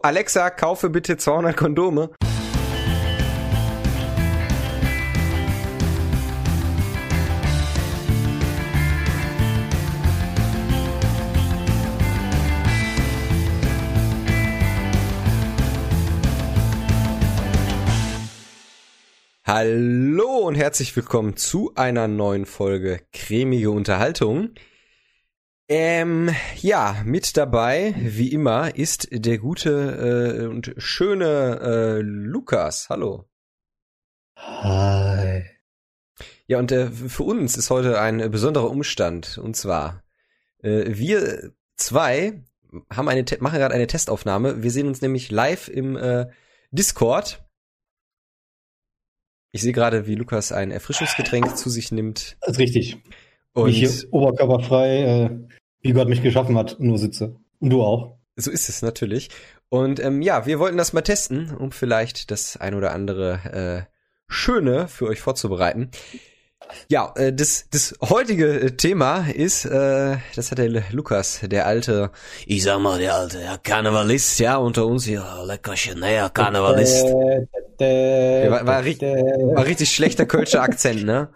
Alexa, 0.00 0.50
kaufe 0.50 0.90
bitte 0.90 1.16
200 1.16 1.56
Kondome. 1.56 2.10
Hallo 19.44 20.46
und 20.46 20.54
herzlich 20.54 20.94
willkommen 20.94 21.36
zu 21.36 21.72
einer 21.74 22.06
neuen 22.06 22.46
Folge 22.46 23.00
Cremige 23.12 23.72
Unterhaltung. 23.72 24.50
Ähm, 25.70 26.30
ja, 26.56 27.02
mit 27.04 27.36
dabei, 27.36 27.94
wie 27.98 28.32
immer, 28.32 28.74
ist 28.74 29.08
der 29.10 29.38
gute 29.38 30.40
äh, 30.40 30.46
und 30.46 30.74
schöne 30.78 31.60
äh, 31.60 32.00
Lukas. 32.00 32.88
Hallo. 32.88 33.28
Hi. 34.36 35.44
Ja, 36.46 36.58
und 36.58 36.72
äh, 36.72 36.90
für 36.90 37.24
uns 37.24 37.56
ist 37.56 37.68
heute 37.68 38.00
ein 38.00 38.30
besonderer 38.30 38.70
Umstand. 38.70 39.36
Und 39.36 39.56
zwar, 39.56 40.02
äh, 40.62 40.84
wir 40.86 41.52
zwei 41.76 42.44
haben 42.90 43.08
eine 43.08 43.24
machen 43.40 43.58
gerade 43.58 43.74
eine 43.74 43.86
Testaufnahme. 43.86 44.62
Wir 44.62 44.70
sehen 44.70 44.88
uns 44.88 45.02
nämlich 45.02 45.30
live 45.30 45.68
im 45.68 45.96
äh, 45.96 46.28
Discord 46.70 47.44
ich 49.50 49.62
sehe 49.62 49.72
gerade, 49.72 50.06
wie 50.06 50.14
Lukas 50.14 50.52
ein 50.52 50.70
Erfrischungsgetränk 50.70 51.56
zu 51.56 51.70
sich 51.70 51.90
nimmt. 51.90 52.36
Das 52.42 52.52
ist 52.52 52.58
richtig. 52.58 52.98
Und 53.54 53.70
ich 53.70 53.78
hier 53.78 54.12
oberkörperfrei, 54.12 55.02
äh, 55.02 55.48
wie 55.80 55.92
Gott 55.92 56.08
mich 56.08 56.22
geschaffen 56.22 56.56
hat, 56.56 56.76
nur 56.78 56.98
sitze. 56.98 57.36
Und 57.60 57.70
du 57.70 57.82
auch. 57.82 58.16
So 58.36 58.50
ist 58.50 58.68
es 58.68 58.82
natürlich. 58.82 59.30
Und 59.68 60.00
ähm, 60.00 60.22
ja, 60.22 60.46
wir 60.46 60.58
wollten 60.58 60.78
das 60.78 60.92
mal 60.92 61.02
testen, 61.02 61.54
um 61.54 61.72
vielleicht 61.72 62.30
das 62.30 62.56
ein 62.56 62.74
oder 62.74 62.92
andere 62.92 63.86
äh, 63.88 63.92
Schöne 64.28 64.88
für 64.88 65.06
euch 65.06 65.20
vorzubereiten. 65.20 65.90
Ja, 66.88 67.12
äh, 67.16 67.32
das, 67.32 67.66
das 67.70 67.94
heutige 68.02 68.60
äh, 68.60 68.70
Thema 68.72 69.26
ist, 69.28 69.64
äh, 69.64 70.16
das 70.36 70.50
hat 70.50 70.58
der 70.58 70.82
Lukas, 70.90 71.40
der 71.42 71.66
alte, 71.66 72.10
ich 72.46 72.62
sag 72.62 72.80
mal, 72.80 72.98
der 72.98 73.14
alte 73.14 73.40
ja, 73.40 73.56
Karnevalist, 73.56 74.38
ja, 74.38 74.56
unter 74.56 74.86
uns 74.86 75.04
hier, 75.04 75.24
leckerchen, 75.44 76.00
naja, 76.00 76.28
Karnevalist. 76.28 77.06
Ja, 77.80 78.50
war, 78.50 78.66
war, 78.66 78.84
richtig, 78.84 79.08
war 79.08 79.64
richtig 79.64 79.90
schlechter 79.90 80.26
Kölscher 80.26 80.62
Akzent, 80.62 81.04
ne? 81.04 81.28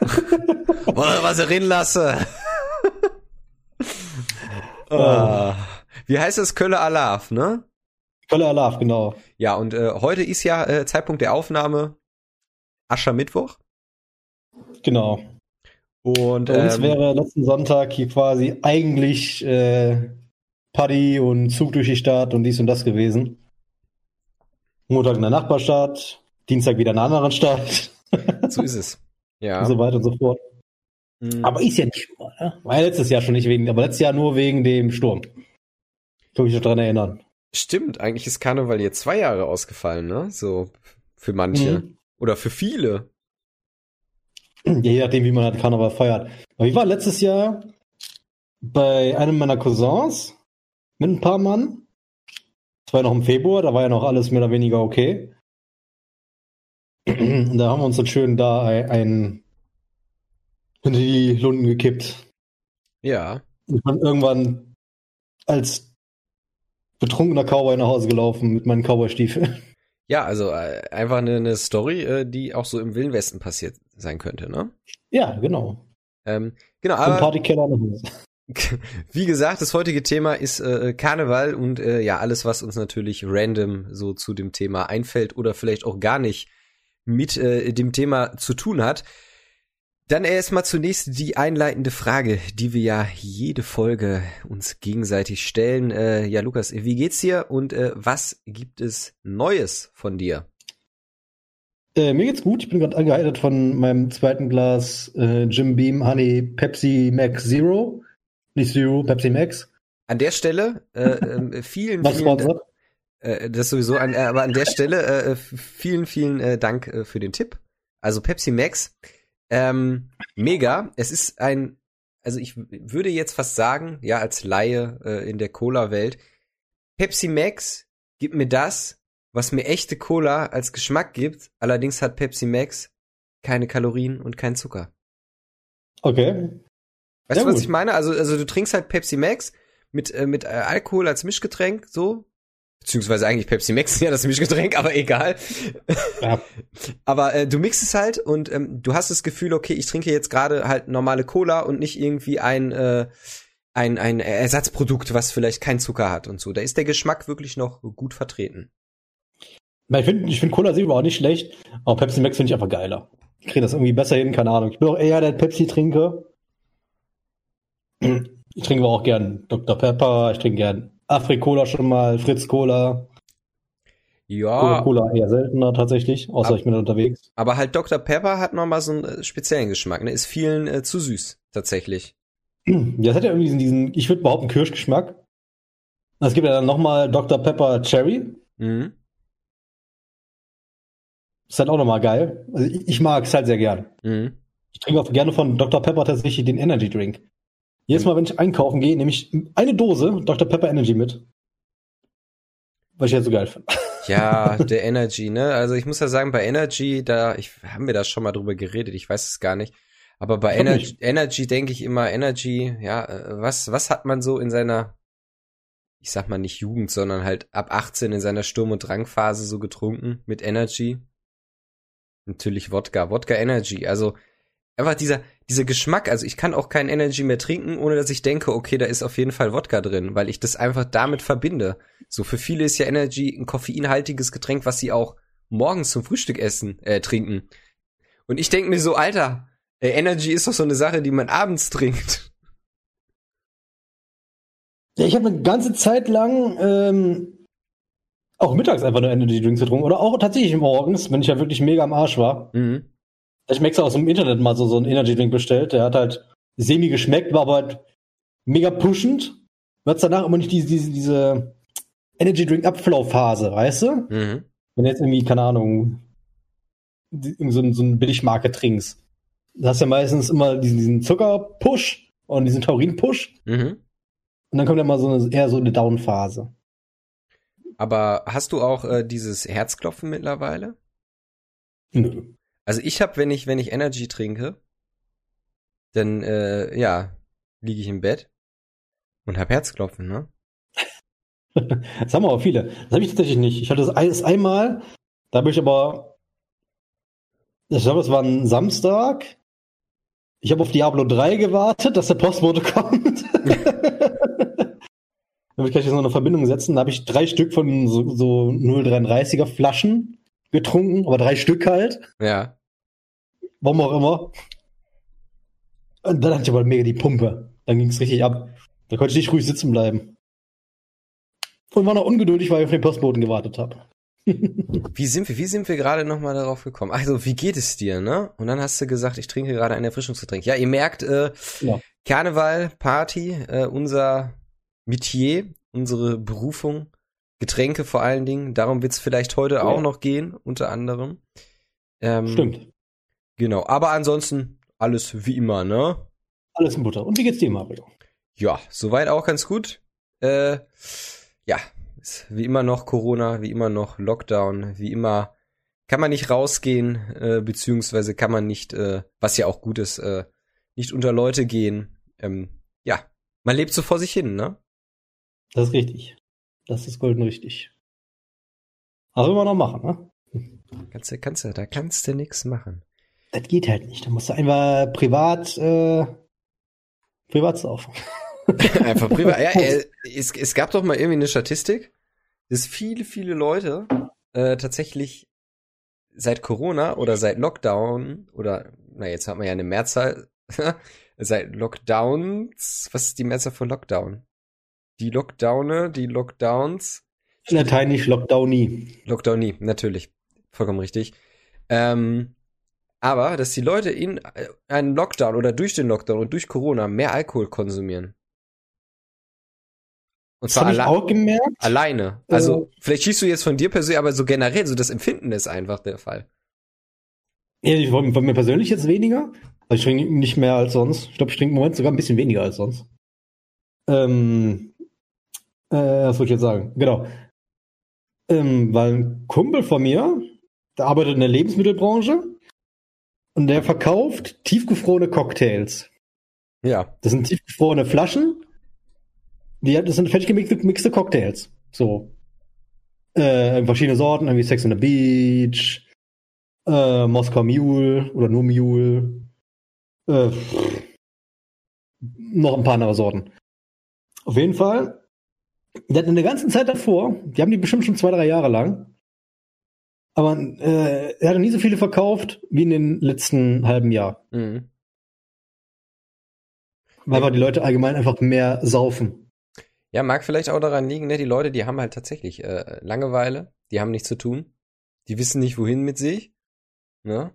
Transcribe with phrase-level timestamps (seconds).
[0.86, 2.16] Oder was er reden lasse.
[4.90, 5.54] Oh.
[6.06, 6.54] Wie heißt das?
[6.54, 7.64] Kölle Alaf, ne?
[8.28, 9.14] Kölle Alaf, genau.
[9.36, 11.96] Ja, und äh, heute ist ja äh, Zeitpunkt der Aufnahme
[12.88, 13.58] Aschermittwoch.
[14.82, 15.20] Genau.
[16.02, 20.10] Und Bei uns ähm, wäre letzten Sonntag hier quasi eigentlich äh,
[20.72, 23.38] Party und Zug durch die Stadt und dies und das gewesen.
[24.88, 27.90] Montag in der Nachbarstadt, Dienstag wieder in einer anderen Stadt.
[28.48, 28.98] so ist es.
[29.40, 29.60] Ja.
[29.60, 30.40] Und so weiter und so fort.
[31.20, 31.44] Mhm.
[31.44, 32.60] Aber ist ja nicht immer, ne?
[32.62, 35.22] War ja letztes Jahr schon nicht wegen, aber letztes Jahr nur wegen dem Sturm.
[35.24, 37.20] Ich kann mich noch dran erinnern.
[37.54, 40.30] Stimmt, eigentlich ist Karneval jetzt zwei Jahre ausgefallen, ne?
[40.30, 40.70] So
[41.16, 41.80] für manche.
[41.80, 41.98] Mhm.
[42.18, 43.10] Oder für viele.
[44.64, 46.30] Ja, je nachdem, wie man halt Karneval feiert.
[46.56, 47.64] Aber ich war letztes Jahr
[48.60, 50.36] bei einem meiner Cousins
[50.98, 51.86] mit ein paar Mann.
[52.84, 55.32] Das war ja noch im Februar, da war ja noch alles mehr oder weniger okay.
[57.06, 59.42] Und da haben wir uns dann schön da ein,
[60.82, 62.26] hinter die Lunden gekippt.
[63.02, 63.42] Ja.
[63.66, 64.74] Ich bin irgendwann
[65.46, 65.94] als
[66.98, 69.62] betrunkener Cowboy nach Hause gelaufen mit meinen Cowboy-Stiefeln.
[70.08, 73.76] Ja, also äh, einfach eine, eine Story, äh, die auch so im Wilden Westen passiert
[73.96, 74.70] sein könnte, ne?
[75.10, 75.86] Ja, genau.
[76.24, 77.18] Ähm, genau, aber.
[77.18, 77.68] Partykeller
[79.12, 83.24] Wie gesagt, das heutige Thema ist äh, Karneval und äh, ja, alles, was uns natürlich
[83.26, 86.48] random so zu dem Thema einfällt oder vielleicht auch gar nicht
[87.04, 89.04] mit äh, dem Thema zu tun hat.
[90.08, 95.90] Dann erstmal zunächst die einleitende Frage, die wir ja jede Folge uns gegenseitig stellen.
[95.90, 100.46] Äh, ja, Lukas, wie geht's dir und äh, was gibt es Neues von dir?
[101.94, 102.62] Äh, mir geht's gut.
[102.62, 108.02] Ich bin gerade angeheitert von meinem zweiten Glas äh, Jim Beam Honey Pepsi Max Zero.
[108.54, 109.70] Nicht Zero, Pepsi Max.
[110.06, 112.58] An der Stelle äh, äh, vielen, vielen
[113.20, 117.58] äh, das sowieso an, aber an der Stelle vielen, vielen Dank für den Tipp.
[118.00, 118.96] Also Pepsi Max
[119.50, 120.92] ähm, mega.
[120.96, 121.78] Es ist ein,
[122.22, 126.18] also ich würde jetzt fast sagen, ja, als Laie äh, in der Cola-Welt,
[126.98, 127.86] Pepsi Max
[128.18, 129.00] gibt mir das,
[129.32, 131.50] was mir echte Cola als Geschmack gibt.
[131.58, 132.90] Allerdings hat Pepsi Max
[133.42, 134.92] keine Kalorien und keinen Zucker.
[136.02, 136.50] Okay.
[137.28, 137.62] Weißt Sehr du, was gut.
[137.62, 137.94] ich meine?
[137.94, 139.52] Also, also du trinkst halt Pepsi Max
[139.92, 142.27] mit, äh, mit äh, Alkohol als Mischgetränk, so,
[142.88, 145.36] Beziehungsweise eigentlich Pepsi Max, ja, das Mischgetränk, aber egal.
[146.22, 146.40] Ja.
[147.04, 150.10] aber äh, du mixst es halt und ähm, du hast das Gefühl, okay, ich trinke
[150.10, 153.08] jetzt gerade halt normale Cola und nicht irgendwie ein, äh,
[153.74, 156.54] ein, ein Ersatzprodukt, was vielleicht keinen Zucker hat und so.
[156.54, 158.70] Da ist der Geschmack wirklich noch gut vertreten.
[159.90, 161.52] Ich finde ich find Cola Zero auch nicht schlecht,
[161.84, 163.10] aber Pepsi Max finde ich einfach geiler.
[163.40, 164.70] Ich kriege das irgendwie besser hin, keine Ahnung.
[164.72, 166.24] Ich bin auch eher der Pepsi-Trinker.
[168.00, 169.76] Ich trinke aber auch gern Dr.
[169.76, 173.06] Pepper, ich trinke gern Afri-Cola schon mal, Fritz-Cola.
[174.28, 174.82] Ja.
[174.82, 177.32] Cola eher seltener tatsächlich, außer ab, ich bin unterwegs.
[177.34, 177.98] Aber halt Dr.
[177.98, 180.10] Pepper hat nochmal so einen äh, speziellen Geschmack, ne?
[180.10, 182.14] Ist vielen äh, zu süß, tatsächlich.
[182.98, 185.14] Ja, es hat ja irgendwie diesen, diesen ich würde behaupten, Kirschgeschmack.
[186.20, 187.38] Es gibt ja dann nochmal Dr.
[187.38, 188.26] Pepper Cherry.
[188.58, 188.92] Mhm.
[191.48, 192.44] Ist halt auch nochmal geil.
[192.52, 193.86] Also ich, ich mag es halt sehr gern.
[194.02, 194.36] Mhm.
[194.72, 195.80] Ich trinke auch gerne von Dr.
[195.80, 197.22] Pepper tatsächlich den Energy Drink.
[197.88, 200.46] Jedes Mal, wenn ich einkaufen gehe, nehme ich eine Dose Dr.
[200.46, 201.26] Pepper Energy mit.
[202.92, 203.66] Was ich ja so geil finde.
[204.06, 205.52] Ja, der Energy, ne?
[205.52, 208.54] Also ich muss ja sagen, bei Energy, da ich, haben wir da schon mal drüber
[208.54, 209.74] geredet, ich weiß es gar nicht.
[210.18, 214.38] Aber bei Energy, Energy denke ich immer, Energy, ja, äh, was, was hat man so
[214.38, 214.98] in seiner
[216.00, 219.58] ich sag mal nicht Jugend, sondern halt ab 18 in seiner Sturm- und Drangphase so
[219.58, 220.98] getrunken mit Energy.
[222.26, 223.86] Natürlich Wodka, Wodka Energy.
[223.86, 224.14] Also
[224.78, 226.08] einfach dieser, dieser Geschmack.
[226.08, 229.02] Also ich kann auch kein Energy mehr trinken, ohne dass ich denke, okay, da ist
[229.02, 231.78] auf jeden Fall Wodka drin, weil ich das einfach damit verbinde.
[232.08, 235.16] So für viele ist ja Energy ein koffeinhaltiges Getränk, was sie auch
[235.48, 237.48] morgens zum Frühstück essen, äh, trinken.
[238.26, 239.48] Und ich denke mir so, Alter,
[239.80, 242.32] äh, Energy ist doch so eine Sache, die man abends trinkt.
[244.98, 247.46] Ja, ich habe eine ganze Zeit lang ähm,
[248.38, 251.60] auch mittags einfach nur Energy Drinks getrunken oder auch tatsächlich morgens, wenn ich ja wirklich
[251.60, 252.50] mega am Arsch war.
[252.52, 252.84] Mhm.
[253.50, 255.72] Ich mir extra aus dem Internet mal so, so einen Energy Drink bestellt.
[255.72, 256.24] Der hat halt
[256.56, 257.80] semi geschmeckt, war aber halt
[258.44, 259.34] mega pushend.
[259.84, 261.56] Du hast danach immer nicht diese, diese, diese
[262.18, 263.90] Energy Drink Abflauphase, weißt du?
[264.08, 264.44] Mhm.
[264.74, 266.02] Wenn du jetzt irgendwie, keine Ahnung,
[267.10, 269.02] so, so ein Billigmarke trinkst.
[269.54, 273.40] Da hast du ja meistens immer diesen, diesen Zucker-Push und diesen Taurin-Push.
[273.44, 273.82] Mhm.
[274.50, 276.52] Und dann kommt ja mal so eine, eher so eine Down-Phase.
[277.76, 280.76] Aber hast du auch äh, dieses Herzklopfen mittlerweile?
[281.92, 282.34] Nö.
[282.68, 284.60] Also ich habe, wenn ich wenn ich Energy trinke,
[285.94, 287.16] dann äh, ja
[287.62, 288.28] liege ich im Bett
[289.24, 290.28] und habe Herzklopfen, ne?
[291.54, 292.64] das haben aber viele.
[292.64, 293.62] Das habe ich tatsächlich nicht.
[293.62, 294.82] Ich hatte das einmal,
[295.30, 296.18] da habe ich aber,
[297.70, 299.38] ich glaube, es war ein Samstag.
[300.40, 303.24] Ich habe auf Diablo 3 gewartet, dass der Postbote kommt.
[305.56, 306.74] Damit kann ich jetzt noch eine Verbindung setzen.
[306.74, 310.18] Da habe ich drei Stück von so, so 0,33er Flaschen
[310.50, 311.98] getrunken, aber drei Stück halt.
[312.20, 312.57] Ja.
[313.60, 314.32] Warum auch immer.
[316.02, 317.52] Und dann hatte ich aber mega die Pumpe.
[317.66, 318.48] Dann ging es richtig ab.
[318.88, 320.16] Da konnte ich nicht ruhig sitzen bleiben.
[321.74, 323.84] Und war noch ungeduldig, weil ich auf den Postboten gewartet habe.
[324.26, 326.92] wie sind wir, wie sind wir gerade nochmal darauf gekommen?
[326.92, 328.30] Also, wie geht es dir, ne?
[328.36, 330.46] Und dann hast du gesagt, ich trinke gerade ein Erfrischungsgetränk.
[330.46, 331.80] Ja, ihr merkt, äh, ja.
[332.04, 334.34] Karneval, Party, äh, unser
[334.86, 336.86] Metier, unsere Berufung,
[337.40, 338.54] Getränke vor allen Dingen.
[338.54, 339.62] Darum wird es vielleicht heute ja.
[339.62, 341.18] auch noch gehen, unter anderem.
[342.00, 342.68] Ähm, Stimmt.
[343.38, 346.06] Genau, aber ansonsten alles wie immer, ne?
[346.54, 347.06] Alles in Butter.
[347.06, 347.86] Und wie geht's dir, Mario?
[348.36, 349.80] Ja, soweit auch ganz gut.
[350.20, 350.58] Äh,
[351.46, 351.58] ja,
[352.28, 355.34] wie immer noch Corona, wie immer noch Lockdown, wie immer
[355.86, 359.98] kann man nicht rausgehen, äh, beziehungsweise kann man nicht, äh, was ja auch gut ist,
[359.98, 360.24] äh,
[360.76, 361.96] nicht unter Leute gehen.
[362.18, 363.02] Ähm, ja,
[363.42, 364.62] man lebt so vor sich hin, ne?
[365.54, 366.16] Das ist richtig.
[366.66, 367.70] Das ist golden richtig.
[369.12, 370.10] Aber immer noch machen, ne?
[370.90, 372.82] Kannst du, kannst du, da kannst du nix machen.
[373.32, 374.06] Das geht halt nicht.
[374.06, 376.06] Da musst du einfach privat, äh,
[377.28, 377.92] privat saufen.
[378.84, 379.40] einfach privat.
[379.40, 381.92] Ja, äh, es, es gab doch mal irgendwie eine Statistik,
[382.48, 383.86] dass viele, viele Leute
[384.32, 385.28] äh, tatsächlich
[386.14, 390.28] seit Corona oder seit Lockdown oder, na jetzt hat man ja eine Mehrzahl,
[391.16, 394.24] seit Lockdowns, was ist die Mehrzahl von Lockdown?
[395.00, 397.04] Die Lockdowne, die Lockdowns.
[397.48, 399.02] Lateinisch Lockdownie.
[399.04, 400.12] Lockdownie, natürlich.
[400.50, 401.12] Vollkommen richtig.
[401.68, 402.34] Ähm,
[403.00, 406.88] aber, dass die Leute in äh, einem Lockdown oder durch den Lockdown und durch Corona
[406.88, 408.14] mehr Alkohol konsumieren.
[410.40, 411.56] Und zwar alle auch gemerkt.
[411.58, 412.22] alleine.
[412.28, 415.32] Also, äh, vielleicht schießt du jetzt von dir persönlich, aber so generell, so das Empfinden
[415.32, 416.28] ist einfach der Fall.
[417.62, 419.32] Ja, von, von mir persönlich jetzt weniger.
[419.68, 421.10] Also ich trinke nicht mehr als sonst.
[421.10, 422.86] Ich glaube, ich trinke im Moment sogar ein bisschen weniger als sonst.
[423.88, 424.74] Ähm,
[425.70, 426.72] äh, was wollte ich jetzt sagen?
[426.76, 427.06] Genau.
[428.30, 430.22] Ähm, weil ein Kumpel von mir,
[430.78, 432.22] der arbeitet in der Lebensmittelbranche
[433.38, 435.88] und der verkauft tiefgefrorene Cocktails.
[436.64, 436.96] Ja.
[437.02, 438.44] Das sind tiefgefrorene Flaschen.
[439.60, 441.48] Die, das sind fertig gemixte Cocktails.
[441.70, 442.10] So.
[443.14, 445.86] Äh, verschiedene Sorten, irgendwie Sex on the Beach,
[446.66, 449.22] äh, Moskau Mule oder nur Mule.
[450.08, 450.30] Äh,
[452.00, 453.30] noch ein paar andere Sorten.
[454.24, 455.00] Auf jeden Fall,
[455.88, 458.48] der hat in der ganzen Zeit davor, die haben die bestimmt schon zwei, drei Jahre
[458.48, 458.87] lang,
[460.18, 464.26] aber äh, er hat nie so viele verkauft wie in den letzten halben Jahr.
[464.32, 464.68] Mhm.
[467.06, 467.30] Weil ja.
[467.30, 469.30] die Leute allgemein einfach mehr saufen.
[469.92, 471.18] Ja, mag vielleicht auch daran liegen, ne?
[471.18, 474.52] Die Leute, die haben halt tatsächlich äh, Langeweile, die haben nichts zu tun,
[475.06, 476.34] die wissen nicht, wohin mit sich.
[477.04, 477.32] Ne?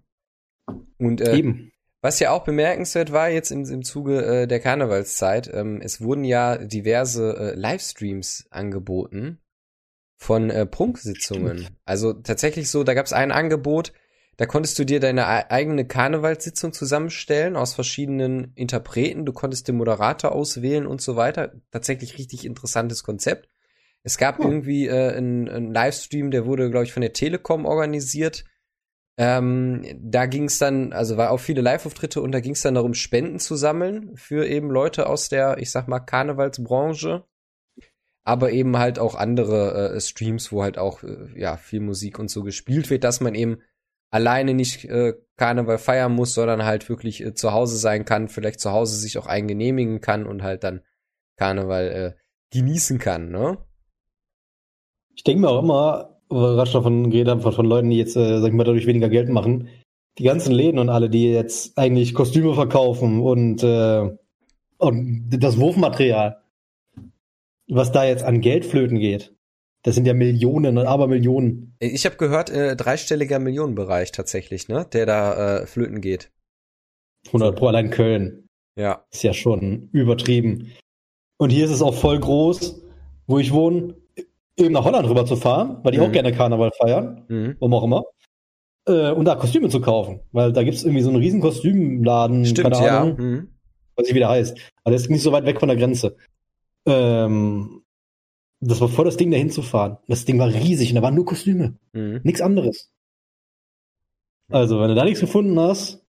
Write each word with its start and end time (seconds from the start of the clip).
Und 0.98 1.22
äh, 1.22 1.38
Eben. 1.38 1.72
Was 2.02 2.20
ja 2.20 2.32
auch 2.32 2.44
bemerkenswert 2.44 3.14
war 3.14 3.30
jetzt 3.30 3.52
im, 3.52 3.64
im 3.64 3.84
Zuge 3.84 4.26
äh, 4.26 4.46
der 4.46 4.60
Karnevalszeit, 4.60 5.50
ähm, 5.54 5.80
es 5.82 6.02
wurden 6.02 6.26
ja 6.26 6.58
diverse 6.58 7.38
äh, 7.38 7.56
Livestreams 7.56 8.48
angeboten 8.52 9.40
von 10.24 10.50
äh, 10.50 10.66
Prunksitzungen. 10.66 11.68
Also 11.86 12.14
tatsächlich 12.14 12.70
so, 12.70 12.84
da 12.84 12.94
gab 12.94 13.06
es 13.06 13.14
ein 13.14 13.32
Angebot, 13.32 13.94
da 14.38 14.46
konntest 14.46 14.80
du 14.80 14.86
dir 14.86 15.00
deine 15.00 15.52
eigene 15.52 15.86
Karnevalssitzung 15.86 16.74
zusammenstellen 16.74 17.56
aus 17.56 17.76
verschiedenen 17.76 18.52
Interpreten. 18.56 19.26
Du 19.26 19.34
konntest 19.34 19.68
den 19.68 19.76
Moderator 19.76 20.32
auswählen 20.32 20.88
und 20.88 21.02
so 21.02 21.16
weiter. 21.16 21.54
Tatsächlich 21.72 22.18
richtig 22.18 22.46
interessantes 22.46 23.04
Konzept. 23.04 23.48
Es 24.02 24.18
gab 24.18 24.40
oh. 24.40 24.44
irgendwie 24.44 24.88
äh, 24.88 25.14
einen, 25.16 25.48
einen 25.50 25.74
Livestream, 25.74 26.32
der 26.32 26.46
wurde, 26.46 26.72
glaube 26.72 26.86
ich, 26.86 26.94
von 26.94 27.02
der 27.02 27.14
Telekom 27.14 27.66
organisiert. 27.66 28.44
Ähm, 29.18 29.86
da 30.02 30.26
ging 30.26 30.46
es 30.46 30.58
dann, 30.58 30.94
also 30.94 31.18
war 31.18 31.30
auch 31.30 31.40
viele 31.40 31.62
Live-Auftritte 31.62 32.22
und 32.22 32.32
da 32.32 32.40
ging 32.40 32.54
es 32.54 32.62
dann 32.62 32.74
darum, 32.74 32.96
Spenden 32.96 33.38
zu 33.38 33.56
sammeln 33.56 34.16
für 34.16 34.48
eben 34.48 34.72
Leute 34.72 35.06
aus 35.08 35.30
der, 35.30 35.60
ich 35.60 35.70
sag 35.70 35.88
mal, 35.88 36.00
Karnevalsbranche. 36.00 37.24
Aber 38.24 38.52
eben 38.52 38.78
halt 38.78 39.00
auch 39.00 39.16
andere 39.16 39.96
äh, 39.96 40.00
Streams, 40.00 40.52
wo 40.52 40.64
halt 40.64 40.78
auch 40.78 41.04
äh, 41.04 41.28
ja 41.36 41.58
viel 41.58 41.82
Musik 41.82 42.20
und 42.20 42.30
so 42.30 42.44
gespielt 42.44 42.90
wird, 42.90 43.04
dass 43.04 43.22
man 43.22 43.36
eben 43.36 43.58
alleine 44.12 44.54
nicht 44.54 44.86
äh, 44.86 45.14
Karneval 45.38 45.78
feiern 45.78 46.14
muss, 46.14 46.34
sondern 46.34 46.64
halt 46.64 46.88
wirklich 46.88 47.24
äh, 47.24 47.34
zu 47.34 47.52
Hause 47.52 47.78
sein 47.78 48.06
kann, 48.06 48.30
vielleicht 48.30 48.60
zu 48.60 48.72
Hause 48.72 48.96
sich 48.96 49.18
auch 49.18 49.28
eingenehmigen 49.28 50.02
kann 50.02 50.26
und 50.26 50.44
halt 50.44 50.64
dann 50.64 50.82
Karneval 51.38 51.88
äh, 51.92 52.14
genießen 52.52 53.00
kann, 53.00 53.32
ne? 53.32 53.58
Ich 55.16 55.24
denke 55.24 55.42
mir 55.42 55.50
auch 55.50 55.62
immer, 55.62 56.20
was 56.30 56.72
davon 56.72 57.10
geredet 57.10 57.32
habe, 57.32 57.42
von, 57.42 57.54
von 57.54 57.66
Leuten, 57.66 57.90
die 57.90 57.98
jetzt, 57.98 58.16
äh, 58.16 58.40
sag 58.40 58.48
ich 58.48 58.54
mal, 58.54 58.64
dadurch 58.64 58.88
weniger 58.88 59.10
Geld 59.10 59.30
machen, 59.30 59.70
die 60.18 60.24
ganzen 60.24 60.54
Läden 60.54 60.80
und 60.80 60.90
alle, 60.90 61.10
die 61.10 61.32
jetzt 61.32 61.78
eigentlich 61.78 62.14
Kostüme 62.14 62.54
verkaufen 62.54 63.22
und, 63.22 63.64
äh, 63.64 64.16
und 64.78 65.30
das 65.32 65.60
Wurfmaterial, 65.60 66.43
was 67.70 67.92
da 67.92 68.06
jetzt 68.06 68.24
an 68.24 68.42
Geld 68.42 68.66
flöten 68.66 69.00
geht. 69.00 69.36
Das 69.84 69.96
sind 69.96 70.08
ja 70.08 70.14
Millionen 70.14 70.78
und 70.78 70.88
Abermillionen. 70.88 71.76
Ich 71.80 72.06
habe 72.06 72.16
gehört, 72.16 72.50
äh, 72.50 72.76
dreistelliger 72.76 73.40
Millionenbereich 73.40 74.12
tatsächlich, 74.14 74.70
ne? 74.70 74.88
Der 74.94 75.06
da 75.06 75.60
äh, 75.62 75.66
flöten 75.68 76.00
geht. 76.00 76.32
100 77.28 77.56
pro 77.56 77.68
allein 77.68 77.90
Köln. 77.90 78.48
Ja. 78.78 79.06
Ist 79.12 79.24
ja 79.24 79.34
schon 79.34 79.90
übertrieben. 79.92 80.72
Und 81.38 81.50
hier 81.50 81.66
ist 81.66 81.72
es 81.72 81.82
auch 81.82 81.94
voll 81.94 82.20
groß, 82.20 82.82
wo 83.28 83.40
ich 83.40 83.52
wohne, 83.52 83.96
eben 84.58 84.74
nach 84.74 84.86
Holland 84.86 85.08
rüber 85.10 85.26
zu 85.26 85.36
fahren, 85.36 85.80
weil 85.84 85.92
die 85.92 85.98
mhm. 85.98 86.06
auch 86.06 86.12
gerne 86.12 86.32
Karneval 86.32 86.72
feiern, 86.72 87.26
mhm. 87.28 87.56
warum 87.60 87.74
auch 87.74 87.84
immer. 87.84 88.04
Äh, 88.88 89.12
und 89.12 89.26
da 89.26 89.36
Kostüme 89.36 89.70
zu 89.70 89.82
kaufen, 89.82 90.22
weil 90.32 90.54
da 90.54 90.64
gibt's 90.64 90.84
irgendwie 90.84 91.02
so 91.02 91.10
einen 91.10 91.20
riesen 91.20 91.42
Kostümladen, 91.42 92.46
Stimmt, 92.46 92.74
keine 92.74 92.92
Ahnung, 92.92 93.18
ja. 93.18 93.24
mhm. 93.24 93.48
was 93.96 94.08
ich 94.08 94.16
wieder 94.16 94.30
heißt. 94.30 94.58
Aber 94.84 94.92
der 94.92 94.96
ist 94.96 95.10
nicht 95.10 95.24
so 95.24 95.32
weit 95.32 95.46
weg 95.46 95.60
von 95.60 95.70
der 95.70 95.78
Grenze. 95.78 96.16
Ähm, 96.86 97.84
das 98.60 98.82
war 98.82 98.88
voll 98.88 99.06
das 99.06 99.18
Ding, 99.18 99.32
dahin 99.32 99.50
zu 99.50 99.62
fahren. 99.62 99.98
Das 100.08 100.26
Ding 100.26 100.40
war 100.40 100.48
riesig 100.48 100.90
und 100.90 100.96
da 100.96 101.02
waren 101.02 101.16
nur 101.16 101.26
Kostüme. 101.26 101.78
Mhm. 101.94 102.22
Nichts 102.24 102.42
anderes. 102.42 102.92
Also, 104.50 104.80
wenn 104.80 104.90
du 104.90 104.96
da 104.96 105.04
nichts 105.04 105.20
gefunden 105.20 105.60
hast, 105.60 106.06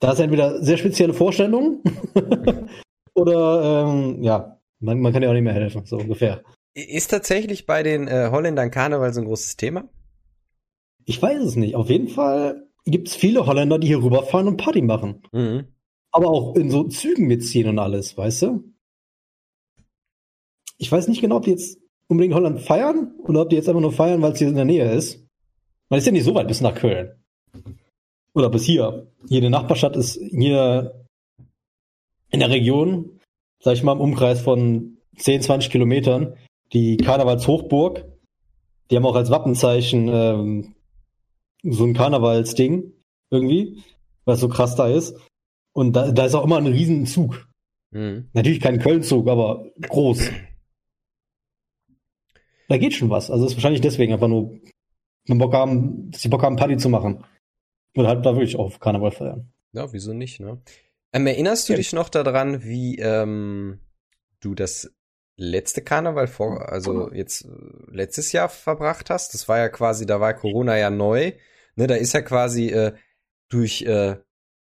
da 0.00 0.08
hast 0.08 0.18
du 0.18 0.24
entweder 0.24 0.62
sehr 0.62 0.76
spezielle 0.76 1.14
Vorstellungen 1.14 1.82
oder 3.14 3.86
ähm, 3.88 4.22
ja, 4.22 4.60
man, 4.80 5.00
man 5.00 5.12
kann 5.12 5.22
ja 5.22 5.28
auch 5.30 5.34
nicht 5.34 5.42
mehr 5.42 5.54
helfen, 5.54 5.84
so 5.86 5.98
ungefähr. 5.98 6.42
Ist 6.74 7.08
tatsächlich 7.08 7.66
bei 7.66 7.82
den 7.82 8.06
äh, 8.06 8.28
Holländern 8.30 8.70
Karneval 8.70 9.12
so 9.12 9.20
ein 9.20 9.26
großes 9.26 9.56
Thema? 9.56 9.88
Ich 11.06 11.22
weiß 11.22 11.42
es 11.42 11.56
nicht. 11.56 11.74
Auf 11.74 11.88
jeden 11.88 12.08
Fall 12.08 12.66
gibt 12.84 13.08
es 13.08 13.16
viele 13.16 13.46
Holländer, 13.46 13.78
die 13.78 13.86
hier 13.86 14.02
rüberfahren 14.02 14.48
und 14.48 14.56
Party 14.58 14.82
machen. 14.82 15.22
Mhm. 15.32 15.68
Aber 16.10 16.30
auch 16.30 16.56
in 16.56 16.70
so 16.70 16.84
Zügen 16.84 17.26
mitziehen 17.26 17.68
und 17.68 17.78
alles, 17.78 18.16
weißt 18.16 18.42
du? 18.42 18.64
Ich 20.78 20.90
weiß 20.90 21.08
nicht 21.08 21.20
genau, 21.20 21.36
ob 21.36 21.44
die 21.44 21.50
jetzt 21.50 21.78
unbedingt 22.08 22.34
Holland 22.34 22.60
feiern 22.60 23.14
oder 23.24 23.42
ob 23.42 23.50
die 23.50 23.56
jetzt 23.56 23.68
einfach 23.68 23.80
nur 23.80 23.92
feiern, 23.92 24.22
weil 24.22 24.32
es 24.32 24.38
hier 24.38 24.48
in 24.48 24.54
der 24.54 24.64
Nähe 24.64 24.90
ist. 24.92 25.24
Man 25.88 25.98
ist 25.98 26.06
ja 26.06 26.12
nicht 26.12 26.24
so 26.24 26.34
weit 26.34 26.48
bis 26.48 26.60
nach 26.60 26.74
Köln. 26.74 27.12
Oder 28.34 28.50
bis 28.50 28.64
hier. 28.64 29.06
Jede 29.28 29.50
Nachbarstadt 29.50 29.96
ist 29.96 30.18
hier 30.30 31.06
in 32.30 32.40
der 32.40 32.50
Region, 32.50 33.20
sag 33.60 33.74
ich 33.74 33.82
mal, 33.82 33.92
im 33.92 34.00
Umkreis 34.00 34.40
von 34.40 34.98
10, 35.16 35.42
20 35.42 35.70
Kilometern, 35.70 36.34
die 36.72 36.96
Karnevalshochburg. 36.96 38.04
Die 38.90 38.96
haben 38.96 39.06
auch 39.06 39.16
als 39.16 39.30
Wappenzeichen 39.30 40.08
ähm, 40.08 40.74
so 41.62 41.84
ein 41.84 41.94
Karnevalsding 41.94 42.92
irgendwie, 43.30 43.82
was 44.24 44.40
so 44.40 44.48
krass 44.48 44.76
da 44.76 44.88
ist. 44.88 45.16
Und 45.72 45.94
da, 45.94 46.10
da 46.10 46.26
ist 46.26 46.34
auch 46.34 46.44
immer 46.44 46.58
ein 46.58 46.66
Riesenzug. 46.66 47.48
Mhm. 47.90 48.28
Natürlich 48.32 48.60
kein 48.60 48.78
Kölnzug, 48.78 49.28
aber 49.28 49.66
groß. 49.80 50.30
Da 52.68 52.78
geht 52.78 52.94
schon 52.94 53.10
was. 53.10 53.30
Also 53.30 53.46
ist 53.46 53.54
wahrscheinlich 53.54 53.80
deswegen 53.80 54.12
einfach 54.12 54.28
nur, 54.28 54.58
wenn 55.26 55.38
Bock 55.38 55.52
haben, 55.52 56.10
dass 56.10 56.22
sie 56.22 56.28
Bock 56.28 56.42
haben, 56.42 56.56
Party 56.56 56.76
zu 56.76 56.88
machen. 56.88 57.24
Oder 57.96 58.08
halt 58.08 58.26
da 58.26 58.34
wirklich 58.34 58.56
auf 58.56 58.80
Karneval 58.80 59.10
feiern. 59.10 59.52
Ja, 59.72 59.92
wieso 59.92 60.12
nicht, 60.12 60.40
ne? 60.40 60.60
Ähm, 61.12 61.26
erinnerst 61.26 61.68
du 61.68 61.72
ja. 61.72 61.76
dich 61.78 61.92
noch 61.92 62.08
daran, 62.08 62.62
wie 62.64 62.98
ähm, 62.98 63.80
du 64.40 64.54
das 64.54 64.90
letzte 65.36 65.82
Karneval 65.82 66.26
vor, 66.26 66.70
also 66.70 67.12
jetzt 67.12 67.44
äh, 67.44 67.48
letztes 67.90 68.32
Jahr 68.32 68.48
verbracht 68.48 69.10
hast? 69.10 69.34
Das 69.34 69.48
war 69.48 69.58
ja 69.58 69.68
quasi, 69.68 70.06
da 70.06 70.20
war 70.20 70.34
Corona 70.34 70.76
ja 70.76 70.90
neu. 70.90 71.32
Ne, 71.76 71.86
da 71.86 71.94
ist 71.94 72.14
ja 72.14 72.22
quasi 72.22 72.68
äh, 72.68 72.92
durch, 73.48 73.82
äh, 73.82 74.16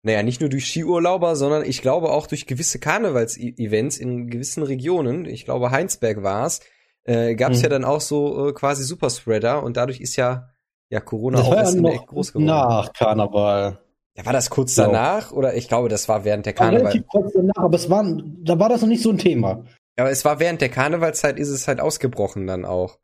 naja, 0.04 0.24
nicht 0.24 0.42
nur 0.42 0.50
durch 0.50 0.68
Skiurlauber, 0.68 1.36
sondern 1.36 1.66
ich 1.66 1.82
glaube 1.82 2.12
auch 2.12 2.28
durch 2.28 2.46
gewisse 2.46 2.80
Karnevals-Events 2.80 3.98
in 3.98 4.30
gewissen 4.30 4.64
Regionen, 4.64 5.26
ich 5.26 5.46
glaube 5.46 5.72
Heinsberg 5.72 6.24
war 6.24 6.46
es, 6.46 6.62
äh, 7.06 7.36
gab 7.36 7.52
es 7.52 7.60
mhm. 7.60 7.64
ja 7.64 7.70
dann 7.70 7.86
auch 7.86 8.02
so 8.02 8.50
äh, 8.50 8.54
quasi 8.54 8.84
Superspreader 8.84 9.64
und 9.64 9.78
dadurch 9.78 10.00
ist 10.00 10.16
ja 10.16 10.50
ja 10.90 11.00
Corona 11.00 11.40
das 11.40 11.48
auch 11.48 11.56
erst 11.56 11.76
ja 11.76 11.90
echt 11.90 12.08
groß 12.08 12.34
geworden. 12.34 12.46
Nach 12.46 12.94
Karneval. 12.94 13.80
Ja, 14.16 14.26
war 14.26 14.34
das 14.34 14.50
kurz 14.50 14.76
so. 14.76 14.84
danach 14.84 15.32
oder 15.32 15.56
ich 15.56 15.68
glaube, 15.68 15.90
das 15.90 16.08
war 16.08 16.24
während 16.24 16.46
der 16.46 16.54
Karneval. 16.54 16.92
Relativ 16.92 17.08
kurz 17.08 17.34
danach, 17.34 17.56
aber 17.58 17.76
es 17.76 17.90
war, 17.90 18.06
da 18.44 18.60
war 18.60 18.70
das 18.70 18.82
noch 18.82 18.88
nicht 18.88 19.02
so 19.02 19.10
ein 19.10 19.18
Thema. 19.18 19.64
Ja, 19.98 20.04
aber 20.04 20.12
es 20.12 20.24
war 20.24 20.40
während 20.40 20.62
der 20.62 20.70
Karnevalzeit 20.70 21.40
ist 21.40 21.50
es 21.50 21.68
halt 21.68 21.80
ausgebrochen 21.80 22.46
dann 22.48 22.66
auch. 22.66 23.00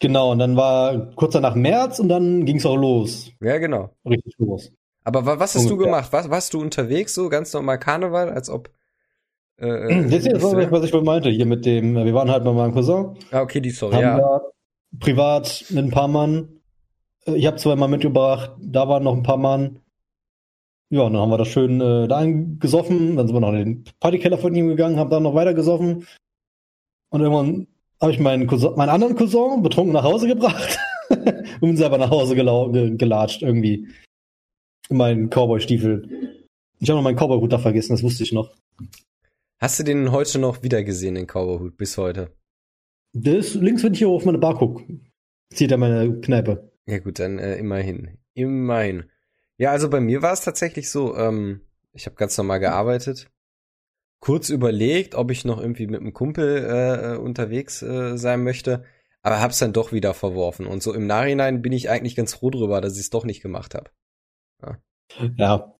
Genau, 0.00 0.30
und 0.30 0.38
dann 0.38 0.56
war 0.56 1.10
kurz 1.16 1.32
danach 1.32 1.56
März 1.56 1.98
und 1.98 2.08
dann 2.08 2.44
ging 2.44 2.56
es 2.56 2.66
auch 2.66 2.76
los. 2.76 3.32
Ja, 3.40 3.58
genau. 3.58 3.90
Richtig 4.08 4.34
los. 4.38 4.70
Aber 5.02 5.26
was 5.26 5.54
hast 5.54 5.62
Ungefähr. 5.62 5.76
du 5.76 5.84
gemacht? 5.84 6.12
Was, 6.12 6.30
warst 6.30 6.54
du 6.54 6.60
unterwegs 6.60 7.14
so 7.14 7.28
ganz 7.28 7.52
normal 7.52 7.78
Karneval, 7.78 8.30
als 8.30 8.48
ob 8.48 8.70
äh, 9.58 10.04
das 10.04 10.24
ist 10.24 10.32
das, 10.32 10.42
was 10.44 10.84
ich 10.84 10.92
wohl 10.92 11.02
meinte, 11.02 11.30
hier 11.30 11.46
mit 11.46 11.66
dem, 11.66 11.94
wir 11.94 12.14
waren 12.14 12.30
halt 12.30 12.44
bei 12.44 12.52
meinem 12.52 12.72
Cousin. 12.72 13.16
Ah, 13.32 13.42
okay, 13.42 13.60
die 13.60 13.70
Story, 13.70 13.94
haben 13.94 14.18
ja. 14.18 14.40
privat 15.00 15.64
mit 15.70 15.84
ein 15.84 15.90
paar 15.90 16.08
Mann. 16.08 16.60
Äh, 17.26 17.36
ich 17.36 17.46
habe 17.46 17.56
zweimal 17.56 17.88
mitgebracht, 17.88 18.52
da 18.60 18.88
waren 18.88 19.02
noch 19.02 19.16
ein 19.16 19.24
paar 19.24 19.36
Mann. 19.36 19.80
Ja, 20.90 21.02
und 21.02 21.12
dann 21.12 21.22
haben 21.22 21.30
wir 21.30 21.38
das 21.38 21.48
schön 21.48 21.80
äh, 21.80 22.08
da 22.08 22.24
gesoffen, 22.24 23.16
dann 23.16 23.26
sind 23.26 23.36
wir 23.36 23.40
noch 23.40 23.52
in 23.52 23.56
den 23.56 23.84
Partykeller 24.00 24.38
von 24.38 24.54
ihm 24.54 24.68
gegangen, 24.68 24.98
haben 24.98 25.10
dann 25.10 25.24
noch 25.24 25.34
weiter 25.34 25.54
gesoffen. 25.54 26.06
Und 27.10 27.20
irgendwann 27.20 27.66
habe 28.00 28.12
ich 28.12 28.20
meinen, 28.20 28.46
Cousin, 28.46 28.74
meinen 28.76 28.90
anderen 28.90 29.16
Cousin 29.16 29.62
betrunken 29.62 29.92
nach 29.92 30.04
Hause 30.04 30.28
gebracht 30.28 30.78
und 31.08 31.60
bin 31.60 31.76
selber 31.76 31.98
nach 31.98 32.10
Hause 32.10 32.36
gelatscht 32.36 33.42
irgendwie. 33.42 33.88
In 34.88 34.96
meinen 34.96 35.28
Cowboy-Stiefel. 35.28 36.38
Ich 36.78 36.88
habe 36.88 36.98
noch 36.98 37.04
meinen 37.04 37.16
Cowboy-Hut 37.16 37.52
da 37.52 37.58
vergessen, 37.58 37.92
das 37.92 38.04
wusste 38.04 38.22
ich 38.22 38.32
noch. 38.32 38.50
Hast 39.60 39.78
du 39.78 39.84
den 39.84 40.12
heute 40.12 40.38
noch 40.38 40.62
wieder 40.62 40.84
gesehen, 40.84 41.14
den 41.14 41.26
Cowboy-Hut, 41.26 41.76
bis 41.76 41.98
heute? 41.98 42.36
Der 43.12 43.38
ist 43.38 43.54
links, 43.54 43.82
wenn 43.82 43.92
ich 43.92 43.98
hier 43.98 44.08
auf 44.08 44.24
meine 44.24 44.38
Bar 44.38 44.56
gucke. 44.56 44.84
Zieht 45.52 45.70
er 45.70 45.78
meine 45.78 46.20
Kneipe. 46.20 46.72
Ja 46.86 46.98
gut, 46.98 47.18
dann 47.18 47.38
äh, 47.38 47.56
immerhin. 47.56 48.18
Immerhin. 48.34 49.10
Ja, 49.56 49.72
also 49.72 49.90
bei 49.90 50.00
mir 50.00 50.22
war 50.22 50.32
es 50.32 50.42
tatsächlich 50.42 50.90
so, 50.90 51.16
ähm, 51.16 51.62
ich 51.92 52.06
habe 52.06 52.16
ganz 52.16 52.36
normal 52.38 52.60
gearbeitet 52.60 53.30
kurz 54.20 54.50
überlegt, 54.50 55.14
ob 55.14 55.30
ich 55.30 55.44
noch 55.44 55.58
irgendwie 55.60 55.86
mit 55.86 56.00
einem 56.00 56.12
Kumpel 56.12 56.64
äh, 56.64 57.18
unterwegs 57.18 57.82
äh, 57.82 58.16
sein 58.16 58.42
möchte, 58.42 58.84
aber 59.22 59.40
hab's 59.40 59.58
dann 59.58 59.72
doch 59.72 59.92
wieder 59.92 60.14
verworfen. 60.14 60.66
Und 60.66 60.82
so 60.82 60.92
im 60.92 61.06
Nachhinein 61.06 61.62
bin 61.62 61.72
ich 61.72 61.90
eigentlich 61.90 62.16
ganz 62.16 62.34
froh 62.34 62.50
drüber, 62.50 62.80
dass 62.80 62.94
ich 62.94 63.00
es 63.00 63.10
doch 63.10 63.24
nicht 63.24 63.42
gemacht 63.42 63.74
habe. 63.74 63.90
Ja. 64.62 64.78
ja. 65.36 65.74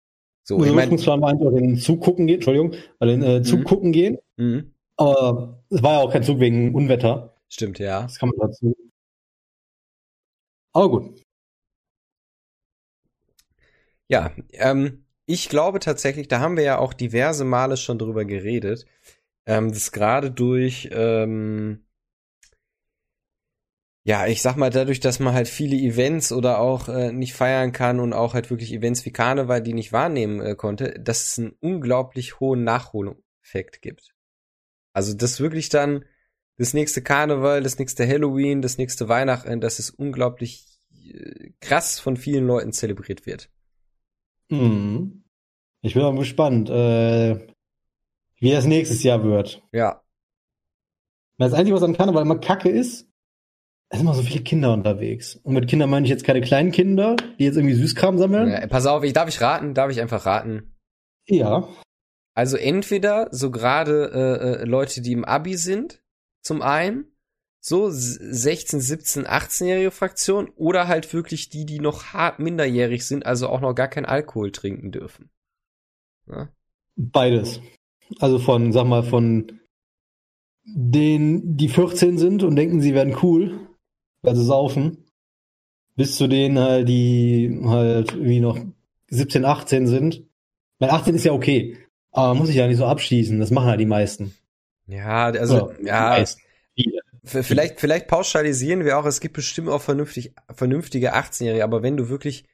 So, 0.49 0.65
ich 0.65 0.73
meine, 0.73 0.97
zwar 0.97 1.19
mal 1.19 1.37
den 1.37 1.77
Zug 1.77 2.01
gucken 2.01 2.27
gehen, 2.27 2.37
Entschuldigung, 2.37 2.73
weil 2.99 3.09
den 3.09 3.23
äh, 3.23 3.43
Zug 3.43 3.61
mhm. 3.61 3.65
gucken 3.65 3.93
gehen. 3.93 4.17
Mhm. 4.39 4.73
Aber 4.97 5.63
es 5.69 5.83
war 5.83 5.93
ja 5.93 5.99
auch 5.99 6.11
kein 6.11 6.23
Zug 6.23 6.41
wegen 6.41 6.75
Unwetter. 6.75 7.37
Stimmt, 7.51 7.79
ja. 7.79 8.05
Das 8.05 8.19
kann 8.19 8.31
man 8.31 8.49
dazu. 8.49 8.75
Aber 10.73 10.89
gut. 10.89 11.23
Ja, 14.09 14.33
ähm, 14.53 15.05
ich 15.27 15.51
glaube 15.51 15.81
tatsächlich, 15.81 16.29
da 16.29 16.41
haben 16.41 16.57
wir 16.57 16.65
ja 16.65 16.79
auch 16.79 16.95
diverse 16.95 17.45
Male 17.45 17.77
schon 17.77 17.99
drüber 17.99 18.25
geredet, 18.25 18.87
ähm, 19.45 19.71
dass 19.71 19.93
gerade 19.93 20.31
durch, 20.31 20.89
ähm, 20.93 21.85
ja, 24.09 24.27
ich 24.27 24.41
sag 24.41 24.57
mal, 24.57 24.71
dadurch, 24.71 25.01
dass 25.01 25.21
man 25.21 25.35
halt 25.35 25.49
viele 25.49 25.77
Events 25.77 26.33
oder 26.33 26.61
auch 26.61 26.89
äh, 26.89 27.13
nicht 27.13 27.35
feiern 27.35 27.73
kann 27.73 28.01
und 28.01 28.15
auch 28.15 28.33
halt 28.33 28.49
wirklich 28.49 28.73
Events 28.73 29.05
wie 29.05 29.13
Karneval, 29.13 29.61
die 29.63 29.75
nicht 29.75 29.93
wahrnehmen 29.93 30.41
äh, 30.41 30.55
konnte, 30.55 30.99
dass 30.99 31.27
es 31.27 31.39
einen 31.39 31.53
unglaublich 31.61 32.41
hohen 32.41 32.65
Nachholeffekt 32.65 33.83
gibt. 33.83 34.15
Also, 34.95 35.15
dass 35.15 35.41
wirklich 35.41 35.69
dann 35.69 36.07
das 36.57 36.73
nächste 36.73 37.03
Karneval, 37.03 37.63
das 37.63 37.79
nächste 37.79 38.09
Halloween, 38.09 38.63
das 38.63 38.79
nächste 38.79 39.11
Weihnachten, 39.11 39.61
dass 39.61 39.79
es 39.79 39.91
unglaublich 39.91 40.65
äh, 41.05 41.51
krass 41.61 42.01
von 42.01 42.17
vielen 42.17 42.47
Leuten 42.47 42.73
zelebriert 42.73 43.27
wird. 43.27 43.51
Mhm. 44.49 45.23
Ich 45.83 45.93
bin 45.93 46.03
mal 46.03 46.17
gespannt, 46.17 46.71
äh, 46.71 47.47
wie 48.39 48.53
das 48.53 48.65
nächstes 48.65 49.03
Jahr 49.03 49.23
wird. 49.23 49.63
Ja. 49.71 50.03
Das 51.37 51.53
Einzige, 51.53 51.77
was 51.77 51.83
an 51.83 51.95
Karneval 51.95 52.23
immer 52.23 52.39
kacke 52.39 52.71
ist, 52.71 53.08
es 53.91 53.99
sind 53.99 54.07
immer 54.07 54.15
so 54.15 54.23
viele 54.23 54.45
Kinder 54.45 54.73
unterwegs. 54.73 55.37
Und 55.37 55.55
mit 55.55 55.67
Kindern 55.69 55.89
meine 55.89 56.05
ich 56.05 56.11
jetzt 56.11 56.25
keine 56.25 56.43
kleinen 56.43 56.73
Kinder, 56.73 57.17
die 57.39 57.45
jetzt 57.45 57.57
irgendwie 57.57 57.75
Süßkram 57.75 58.19
sammeln. 58.19 58.51
Ja, 58.51 58.67
pass 58.67 58.87
auf, 58.87 59.03
ich, 59.03 59.15
darf 59.15 59.29
ich 59.29 59.41
raten? 59.41 59.73
Darf 59.73 59.91
ich 59.91 60.01
einfach 60.01 60.27
raten? 60.27 60.75
Ja. 61.27 61.69
Also 62.35 62.57
entweder 62.57 63.29
so 63.31 63.51
gerade 63.51 64.11
äh, 64.13 64.63
äh 64.63 64.65
Leute, 64.65 65.01
die 65.01 65.13
im 65.13 65.25
Abi 65.25 65.57
sind, 65.57 66.03
zum 66.43 66.61
einen, 66.61 67.07
so 67.61 67.89
16, 67.91 68.81
17, 68.81 69.27
18-jährige 69.27 69.91
Fraktion, 69.91 70.51
oder 70.57 70.87
halt 70.87 71.13
wirklich 71.15 71.49
die, 71.49 71.65
die 71.65 71.81
noch 71.81 72.13
hart 72.13 72.39
minderjährig 72.39 73.07
sind, 73.07 73.25
also 73.25 73.49
auch 73.49 73.61
noch 73.61 73.75
gar 73.75 73.89
kein 73.89 74.05
Alkohol 74.05 74.53
trinken 74.53 74.93
dürfen. 74.93 75.31
Ja? 76.27 76.51
Beides. 76.95 77.61
Also 78.21 78.39
von, 78.39 78.73
sag 78.73 78.87
mal, 78.87 79.03
von 79.03 79.61
denen, 80.65 81.57
die 81.57 81.69
14 81.69 82.19
sind 82.19 82.43
und 82.43 82.55
denken, 82.55 82.81
sie 82.81 82.95
werden 82.95 83.17
cool, 83.23 83.68
sie 84.35 84.45
saufen, 84.45 85.05
bis 85.97 86.17
zu 86.17 86.27
denen 86.27 86.59
halt, 86.59 86.89
die 86.89 87.61
halt 87.65 88.23
wie 88.23 88.41
noch 88.41 88.59
17, 89.09 89.45
18 89.45 89.87
sind. 89.87 90.25
Weil 90.79 90.91
18 90.91 91.15
ist 91.15 91.25
ja 91.25 91.33
okay, 91.33 91.77
aber 92.13 92.35
muss 92.35 92.47
sich 92.49 92.57
ja 92.57 92.67
nicht 92.69 92.77
so 92.77 92.87
abschießen, 92.87 93.41
das 93.41 93.51
machen 93.51 93.69
halt 93.69 93.81
die 93.81 93.87
meisten. 93.87 94.35
Ja, 94.87 95.27
also, 95.27 95.73
ja, 95.83 96.19
ja 96.19 96.25
vielleicht, 97.25 97.81
vielleicht 97.81 98.09
pauschalisieren 98.09 98.85
wir 98.85 98.99
auch, 98.99 99.07
es 99.07 99.21
gibt 99.21 99.35
bestimmt 99.35 99.69
auch 99.69 99.83
vernünftig, 99.83 100.35
vernünftige 100.51 101.15
18-Jährige, 101.15 101.65
aber 101.65 101.83
wenn 101.83 101.97
du 101.97 102.09
wirklich 102.09 102.45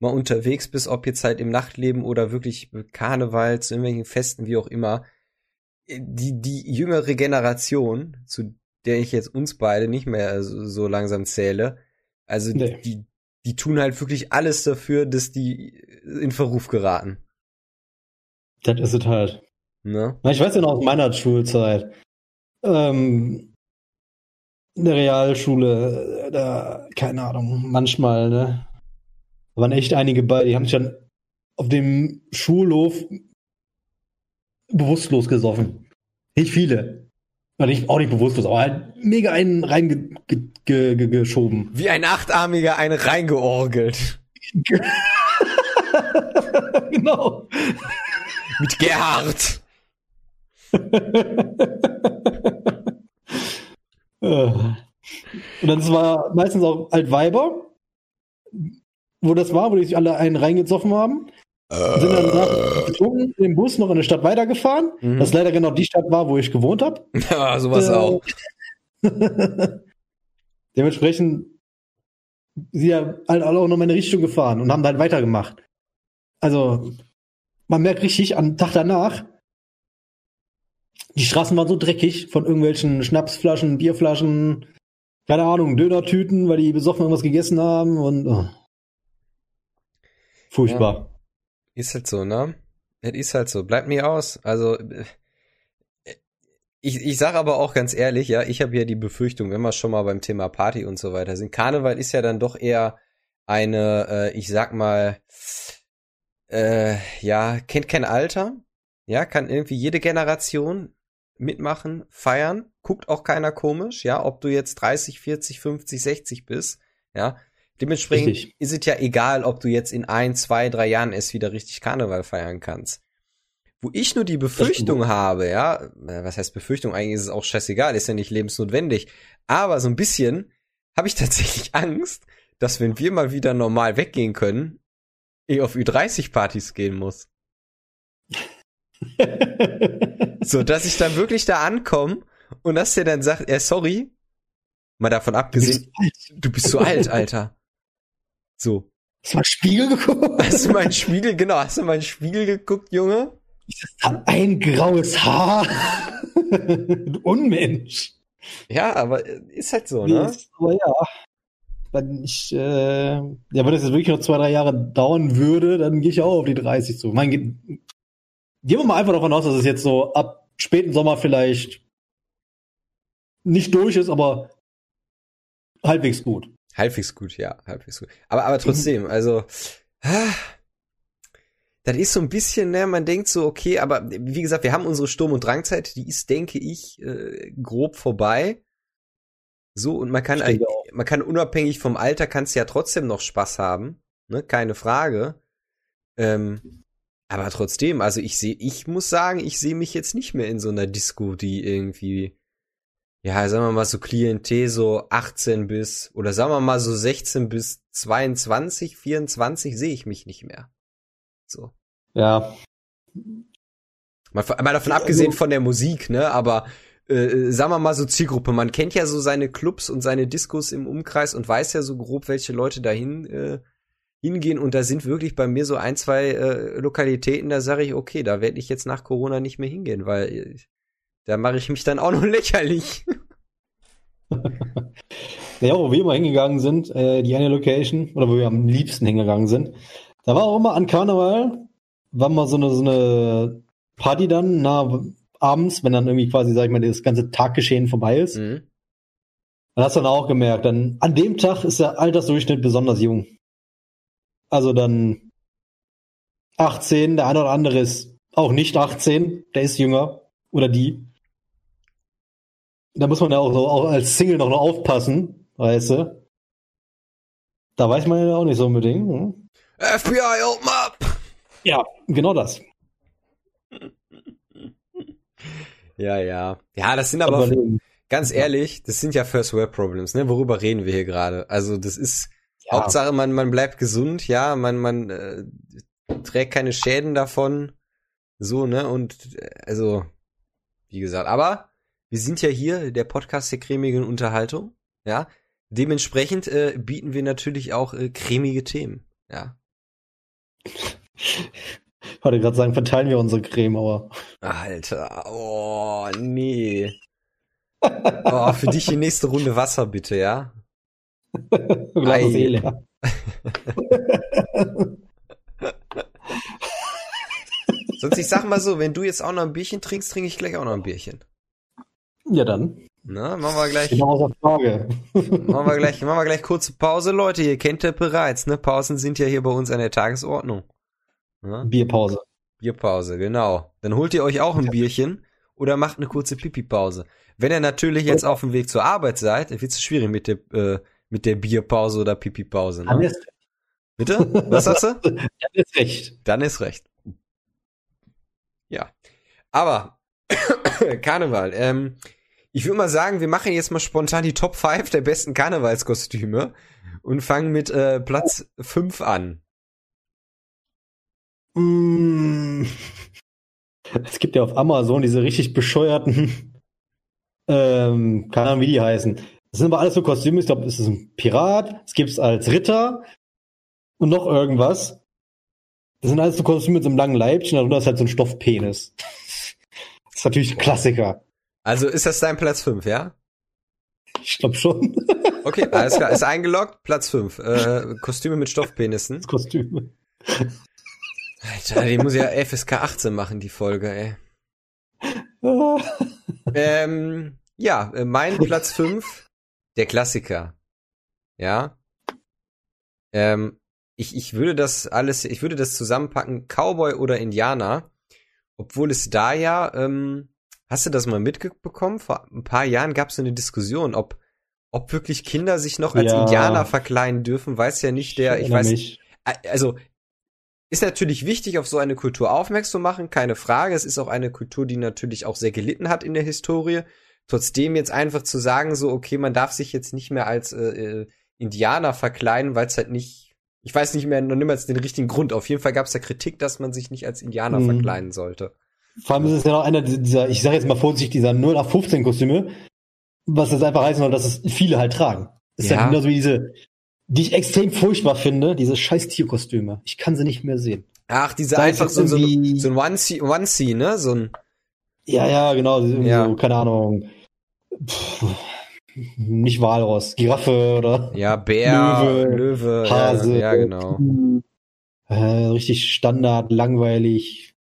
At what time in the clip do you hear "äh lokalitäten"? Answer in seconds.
226.32-227.48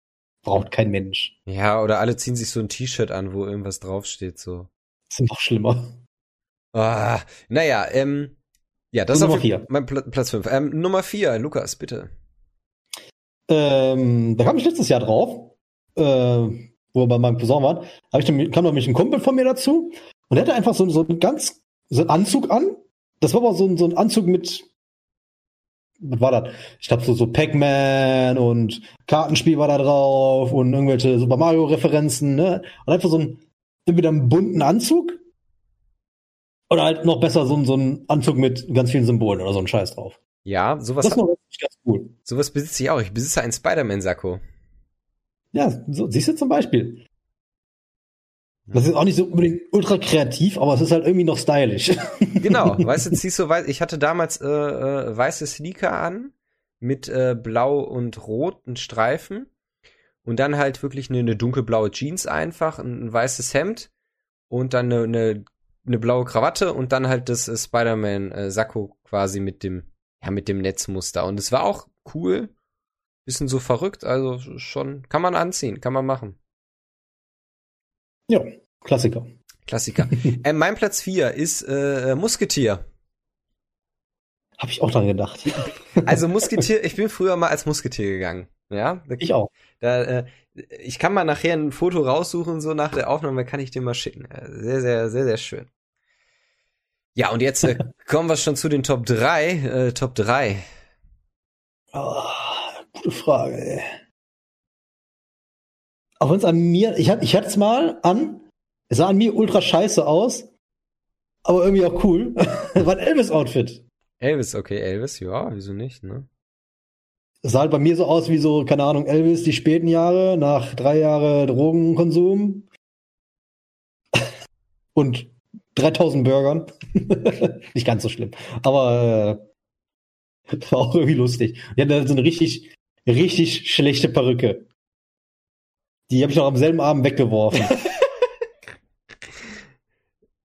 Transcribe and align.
Braucht 0.44 0.72
kein 0.72 0.90
Mensch. 0.90 1.40
Ja, 1.44 1.80
oder 1.82 2.00
alle 2.00 2.16
ziehen 2.16 2.34
sich 2.34 2.50
so 2.50 2.60
ein 2.60 2.68
T-Shirt 2.68 3.12
an, 3.12 3.32
wo 3.32 3.46
irgendwas 3.46 3.78
draufsteht, 3.78 4.38
so. 4.38 4.68
Das 5.08 5.20
ist 5.20 5.28
noch 5.28 5.40
schlimmer. 5.40 5.98
Ah, 6.72 7.20
naja, 7.48 7.86
ähm, 7.92 8.36
ja, 8.90 9.04
das 9.04 9.18
ist 9.18 9.22
Nummer 9.22 9.38
vier. 9.38 9.64
Mein 9.68 9.86
Pl 9.86 10.02
Platz 10.10 10.30
5. 10.30 10.46
Ähm, 10.50 10.80
Nummer 10.80 11.02
4, 11.02 11.38
Lukas, 11.38 11.76
bitte. 11.76 12.10
Ähm, 13.48 14.36
da 14.36 14.44
kam 14.44 14.56
ich 14.56 14.64
letztes 14.64 14.88
Jahr 14.88 15.00
drauf, 15.00 15.56
äh, 15.96 16.02
wo 16.02 17.00
wir 17.00 17.06
bei 17.06 17.18
meinem 17.18 17.38
Cousin 17.38 17.62
waren. 17.62 17.86
Hab 18.12 18.20
ich 18.20 18.26
kam 18.52 18.64
noch 18.64 18.74
ein 18.74 18.92
Kumpel 18.92 19.20
von 19.20 19.34
mir 19.34 19.44
dazu 19.44 19.92
und 20.32 20.38
er 20.38 20.44
hatte 20.44 20.54
einfach 20.54 20.74
so, 20.74 20.88
so 20.88 21.04
einen 21.06 21.20
ganz 21.20 21.60
so 21.90 22.00
einen 22.00 22.08
Anzug 22.08 22.50
an. 22.50 22.74
Das 23.20 23.34
war 23.34 23.42
aber 23.42 23.52
so, 23.52 23.76
so 23.76 23.84
ein 23.84 23.98
Anzug 23.98 24.24
mit 24.24 24.64
was 26.00 26.20
war 26.22 26.30
das? 26.30 26.54
Ich 26.80 26.88
glaube, 26.88 27.04
so, 27.04 27.12
so 27.12 27.26
Pac-Man 27.26 28.38
und 28.38 28.80
Kartenspiel 29.06 29.58
war 29.58 29.68
da 29.68 29.76
drauf 29.76 30.50
und 30.50 30.72
irgendwelche 30.72 31.18
Super 31.18 31.36
Mario-Referenzen, 31.36 32.34
ne? 32.34 32.62
Und 32.86 32.94
einfach 32.94 33.10
so 33.10 33.18
ein, 33.18 33.40
entweder 33.84 34.08
einen 34.08 34.30
bunten 34.30 34.62
Anzug 34.62 35.12
oder 36.70 36.84
halt 36.84 37.04
noch 37.04 37.20
besser 37.20 37.44
so, 37.44 37.62
so 37.64 37.76
ein 37.76 38.06
Anzug 38.08 38.38
mit 38.38 38.72
ganz 38.72 38.90
vielen 38.90 39.04
Symbolen 39.04 39.42
oder 39.42 39.52
so 39.52 39.58
ein 39.58 39.68
Scheiß 39.68 39.96
drauf. 39.96 40.18
Ja, 40.44 40.80
sowas. 40.80 41.04
Das 41.04 41.14
ist 41.14 41.60
ganz 41.60 41.78
cool. 41.84 42.08
Sowas 42.22 42.50
besitze 42.50 42.82
ich 42.82 42.88
auch. 42.88 43.02
Ich 43.02 43.12
besitze 43.12 43.42
einen 43.42 43.52
Spider-Man-Sakko. 43.52 44.40
Ja, 45.52 45.84
so, 45.88 46.10
siehst 46.10 46.28
du 46.28 46.36
zum 46.36 46.48
Beispiel. 46.48 47.04
Das 48.66 48.86
ist 48.86 48.94
auch 48.94 49.04
nicht 49.04 49.16
so 49.16 49.24
unbedingt 49.24 49.62
ultra 49.72 49.98
kreativ, 49.98 50.56
aber 50.56 50.74
es 50.74 50.80
ist 50.80 50.92
halt 50.92 51.04
irgendwie 51.04 51.24
noch 51.24 51.38
stylisch. 51.38 51.92
Genau, 52.34 52.76
weißt 52.78 53.06
du, 53.06 53.10
ziehst 53.12 53.38
du 53.38 53.48
weiß, 53.48 53.66
ich 53.68 53.80
hatte 53.80 53.98
damals 53.98 54.40
äh, 54.40 54.46
äh, 54.46 55.16
weiße 55.16 55.46
Sneaker 55.46 55.92
an 55.92 56.32
mit 56.80 57.08
äh, 57.08 57.36
blau 57.40 57.80
und 57.80 58.26
roten 58.26 58.76
Streifen 58.76 59.46
und 60.24 60.40
dann 60.40 60.56
halt 60.56 60.82
wirklich 60.82 61.10
eine, 61.10 61.20
eine 61.20 61.36
dunkelblaue 61.36 61.90
Jeans 61.90 62.26
einfach, 62.26 62.78
ein, 62.78 63.04
ein 63.06 63.12
weißes 63.12 63.54
Hemd 63.54 63.90
und 64.48 64.74
dann 64.74 64.92
eine, 64.92 65.02
eine 65.04 65.44
eine 65.86 65.98
blaue 65.98 66.24
Krawatte 66.24 66.72
und 66.72 66.92
dann 66.92 67.08
halt 67.08 67.28
das 67.28 67.48
äh, 67.48 67.56
Spider-Man-Sakko 67.56 68.96
äh, 68.96 69.08
quasi 69.08 69.40
mit 69.40 69.62
dem, 69.62 69.84
ja, 70.22 70.30
mit 70.30 70.48
dem 70.48 70.58
Netzmuster. 70.58 71.26
Und 71.26 71.38
es 71.38 71.52
war 71.52 71.64
auch 71.64 71.88
cool. 72.14 72.54
Bisschen 73.24 73.46
so 73.46 73.60
verrückt, 73.60 74.04
also 74.04 74.38
schon, 74.58 75.08
kann 75.08 75.22
man 75.22 75.36
anziehen, 75.36 75.80
kann 75.80 75.92
man 75.92 76.04
machen. 76.04 76.40
Ja, 78.32 78.42
Klassiker. 78.80 79.26
Klassiker. 79.66 80.08
äh, 80.44 80.54
mein 80.54 80.74
Platz 80.74 81.02
4 81.02 81.32
ist 81.32 81.60
äh, 81.68 82.14
Musketier. 82.14 82.86
Hab 84.56 84.70
ich 84.70 84.80
auch 84.80 84.90
dran 84.90 85.06
gedacht. 85.06 85.40
Also 86.06 86.26
Musketier, 86.26 86.82
ich 86.82 86.96
bin 86.96 87.10
früher 87.10 87.36
mal 87.36 87.48
als 87.48 87.66
Musketier 87.66 88.08
gegangen. 88.08 88.48
Ja, 88.70 89.04
ich 89.18 89.34
auch. 89.34 89.50
Da, 89.80 90.02
äh, 90.02 90.24
ich 90.54 90.98
kann 90.98 91.12
mal 91.12 91.24
nachher 91.24 91.52
ein 91.52 91.72
Foto 91.72 92.00
raussuchen, 92.00 92.62
so 92.62 92.72
nach 92.72 92.92
der 92.92 93.10
Aufnahme 93.10 93.44
kann 93.44 93.60
ich 93.60 93.70
dir 93.70 93.82
mal 93.82 93.92
schicken. 93.92 94.24
Äh, 94.24 94.50
sehr, 94.50 94.80
sehr, 94.80 95.10
sehr, 95.10 95.24
sehr 95.24 95.36
schön. 95.36 95.70
Ja, 97.12 97.30
und 97.32 97.42
jetzt 97.42 97.62
äh, 97.64 97.76
kommen 98.06 98.30
wir 98.30 98.38
schon 98.38 98.56
zu 98.56 98.70
den 98.70 98.82
Top 98.82 99.04
3. 99.04 99.50
Äh, 99.50 99.92
Top 99.92 100.14
3. 100.14 100.56
Oh, 101.92 102.22
gute 102.94 103.10
Frage, 103.10 103.58
ey. 103.58 103.82
Auch 106.22 106.30
wenn 106.30 106.38
es 106.38 106.44
an 106.44 106.56
mir, 106.56 106.96
ich, 106.98 107.08
ich 107.08 107.34
hatte 107.34 107.48
es 107.48 107.56
mal 107.56 107.98
an, 108.04 108.40
es 108.88 108.98
sah 108.98 109.08
an 109.08 109.16
mir 109.16 109.34
ultra 109.34 109.60
scheiße 109.60 110.06
aus, 110.06 110.48
aber 111.42 111.64
irgendwie 111.64 111.84
auch 111.84 112.04
cool. 112.04 112.32
War 112.74 112.96
ein 112.96 113.00
Elvis-Outfit. 113.00 113.84
Elvis, 114.20 114.54
okay, 114.54 114.78
Elvis, 114.78 115.18
ja, 115.18 115.52
wieso 115.52 115.72
nicht, 115.72 116.04
ne? 116.04 116.28
Es 117.42 117.50
sah 117.50 117.60
halt 117.62 117.72
bei 117.72 117.80
mir 117.80 117.96
so 117.96 118.04
aus 118.06 118.28
wie 118.28 118.38
so, 118.38 118.64
keine 118.64 118.84
Ahnung, 118.84 119.06
Elvis 119.06 119.42
die 119.42 119.52
späten 119.52 119.88
Jahre, 119.88 120.36
nach 120.38 120.76
drei 120.76 121.00
Jahren 121.00 121.48
Drogenkonsum 121.48 122.68
und 124.94 125.26
3000 125.74 126.22
Burgern. 126.22 126.66
nicht 127.74 127.84
ganz 127.84 128.04
so 128.04 128.08
schlimm, 128.08 128.30
aber 128.62 129.42
äh, 130.52 130.56
war 130.70 130.78
auch 130.78 130.94
irgendwie 130.94 131.14
lustig. 131.14 131.60
Die 131.76 131.82
hatten 131.82 132.06
so 132.06 132.14
eine 132.14 132.22
richtig, 132.22 132.72
richtig 133.08 133.74
schlechte 133.74 134.08
Perücke. 134.08 134.68
Die 136.10 136.22
habe 136.22 136.32
ich 136.32 136.36
noch 136.36 136.46
am 136.46 136.56
selben 136.56 136.80
Abend 136.80 137.04
weggeworfen. 137.04 137.62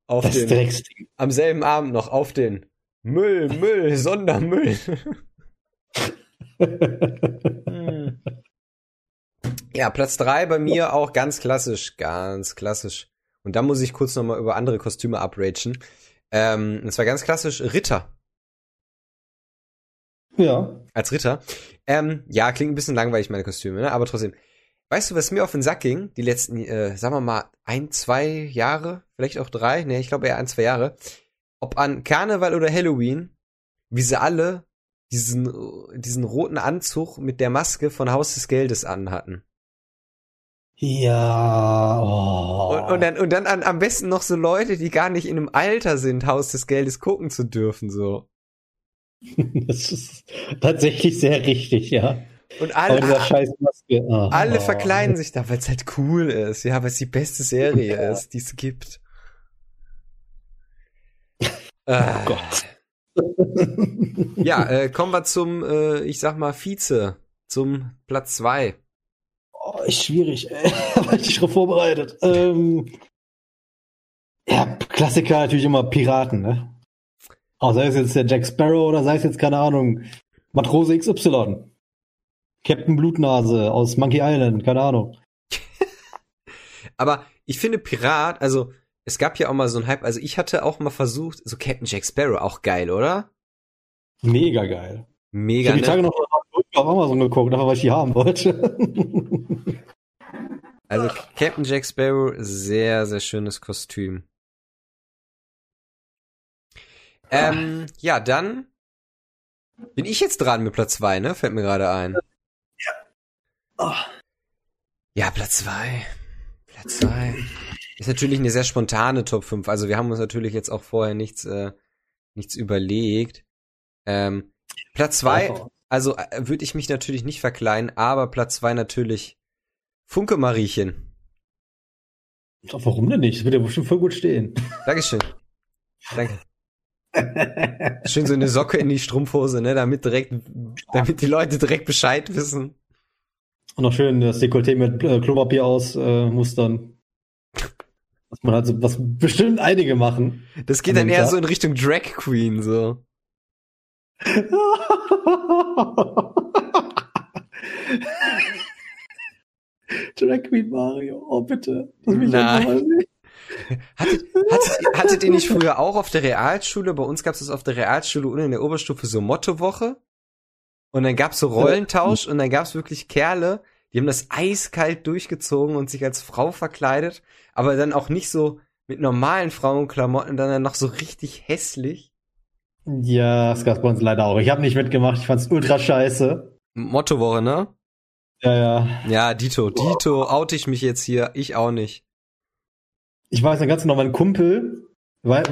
auf 0.08 0.24
das 0.24 0.36
den, 0.36 0.48
Drecksding. 0.48 1.08
Am 1.18 1.32
selben 1.32 1.64
Abend 1.64 1.94
noch 1.94 2.10
auf 2.10 2.34
den 2.34 2.68
Müll, 3.04 3.50
Müll, 3.50 3.98
Sondermüll. 3.98 4.78
hm. 6.60 8.22
Ja, 9.78 9.92
Platz 9.92 10.18
drei 10.18 10.48
bei 10.48 10.58
mir 10.58 10.94
auch 10.94 11.14
ganz 11.14 11.40
klassisch, 11.40 11.98
ganz 11.98 12.56
klassisch. 12.56 13.12
Und 13.44 13.56
da 13.56 13.62
muss 13.62 13.80
ich 13.80 13.94
kurz 13.94 14.16
nochmal 14.16 14.40
über 14.40 14.56
andere 14.56 14.80
Kostüme 14.80 15.24
upragen. 15.24 15.78
Ähm, 16.32 16.82
und 16.84 16.92
zwar 16.92 17.06
ganz 17.06 17.24
klassisch 17.24 17.62
Ritter. 17.62 18.12
Ja. 20.36 20.82
Als 20.94 21.12
Ritter. 21.12 21.44
Ähm, 21.86 22.24
ja, 22.28 22.52
klingt 22.54 22.72
ein 22.72 22.76
bisschen 22.76 22.96
langweilig, 22.96 23.30
meine 23.30 23.44
Kostüme, 23.44 23.82
ne? 23.82 23.92
aber 23.92 24.06
trotzdem. 24.06 24.34
Weißt 24.90 25.12
du, 25.12 25.16
was 25.16 25.32
mir 25.32 25.44
auf 25.44 25.52
den 25.52 25.62
Sack 25.62 25.82
ging? 25.82 26.14
Die 26.16 26.22
letzten, 26.22 26.58
äh, 26.58 26.96
sagen 26.96 27.16
wir 27.16 27.22
mal, 27.22 27.50
ein, 27.66 27.92
zwei 27.92 28.28
Jahre, 28.28 29.04
vielleicht 29.16 29.38
auch 29.38 29.50
drei, 29.50 29.84
ne, 29.84 30.00
ich 30.00 30.08
glaube 30.08 30.28
eher 30.28 30.38
ein, 30.38 30.48
zwei 30.48 30.62
Jahre. 30.64 30.96
Ob 31.60 31.78
an 31.78 32.04
Karneval 32.04 32.56
oder 32.56 32.72
Halloween, 32.72 33.36
wie 33.90 34.02
sie 34.02 34.20
alle 34.20 34.64
diesen, 35.12 35.52
diesen 35.96 36.24
roten 36.24 36.58
Anzug 36.58 37.18
mit 37.18 37.40
der 37.40 37.50
Maske 37.50 37.90
von 37.90 38.12
Haus 38.12 38.36
des 38.36 38.48
Geldes 38.48 38.86
anhatten. 38.86 39.44
Ja. 40.80 42.02
Oh. 42.02 42.78
Und, 42.78 42.92
und, 42.92 43.02
dann, 43.02 43.18
und 43.18 43.32
dann 43.32 43.48
an, 43.48 43.64
am 43.64 43.80
besten 43.80 44.10
noch 44.10 44.22
so 44.22 44.36
Leute, 44.36 44.78
die 44.78 44.92
gar 44.92 45.10
nicht 45.10 45.26
in 45.28 45.38
einem 45.38 45.50
Alter 45.52 45.98
sind, 45.98 46.26
Haus 46.26 46.52
des 46.52 46.68
Geldes 46.68 47.00
gucken 47.00 47.30
zu 47.30 47.44
dürfen, 47.44 47.90
so. 47.90 48.30
Das 49.36 49.92
ist 49.92 50.32
tatsächlich 50.62 51.20
sehr 51.20 51.46
richtig, 51.46 51.90
ja. 51.90 52.24
Und 52.60 52.76
alle, 52.76 53.02
oh, 53.02 54.30
alle 54.32 54.60
verkleiden 54.62 55.18
sich 55.18 55.32
da, 55.32 55.48
weil 55.50 55.58
es 55.58 55.68
halt 55.68 55.86
cool 55.98 56.30
ist, 56.30 56.64
ja, 56.64 56.82
weil 56.82 56.90
es 56.90 56.98
die 56.98 57.06
beste 57.06 57.44
Serie 57.44 57.96
ja. 57.96 58.12
ist, 58.12 58.34
die 58.34 58.38
es 58.38 58.56
gibt. 58.56 59.02
oh 61.42 61.48
ah. 61.88 62.24
Gott. 62.26 62.66
ja, 64.38 64.66
äh, 64.70 64.90
kommen 64.90 65.12
wir 65.12 65.24
zum, 65.24 65.64
äh, 65.64 66.02
ich 66.02 66.20
sag 66.20 66.38
mal, 66.38 66.54
Vize, 66.54 67.18
zum 67.48 67.92
Platz 68.08 68.38
zwei. 68.38 68.76
Oh, 69.54 69.82
ist 69.86 70.04
schwierig, 70.04 70.50
ey. 70.50 70.72
War 71.06 71.14
ich 71.14 71.36
schon 71.36 71.50
vorbereitet. 71.50 72.18
Ähm, 72.22 72.92
ja, 74.48 74.66
Klassiker 74.88 75.40
natürlich 75.40 75.66
immer 75.66 75.84
Piraten, 75.84 76.42
ne? 76.42 76.74
Auch 77.60 77.74
sei 77.74 77.88
es 77.88 77.96
jetzt 77.96 78.16
der 78.16 78.26
Jack 78.26 78.46
Sparrow 78.46 78.88
oder 78.88 79.04
sei 79.04 79.18
es 79.18 79.24
jetzt, 79.24 79.40
keine 79.40 79.58
Ahnung, 79.58 80.04
Matrose 80.54 80.98
XY. 80.98 81.66
Captain 82.68 82.98
Blutnase 82.98 83.72
aus 83.72 83.96
Monkey 83.96 84.20
Island, 84.22 84.66
keine 84.66 84.82
Ahnung. 84.82 85.18
Aber 86.98 87.26
ich 87.46 87.60
finde 87.60 87.80
Pirat, 87.80 88.42
also 88.42 88.74
es 89.06 89.18
gab 89.18 89.40
ja 89.40 89.48
auch 89.48 89.54
mal 89.54 89.70
so 89.70 89.80
ein 89.80 89.88
Hype, 89.88 90.04
also 90.04 90.20
ich 90.20 90.38
hatte 90.38 90.66
auch 90.66 90.80
mal 90.80 90.90
versucht, 90.90 91.40
so 91.46 91.56
Captain 91.58 91.86
Jack 91.86 92.06
Sparrow, 92.06 92.42
auch 92.42 92.62
geil, 92.62 92.92
oder? 92.92 93.32
Mega 94.22 94.66
geil. 94.66 95.08
Mega. 95.32 95.70
Ich 95.70 95.70
habe 95.70 95.80
die 95.80 95.86
Tage 95.86 96.02
noch 96.02 96.14
auf 96.76 96.88
Amazon 96.88 97.22
geguckt, 97.22 97.54
weil 97.54 97.74
ich 97.74 97.82
die 97.82 97.92
haben 97.92 98.14
wollte. 98.14 98.54
also 100.90 101.08
Captain 101.38 101.64
Jack 101.64 101.86
Sparrow, 101.86 102.34
sehr, 102.38 103.06
sehr 103.06 103.22
schönes 103.22 103.62
Kostüm. 103.62 104.24
Ähm, 107.32 107.86
ja, 108.00 108.20
dann 108.20 108.68
bin 109.96 110.04
ich 110.04 110.20
jetzt 110.20 110.40
dran 110.40 110.64
mit 110.64 110.74
Platz 110.74 110.96
2, 110.96 111.22
ne? 111.22 111.34
Fällt 111.34 111.54
mir 111.54 111.62
gerade 111.62 111.90
ein. 111.90 112.18
Ja. 113.80 113.90
Oh. 113.90 114.12
Ja, 115.16 115.32
Platz 115.32 115.58
2. 115.58 116.06
Platz 116.68 117.00
2. 117.00 117.36
Ist 117.98 118.08
natürlich 118.08 118.40
eine 118.40 118.52
sehr 118.52 118.64
spontane 118.64 119.26
Top 119.26 119.44
5. 119.44 119.68
Also 119.68 119.88
wir 119.88 119.98
haben 119.98 120.12
uns 120.12 120.20
natürlich 120.20 120.54
jetzt 120.54 120.70
auch 120.70 120.84
vorher 120.84 121.16
nichts, 121.16 121.46
äh, 121.46 121.72
nichts 122.36 122.56
überlegt. 122.56 123.44
Ähm, 124.06 124.54
Platz 124.94 125.20
2, 125.20 125.66
also 125.90 126.16
äh, 126.16 126.48
würde 126.48 126.64
ich 126.64 126.76
mich 126.76 126.88
natürlich 126.88 127.24
nicht 127.24 127.40
verkleiden, 127.40 127.92
aber 127.98 128.30
Platz 128.30 128.58
2 128.58 128.76
natürlich 128.76 129.38
Funke 130.06 130.38
Mariechen. 130.38 131.16
Warum 132.72 133.10
denn 133.10 133.22
nicht? 133.22 133.40
Das 133.40 133.46
wird 133.46 133.56
ja 133.56 133.60
bestimmt 133.60 133.88
voll 133.88 134.00
gut 134.00 134.14
stehen. 134.14 134.54
Dankeschön. 134.86 135.20
Danke. 136.16 136.40
Schön 138.06 138.28
so 138.28 138.34
eine 138.34 138.48
Socke 138.48 138.78
in 138.78 138.90
die 138.90 139.00
Strumpfhose, 139.00 139.62
ne, 139.62 139.74
damit 139.74 140.06
direkt, 140.06 140.34
damit 140.94 141.22
die 141.22 141.26
Leute 141.26 141.58
direkt 141.58 141.86
Bescheid 141.86 142.36
wissen. 142.36 142.77
Und 143.78 143.84
noch 143.84 143.94
schön 143.94 144.20
das 144.22 144.42
Dekolleté 144.42 144.76
mit 144.76 145.04
äh, 145.04 145.20
Klopapier 145.20 145.64
ausmustern. 145.64 146.98
Äh, 147.56 147.60
was 148.30 148.42
man 148.42 148.56
halt 148.56 148.66
so, 148.66 148.82
was 148.82 148.98
bestimmt 149.00 149.60
einige 149.60 149.96
machen. 149.96 150.48
Das 150.66 150.82
geht 150.82 150.98
dann 150.98 151.08
eher 151.10 151.22
Tag. 151.22 151.30
so 151.30 151.38
in 151.38 151.44
Richtung 151.44 151.76
Drag 151.76 152.02
Queen, 152.02 152.64
so. 152.64 153.06
Drag 160.16 160.44
Queen 160.50 160.70
Mario, 160.70 161.24
oh 161.30 161.42
bitte. 161.42 161.94
Nein. 162.06 163.06
Hattet, 163.96 164.24
hattet, 164.52 164.88
hattet 164.96 165.24
ihr 165.24 165.30
nicht 165.30 165.48
früher 165.50 165.78
auch 165.78 165.96
auf 165.96 166.10
der 166.10 166.24
Realschule, 166.24 166.96
bei 166.96 167.04
uns 167.04 167.22
gab 167.22 167.36
es 167.36 167.48
auf 167.52 167.62
der 167.64 167.76
Realschule 167.76 168.28
und 168.28 168.40
in 168.40 168.50
der 168.52 168.64
Oberstufe 168.64 169.06
so 169.06 169.22
Mottowoche? 169.22 169.98
Und 170.92 171.04
dann 171.04 171.16
gab's 171.16 171.40
so 171.40 171.48
Rollentausch 171.48 172.28
und 172.28 172.38
dann 172.38 172.50
gab's 172.50 172.76
wirklich 172.76 173.08
Kerle, 173.08 173.62
die 173.94 174.00
haben 174.00 174.08
das 174.08 174.28
eiskalt 174.30 175.06
durchgezogen 175.08 175.76
und 175.76 175.90
sich 175.90 176.04
als 176.04 176.22
Frau 176.22 176.52
verkleidet, 176.52 177.22
aber 177.54 177.76
dann 177.76 177.94
auch 177.94 178.10
nicht 178.10 178.30
so 178.30 178.60
mit 178.88 179.00
normalen 179.00 179.52
Frauenklamotten, 179.52 180.38
dann 180.38 180.62
noch 180.62 180.76
so 180.76 180.88
richtig 180.88 181.48
hässlich. 181.48 182.14
Ja, 182.86 183.52
das 183.52 183.66
gab's 183.66 183.82
bei 183.82 183.90
uns 183.90 184.02
leider 184.02 184.26
auch. 184.26 184.40
Ich 184.40 184.50
habe 184.50 184.62
nicht 184.62 184.76
mitgemacht, 184.76 185.18
ich 185.18 185.28
fand's 185.28 185.48
ultra 185.48 185.78
scheiße. 185.78 186.58
Mottowoche, 186.74 187.42
ne? 187.42 187.68
Ja, 188.42 188.56
ja. 188.56 188.88
Ja, 189.08 189.34
Dito, 189.34 189.70
Dito, 189.70 190.30
oute 190.30 190.56
ich 190.56 190.68
mich 190.68 190.82
jetzt 190.82 191.04
hier, 191.04 191.32
ich 191.34 191.56
auch 191.56 191.72
nicht 191.72 192.08
ich 193.30 193.44
weiß 193.44 193.60
noch 193.60 193.68
ganz 193.68 193.82
genau, 193.82 193.96
mein 193.96 194.12
Kumpel, 194.12 194.88
weil, 195.24 195.44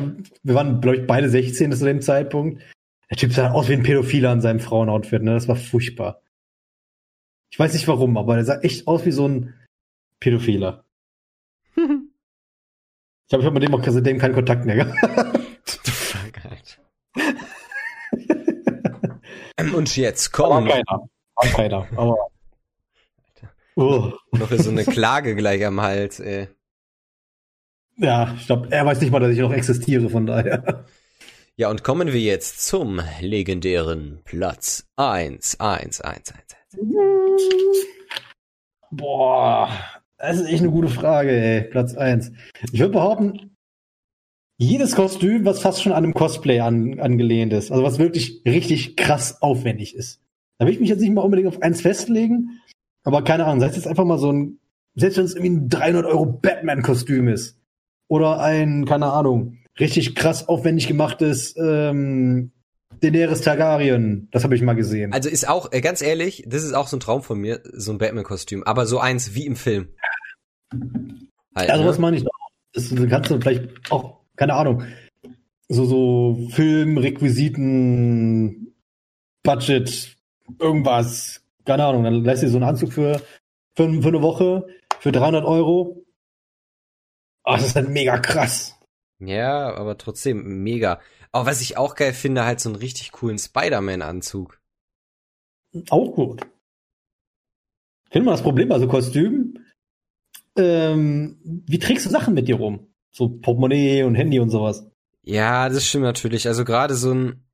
wir 0.44 0.56
waren, 0.56 0.82
glaube 0.82 0.98
ich, 0.98 1.08
beide 1.08 1.30
16 1.30 1.72
zu 1.74 1.86
dem 1.86 2.02
Zeitpunkt. 2.02 2.62
Der 3.10 3.18
Typ 3.18 3.34
sah 3.34 3.52
aus 3.52 3.70
wie 3.70 3.74
ein 3.74 3.84
Pädophiler 3.84 4.32
an 4.32 4.42
seinem 4.42 4.60
Frauenoutfit, 4.60 5.24
ne? 5.24 5.34
Das 5.34 5.48
war 5.48 5.56
furchtbar. 5.56 6.22
Ich 7.52 7.60
weiß 7.60 7.74
nicht 7.74 7.88
warum, 7.88 8.18
aber 8.18 8.36
der 8.36 8.46
sah 8.46 8.60
echt 8.60 8.88
aus 8.88 9.06
wie 9.06 9.12
so 9.12 9.28
ein 9.28 9.54
Pädophiler. 10.20 10.86
ich 11.76 11.84
glaube, 13.30 13.42
ich 13.42 13.46
habe 13.46 13.52
mit 13.52 13.64
dem 13.64 13.76
auch 13.76 13.84
seitdem 13.84 14.18
keinen 14.18 14.34
Kontakt 14.34 14.66
mehr 14.66 14.76
gehabt. 14.76 15.40
Und 19.74 19.96
jetzt 19.96 20.32
kommen. 20.32 20.52
Aber 20.52 20.68
keiner. 20.68 21.10
Aber 21.36 21.50
keiner. 21.50 21.88
Aber. 21.96 22.18
Uh. 23.78 24.12
Noch 24.32 24.52
so 24.52 24.70
eine 24.70 24.86
Klage 24.86 25.36
gleich 25.36 25.66
am 25.66 25.82
Hals, 25.82 26.20
ey. 26.20 26.50
Ja, 27.98 28.34
ich 28.38 28.46
glaube, 28.46 28.70
er 28.72 28.86
weiß 28.86 29.02
nicht 29.02 29.12
mal, 29.12 29.20
dass 29.20 29.32
ich 29.32 29.40
noch 29.40 29.54
existiere, 29.54 30.10
von 30.10 30.26
daher. 30.26 30.86
Ja, 31.58 31.70
und 31.70 31.86
kommen 31.86 32.12
wir 32.12 32.20
jetzt 32.20 32.66
zum 32.66 33.00
legendären 33.22 34.20
Platz 34.26 34.90
1, 34.98 35.62
1, 35.62 36.02
1, 36.02 36.32
1, 36.34 36.34
1. 36.34 37.88
Boah, 38.92 39.70
das 40.18 40.42
ist 40.42 40.48
echt 40.48 40.64
eine 40.64 40.72
gute 40.72 40.90
Frage, 40.90 41.32
ey. 41.32 41.62
Platz 41.62 41.96
1. 41.96 42.34
Ich 42.74 42.80
würde 42.82 42.92
behaupten, 42.92 43.56
jedes 44.58 44.98
Kostüm, 44.98 45.46
was 45.46 45.62
fast 45.62 45.82
schon 45.82 45.94
an 45.94 46.04
einem 46.04 46.14
Cosplay 46.14 46.60
an, 46.60 47.00
angelehnt 47.00 47.54
ist, 47.54 47.72
also 47.72 47.84
was 47.84 48.00
wirklich 48.00 48.42
richtig 48.46 48.98
krass 48.98 49.42
aufwendig 49.42 49.96
ist. 49.96 50.22
Da 50.58 50.66
will 50.66 50.74
ich 50.74 50.82
mich 50.82 50.90
jetzt 50.90 51.00
nicht 51.00 51.14
mal 51.14 51.22
unbedingt 51.22 51.48
auf 51.48 51.62
eins 51.62 51.80
festlegen, 51.80 52.60
Aber 53.06 53.24
keine 53.24 53.46
Ahnung, 53.46 53.62
sei 53.62 53.68
es 53.68 53.78
jetzt 53.78 53.88
einfach 53.88 54.04
mal 54.04 54.18
so 54.18 54.32
ein, 54.32 54.60
selbst 54.96 55.18
wenn 55.18 55.26
es 55.26 55.36
irgendwie 55.36 55.56
ein 55.56 55.70
300 55.70 56.06
Euro 56.06 56.26
Batman-Kostüm 56.26 57.30
ist. 57.30 57.62
Oder 58.10 58.42
ein, 58.42 58.86
keine 58.86 59.14
Ahnung, 59.14 59.60
richtig 59.80 60.16
krass 60.16 60.48
aufwendig 60.48 60.88
gemachtes 60.88 61.56
ähm, 61.58 62.52
Daenerys 63.02 63.42
Targaryen. 63.42 64.30
Das 64.32 64.44
habe 64.44 64.56
ich 64.56 64.62
mal 64.62 64.74
gesehen. 64.74 65.14
Also 65.14 65.30
ist 65.30 65.48
auch, 65.48 65.72
äh, 65.72 65.82
ganz 65.82 66.02
ehrlich, 66.02 66.44
das 66.48 66.64
ist 66.64 66.74
auch 66.74 66.88
so 66.88 66.98
ein 66.98 67.02
Traum 67.02 67.24
von 67.24 67.40
mir, 67.40 67.62
so 67.74 67.92
ein 67.92 67.98
Batman-Kostüm. 67.98 68.64
Aber 68.64 68.86
so 68.86 69.00
eins 69.00 69.36
wie 69.36 69.46
im 69.46 69.56
Film. 69.56 69.88
Halt, 71.56 71.70
also 71.70 71.84
ne? 71.84 71.90
was 71.90 72.00
meine 72.00 72.18
ich 72.18 72.26
auch? 72.26 72.32
Das 72.74 72.94
kannst 73.10 73.32
du 73.32 73.40
vielleicht 73.40 73.70
auch, 73.90 74.20
keine 74.36 74.56
Ahnung, 74.56 74.84
so, 75.70 75.86
so 75.86 76.50
Filmrequisiten, 76.52 78.74
Budget, 79.44 80.18
irgendwas, 80.60 81.42
keine 81.66 81.86
Ahnung, 81.86 82.04
dann 82.04 82.24
lässt 82.24 82.44
du 82.44 82.50
so 82.50 82.58
einen 82.58 82.66
Anzug 82.66 82.92
für, 82.92 83.22
für, 83.76 84.02
für 84.02 84.08
eine 84.08 84.22
Woche, 84.22 84.68
für 85.00 85.12
300 85.12 85.46
Euro. 85.46 86.04
Ah, 87.44 87.58
das 87.58 87.68
ist 87.68 87.76
halt 87.76 87.90
mega 87.90 88.18
krass. 88.18 88.75
Ja, 89.20 89.74
aber 89.76 89.98
trotzdem 89.98 90.64
mega. 90.64 91.00
Aber 91.32 91.46
was 91.46 91.62
ich 91.62 91.78
auch 91.78 91.96
geil 91.96 92.14
finde, 92.14 92.46
halt 92.46 92.60
so 92.60 92.70
einen 92.70 92.76
richtig 92.78 93.12
coolen 93.12 93.38
Spider-Man-Anzug. 93.38 94.60
Auch 95.90 96.12
gut. 96.14 96.42
Kennt 98.10 98.26
man 98.26 98.34
das 98.34 98.44
Problem, 98.44 98.72
also 98.72 98.88
Kostüm? 98.88 99.58
Ähm, 100.58 101.38
wie 101.44 101.80
trägst 101.80 102.06
du 102.06 102.10
Sachen 102.10 102.34
mit 102.34 102.48
dir 102.48 102.56
rum? 102.56 102.88
So 103.12 103.30
Portemonnaie 103.30 104.04
und 104.04 104.16
Handy 104.16 104.40
und 104.40 104.50
sowas. 104.50 104.90
Ja, 105.24 105.70
das 105.70 105.86
stimmt 105.86 106.04
natürlich. 106.04 106.48
Also 106.48 106.64
gerade 106.64 106.96
so 106.96 107.14
ein, 107.14 107.46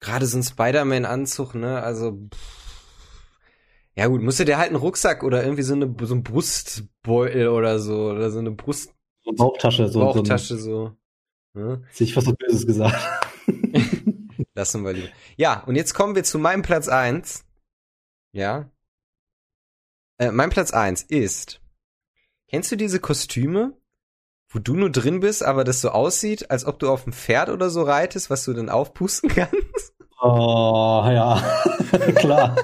gerade 0.00 0.26
so 0.26 0.38
ein 0.38 0.42
Spider-Man-Anzug, 0.42 1.54
ne? 1.54 1.80
Also, 1.80 2.12
pff. 2.34 3.28
ja 3.94 4.06
gut, 4.08 4.20
musste 4.22 4.44
der 4.44 4.58
halt 4.58 4.68
einen 4.68 4.76
Rucksack 4.76 5.22
oder 5.22 5.42
irgendwie 5.42 5.62
so 5.62 5.74
eine, 5.74 5.94
so 6.02 6.14
ein 6.14 6.22
Brustbeutel 6.22 7.48
oder 7.48 7.78
so, 7.78 8.10
oder 8.10 8.30
so 8.30 8.40
eine 8.40 8.50
Brust, 8.50 8.94
so 9.28 9.44
Bauchtasche, 9.44 9.88
so. 9.88 10.00
Bauchtasche, 10.00 10.56
so. 10.56 10.92
Ne? 11.54 11.82
Sich 11.92 12.16
was 12.16 12.24
so 12.24 12.34
Böses 12.34 12.66
gesagt. 12.66 12.96
Lassen 14.54 14.84
wir 14.84 14.92
lieber. 14.92 15.08
Ja, 15.36 15.62
und 15.66 15.76
jetzt 15.76 15.94
kommen 15.94 16.14
wir 16.14 16.24
zu 16.24 16.38
meinem 16.38 16.62
Platz 16.62 16.88
eins. 16.88 17.44
Ja. 18.32 18.70
Äh, 20.18 20.30
mein 20.32 20.50
Platz 20.50 20.72
eins 20.72 21.02
ist, 21.02 21.60
kennst 22.48 22.70
du 22.72 22.76
diese 22.76 23.00
Kostüme, 23.00 23.76
wo 24.50 24.58
du 24.58 24.74
nur 24.74 24.90
drin 24.90 25.20
bist, 25.20 25.42
aber 25.42 25.64
das 25.64 25.80
so 25.80 25.90
aussieht, 25.90 26.50
als 26.50 26.64
ob 26.64 26.78
du 26.78 26.90
auf 26.90 27.04
dem 27.04 27.12
Pferd 27.12 27.50
oder 27.50 27.70
so 27.70 27.82
reitest, 27.82 28.30
was 28.30 28.44
du 28.44 28.52
dann 28.52 28.68
aufpusten 28.68 29.28
kannst? 29.34 29.94
Oh, 30.20 31.04
ja, 31.06 31.40
klar. 32.16 32.56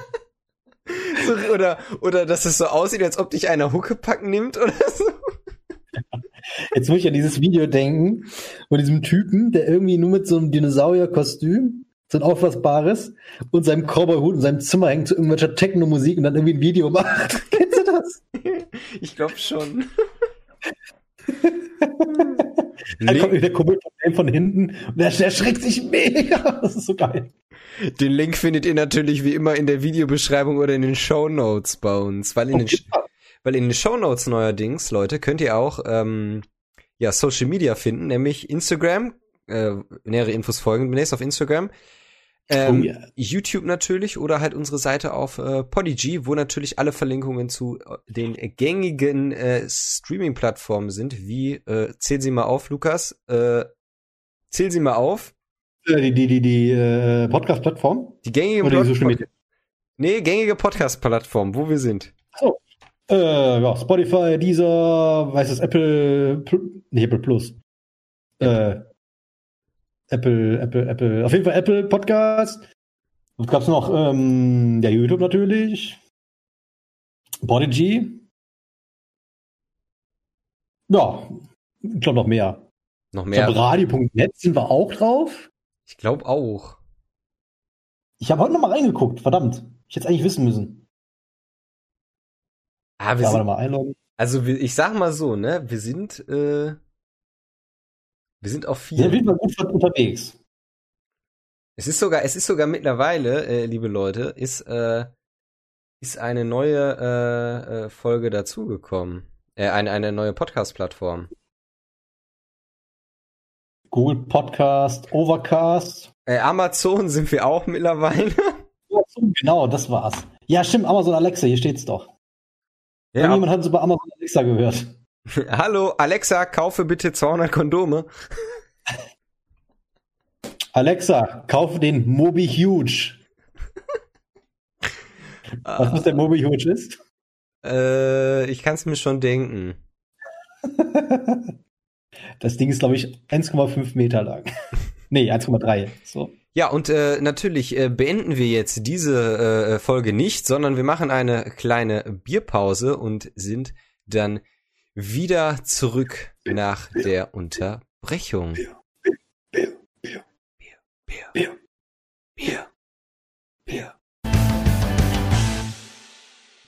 so, 1.27 1.35
oder, 1.53 1.79
oder 2.00 2.27
dass 2.27 2.44
es 2.44 2.59
so 2.59 2.66
aussieht, 2.66 3.03
als 3.03 3.18
ob 3.18 3.31
dich 3.31 3.48
einer 3.48 3.72
Huckepack 3.72 4.22
nimmt 4.22 4.57
oder 4.57 4.72
so. 4.90 5.05
Jetzt 6.75 6.88
muss 6.88 6.99
ich 6.99 7.07
an 7.07 7.14
dieses 7.14 7.40
Video 7.40 7.67
denken, 7.67 8.25
von 8.69 8.79
diesem 8.79 9.03
Typen, 9.03 9.53
der 9.53 9.69
irgendwie 9.69 9.99
nur 9.99 10.11
mit 10.11 10.27
so 10.27 10.37
einem 10.37 10.51
Dinosaurier-Kostüm, 10.51 11.85
so 12.09 12.19
ein 12.19 12.23
auffassbares, 12.23 13.14
und 13.51 13.64
seinem 13.64 13.87
Cowboy-Hut 13.87 14.37
in 14.37 14.40
seinem 14.40 14.61
Zimmer 14.61 14.88
hängt 14.88 15.09
zu 15.09 15.14
irgendwelcher 15.14 15.55
Techno-Musik 15.55 16.19
und 16.19 16.25
dann 16.25 16.35
irgendwie 16.35 16.55
ein 16.55 16.61
Video 16.61 16.90
macht. 16.90 17.43
Kennst 17.51 17.79
du 17.79 17.85
das? 17.85 18.23
Ich 19.01 19.17
glaube 19.17 19.37
schon. 19.37 19.87
da 23.01 23.14
kommt 23.19 23.43
der 23.43 23.53
Kumpel 23.53 23.79
von 24.14 24.29
hinten 24.29 24.77
und 24.88 25.01
der, 25.01 25.11
der 25.11 25.31
schreckt 25.31 25.62
sich 25.62 25.83
mega. 25.85 26.59
Das 26.62 26.77
ist 26.77 26.87
so 26.87 26.95
geil. 26.95 27.33
Den 28.01 28.12
Link 28.12 28.37
findet 28.37 28.67
ihr 28.67 28.75
natürlich 28.75 29.25
wie 29.25 29.35
immer 29.35 29.57
in 29.57 29.67
der 29.67 29.83
Videobeschreibung 29.83 30.59
oder 30.59 30.75
in 30.75 30.83
den 30.83 30.95
Show 30.95 31.29
Notes 31.29 31.77
bei 31.77 31.97
uns, 31.97 32.37
weil 32.37 32.51
in 32.51 32.59
den, 32.59 32.69
weil 33.44 33.54
in 33.54 33.64
den 33.64 33.74
Show 33.74 33.96
Notes 33.96 34.26
neuerdings, 34.26 34.90
Leute, 34.90 35.20
könnt 35.20 35.40
ihr 35.40 35.57
auch 35.57 35.80
ähm, 35.87 36.42
ja 36.98 37.12
Social 37.12 37.46
Media 37.46 37.76
finden, 37.76 38.09
nämlich 38.09 38.50
Instagram. 38.50 39.14
Äh, 39.46 39.74
nähere 40.04 40.33
Infos 40.33 40.59
folgen 40.59 40.87
demnächst 40.87 41.14
auf 41.14 41.20
Instagram. 41.20 41.70
Ähm, 42.48 42.80
oh 42.80 42.85
yeah. 42.85 43.07
YouTube 43.14 43.64
natürlich 43.64 44.18
oder 44.18 44.40
halt 44.40 44.52
unsere 44.52 44.78
Seite 44.78 45.14
auf 45.14 45.38
äh, 45.38 45.62
Podigy, 45.62 46.26
wo 46.26 46.35
natürlich 46.35 46.78
alle 46.78 46.92
Verlinkungen 46.92 47.48
zu 47.48 47.78
äh, 47.78 47.96
den 48.07 48.35
gängigen 48.57 49.33
äh, 49.33 49.66
Streaming-Plattformen 49.68 50.90
sind, 50.90 51.18
wie 51.26 51.54
äh, 51.54 51.94
zähl 51.98 52.20
sie 52.20 52.30
mal 52.30 52.42
auf, 52.42 52.68
Lukas. 52.68 53.18
Äh, 53.28 53.64
zähl 54.50 54.70
sie 54.70 54.80
mal 54.80 54.94
auf. 54.94 55.35
Äh, 55.87 56.00
die 56.00 56.12
die 56.12 56.26
die 56.26 56.40
die 56.40 56.70
äh, 56.70 57.28
Podcast-Plattform. 57.28 58.14
Die 58.24 58.33
gängige 58.33 58.85
Social 58.85 59.28
Nee, 59.96 60.20
gängige 60.20 60.54
Podcast-Plattform, 60.54 61.54
wo 61.54 61.68
wir 61.68 61.78
sind. 61.78 62.12
Oh. 62.40 62.57
Äh, 63.11 63.61
ja, 63.62 63.77
Spotify, 63.77 64.38
Deezer, 64.38 65.33
weiß 65.33 65.51
es, 65.51 65.61
Apple, 65.61 66.43
nicht 66.90 67.05
Apple 67.05 67.19
Plus. 67.19 67.55
Äh, 68.38 68.81
Apple, 70.09 70.61
Apple, 70.61 70.88
Apple, 70.88 71.25
auf 71.25 71.33
jeden 71.33 71.45
Fall 71.45 71.55
Apple 71.55 71.85
Podcast. 71.85 72.67
Was 73.37 73.47
gab's 73.49 73.69
noch? 73.69 73.90
Ähm, 73.93 74.81
ja, 74.83 74.90
YouTube 74.90 75.21
natürlich. 75.21 75.99
Podigy. 77.47 78.21
Ja, 80.88 81.29
ich 81.81 82.01
glaube 82.01 82.17
noch 82.17 82.27
mehr. 82.27 82.71
Noch 83.12 83.25
mehr. 83.25 83.49
Radio.net 83.49 84.37
sind 84.37 84.55
wir 84.55 84.71
auch 84.71 84.93
drauf. 84.93 85.51
Ich 85.87 85.97
glaube 85.97 86.27
auch. 86.27 86.79
Ich 88.19 88.31
habe 88.31 88.43
heute 88.43 88.55
noch 88.55 88.61
mal 88.61 88.73
reingeguckt, 88.73 89.21
verdammt. 89.21 89.64
Ich 89.88 89.97
hätte 89.97 90.09
eigentlich 90.09 90.25
wissen 90.25 90.45
müssen. 90.45 90.84
Ah, 92.98 93.18
wir 93.18 93.28
sind, 93.28 93.44
mal 93.44 93.57
einloggen. 93.57 93.94
Also 94.16 94.42
ich 94.44 94.74
sag 94.74 94.94
mal 94.94 95.12
so, 95.12 95.37
ne, 95.37 95.68
wir 95.68 95.80
sind, 95.80 96.20
äh, 96.28 96.76
wir 98.40 98.50
sind 98.50 98.66
auf 98.66 98.78
vier. 98.78 99.11
Wir 99.11 99.11
sind 99.11 99.26
mal 99.26 99.37
gut 99.37 99.59
unterwegs. 99.64 100.38
Es 101.76 101.88
ist 101.88 101.98
sogar, 101.98 102.22
es 102.22 102.37
ist 102.37 102.46
sogar 102.46 102.68
mittlerweile, 102.68 103.46
äh, 103.46 103.66
liebe 103.66 103.88
Leute, 103.88 104.35
ist, 104.37 104.61
äh, 104.62 105.07
ist 106.00 106.18
eine 106.18 106.44
neue 106.44 106.96
äh, 107.00 107.85
äh, 107.87 107.88
Folge 107.90 108.30
dazugekommen. 108.30 109.24
Äh, 109.57 109.70
eine, 109.70 109.90
eine 109.90 110.12
neue 110.12 110.33
Podcast-Plattform. 110.33 111.28
Google 113.90 114.24
Podcast, 114.26 115.12
Overcast. 115.12 116.12
Äh, 116.26 116.38
Amazon 116.38 117.09
sind 117.09 117.30
wir 117.33 117.46
auch 117.46 117.66
mittlerweile. 117.66 118.33
Genau, 119.16 119.66
das 119.66 119.90
war's. 119.90 120.26
Ja, 120.46 120.62
stimmt, 120.62 120.85
Amazon 120.85 121.14
Alexa, 121.14 121.46
hier 121.46 121.57
steht's 121.57 121.85
doch. 121.85 122.13
Ja. 123.14 123.22
Irgendjemand 123.22 123.53
hat 123.53 123.61
es 123.61 123.70
bei 123.70 123.79
Amazon 123.79 124.11
Alexa 124.18 124.42
gehört. 124.42 124.87
Hallo, 125.50 125.90
Alexa, 125.90 126.44
kaufe 126.46 126.85
bitte 126.85 127.12
200 127.12 127.50
Kondome. 127.50 128.07
Alexa, 130.72 131.44
kaufe 131.46 131.79
den 131.79 132.09
Mobi 132.09 132.48
Huge. 132.48 133.14
Was 135.62 135.92
was 135.92 136.03
der 136.03 136.16
Mobi 136.16 136.42
Huge 136.42 136.72
ist? 136.72 136.98
Äh, 137.64 138.50
ich 138.50 138.64
kann 138.64 138.74
es 138.74 138.85
mir 138.85 138.96
schon 138.96 139.20
denken. 139.20 139.77
das 142.40 142.57
Ding 142.57 142.68
ist, 142.70 142.81
glaube 142.81 142.96
ich, 142.96 143.16
1,5 143.29 143.96
Meter 143.96 144.24
lang. 144.24 144.44
nee, 145.11 145.31
1,3. 145.31 145.88
So. 146.03 146.33
Ja, 146.57 146.69
und 146.69 146.88
äh, 146.88 147.21
natürlich 147.21 147.77
äh, 147.77 147.88
beenden 147.88 148.37
wir 148.37 148.47
jetzt 148.47 148.87
diese 148.87 149.75
äh, 149.75 149.79
Folge 149.81 150.12
nicht, 150.12 150.47
sondern 150.47 150.77
wir 150.77 150.85
machen 150.85 151.11
eine 151.11 151.51
kleine 151.57 152.05
Bierpause 152.05 152.97
und 152.97 153.33
sind 153.35 153.75
dann 154.07 154.38
wieder 154.95 155.64
zurück 155.64 156.33
nach 156.45 156.93
der 156.93 157.35
Unterbrechung. 157.35 158.53
Bier, 158.53 158.77
Bier, 159.51 159.79
Bier, 160.01 160.25
Bier, 160.57 160.77
Bier, 161.07 161.27
Bier, 161.33 161.59
Bier, 162.37 162.67
Bier. 163.67 163.95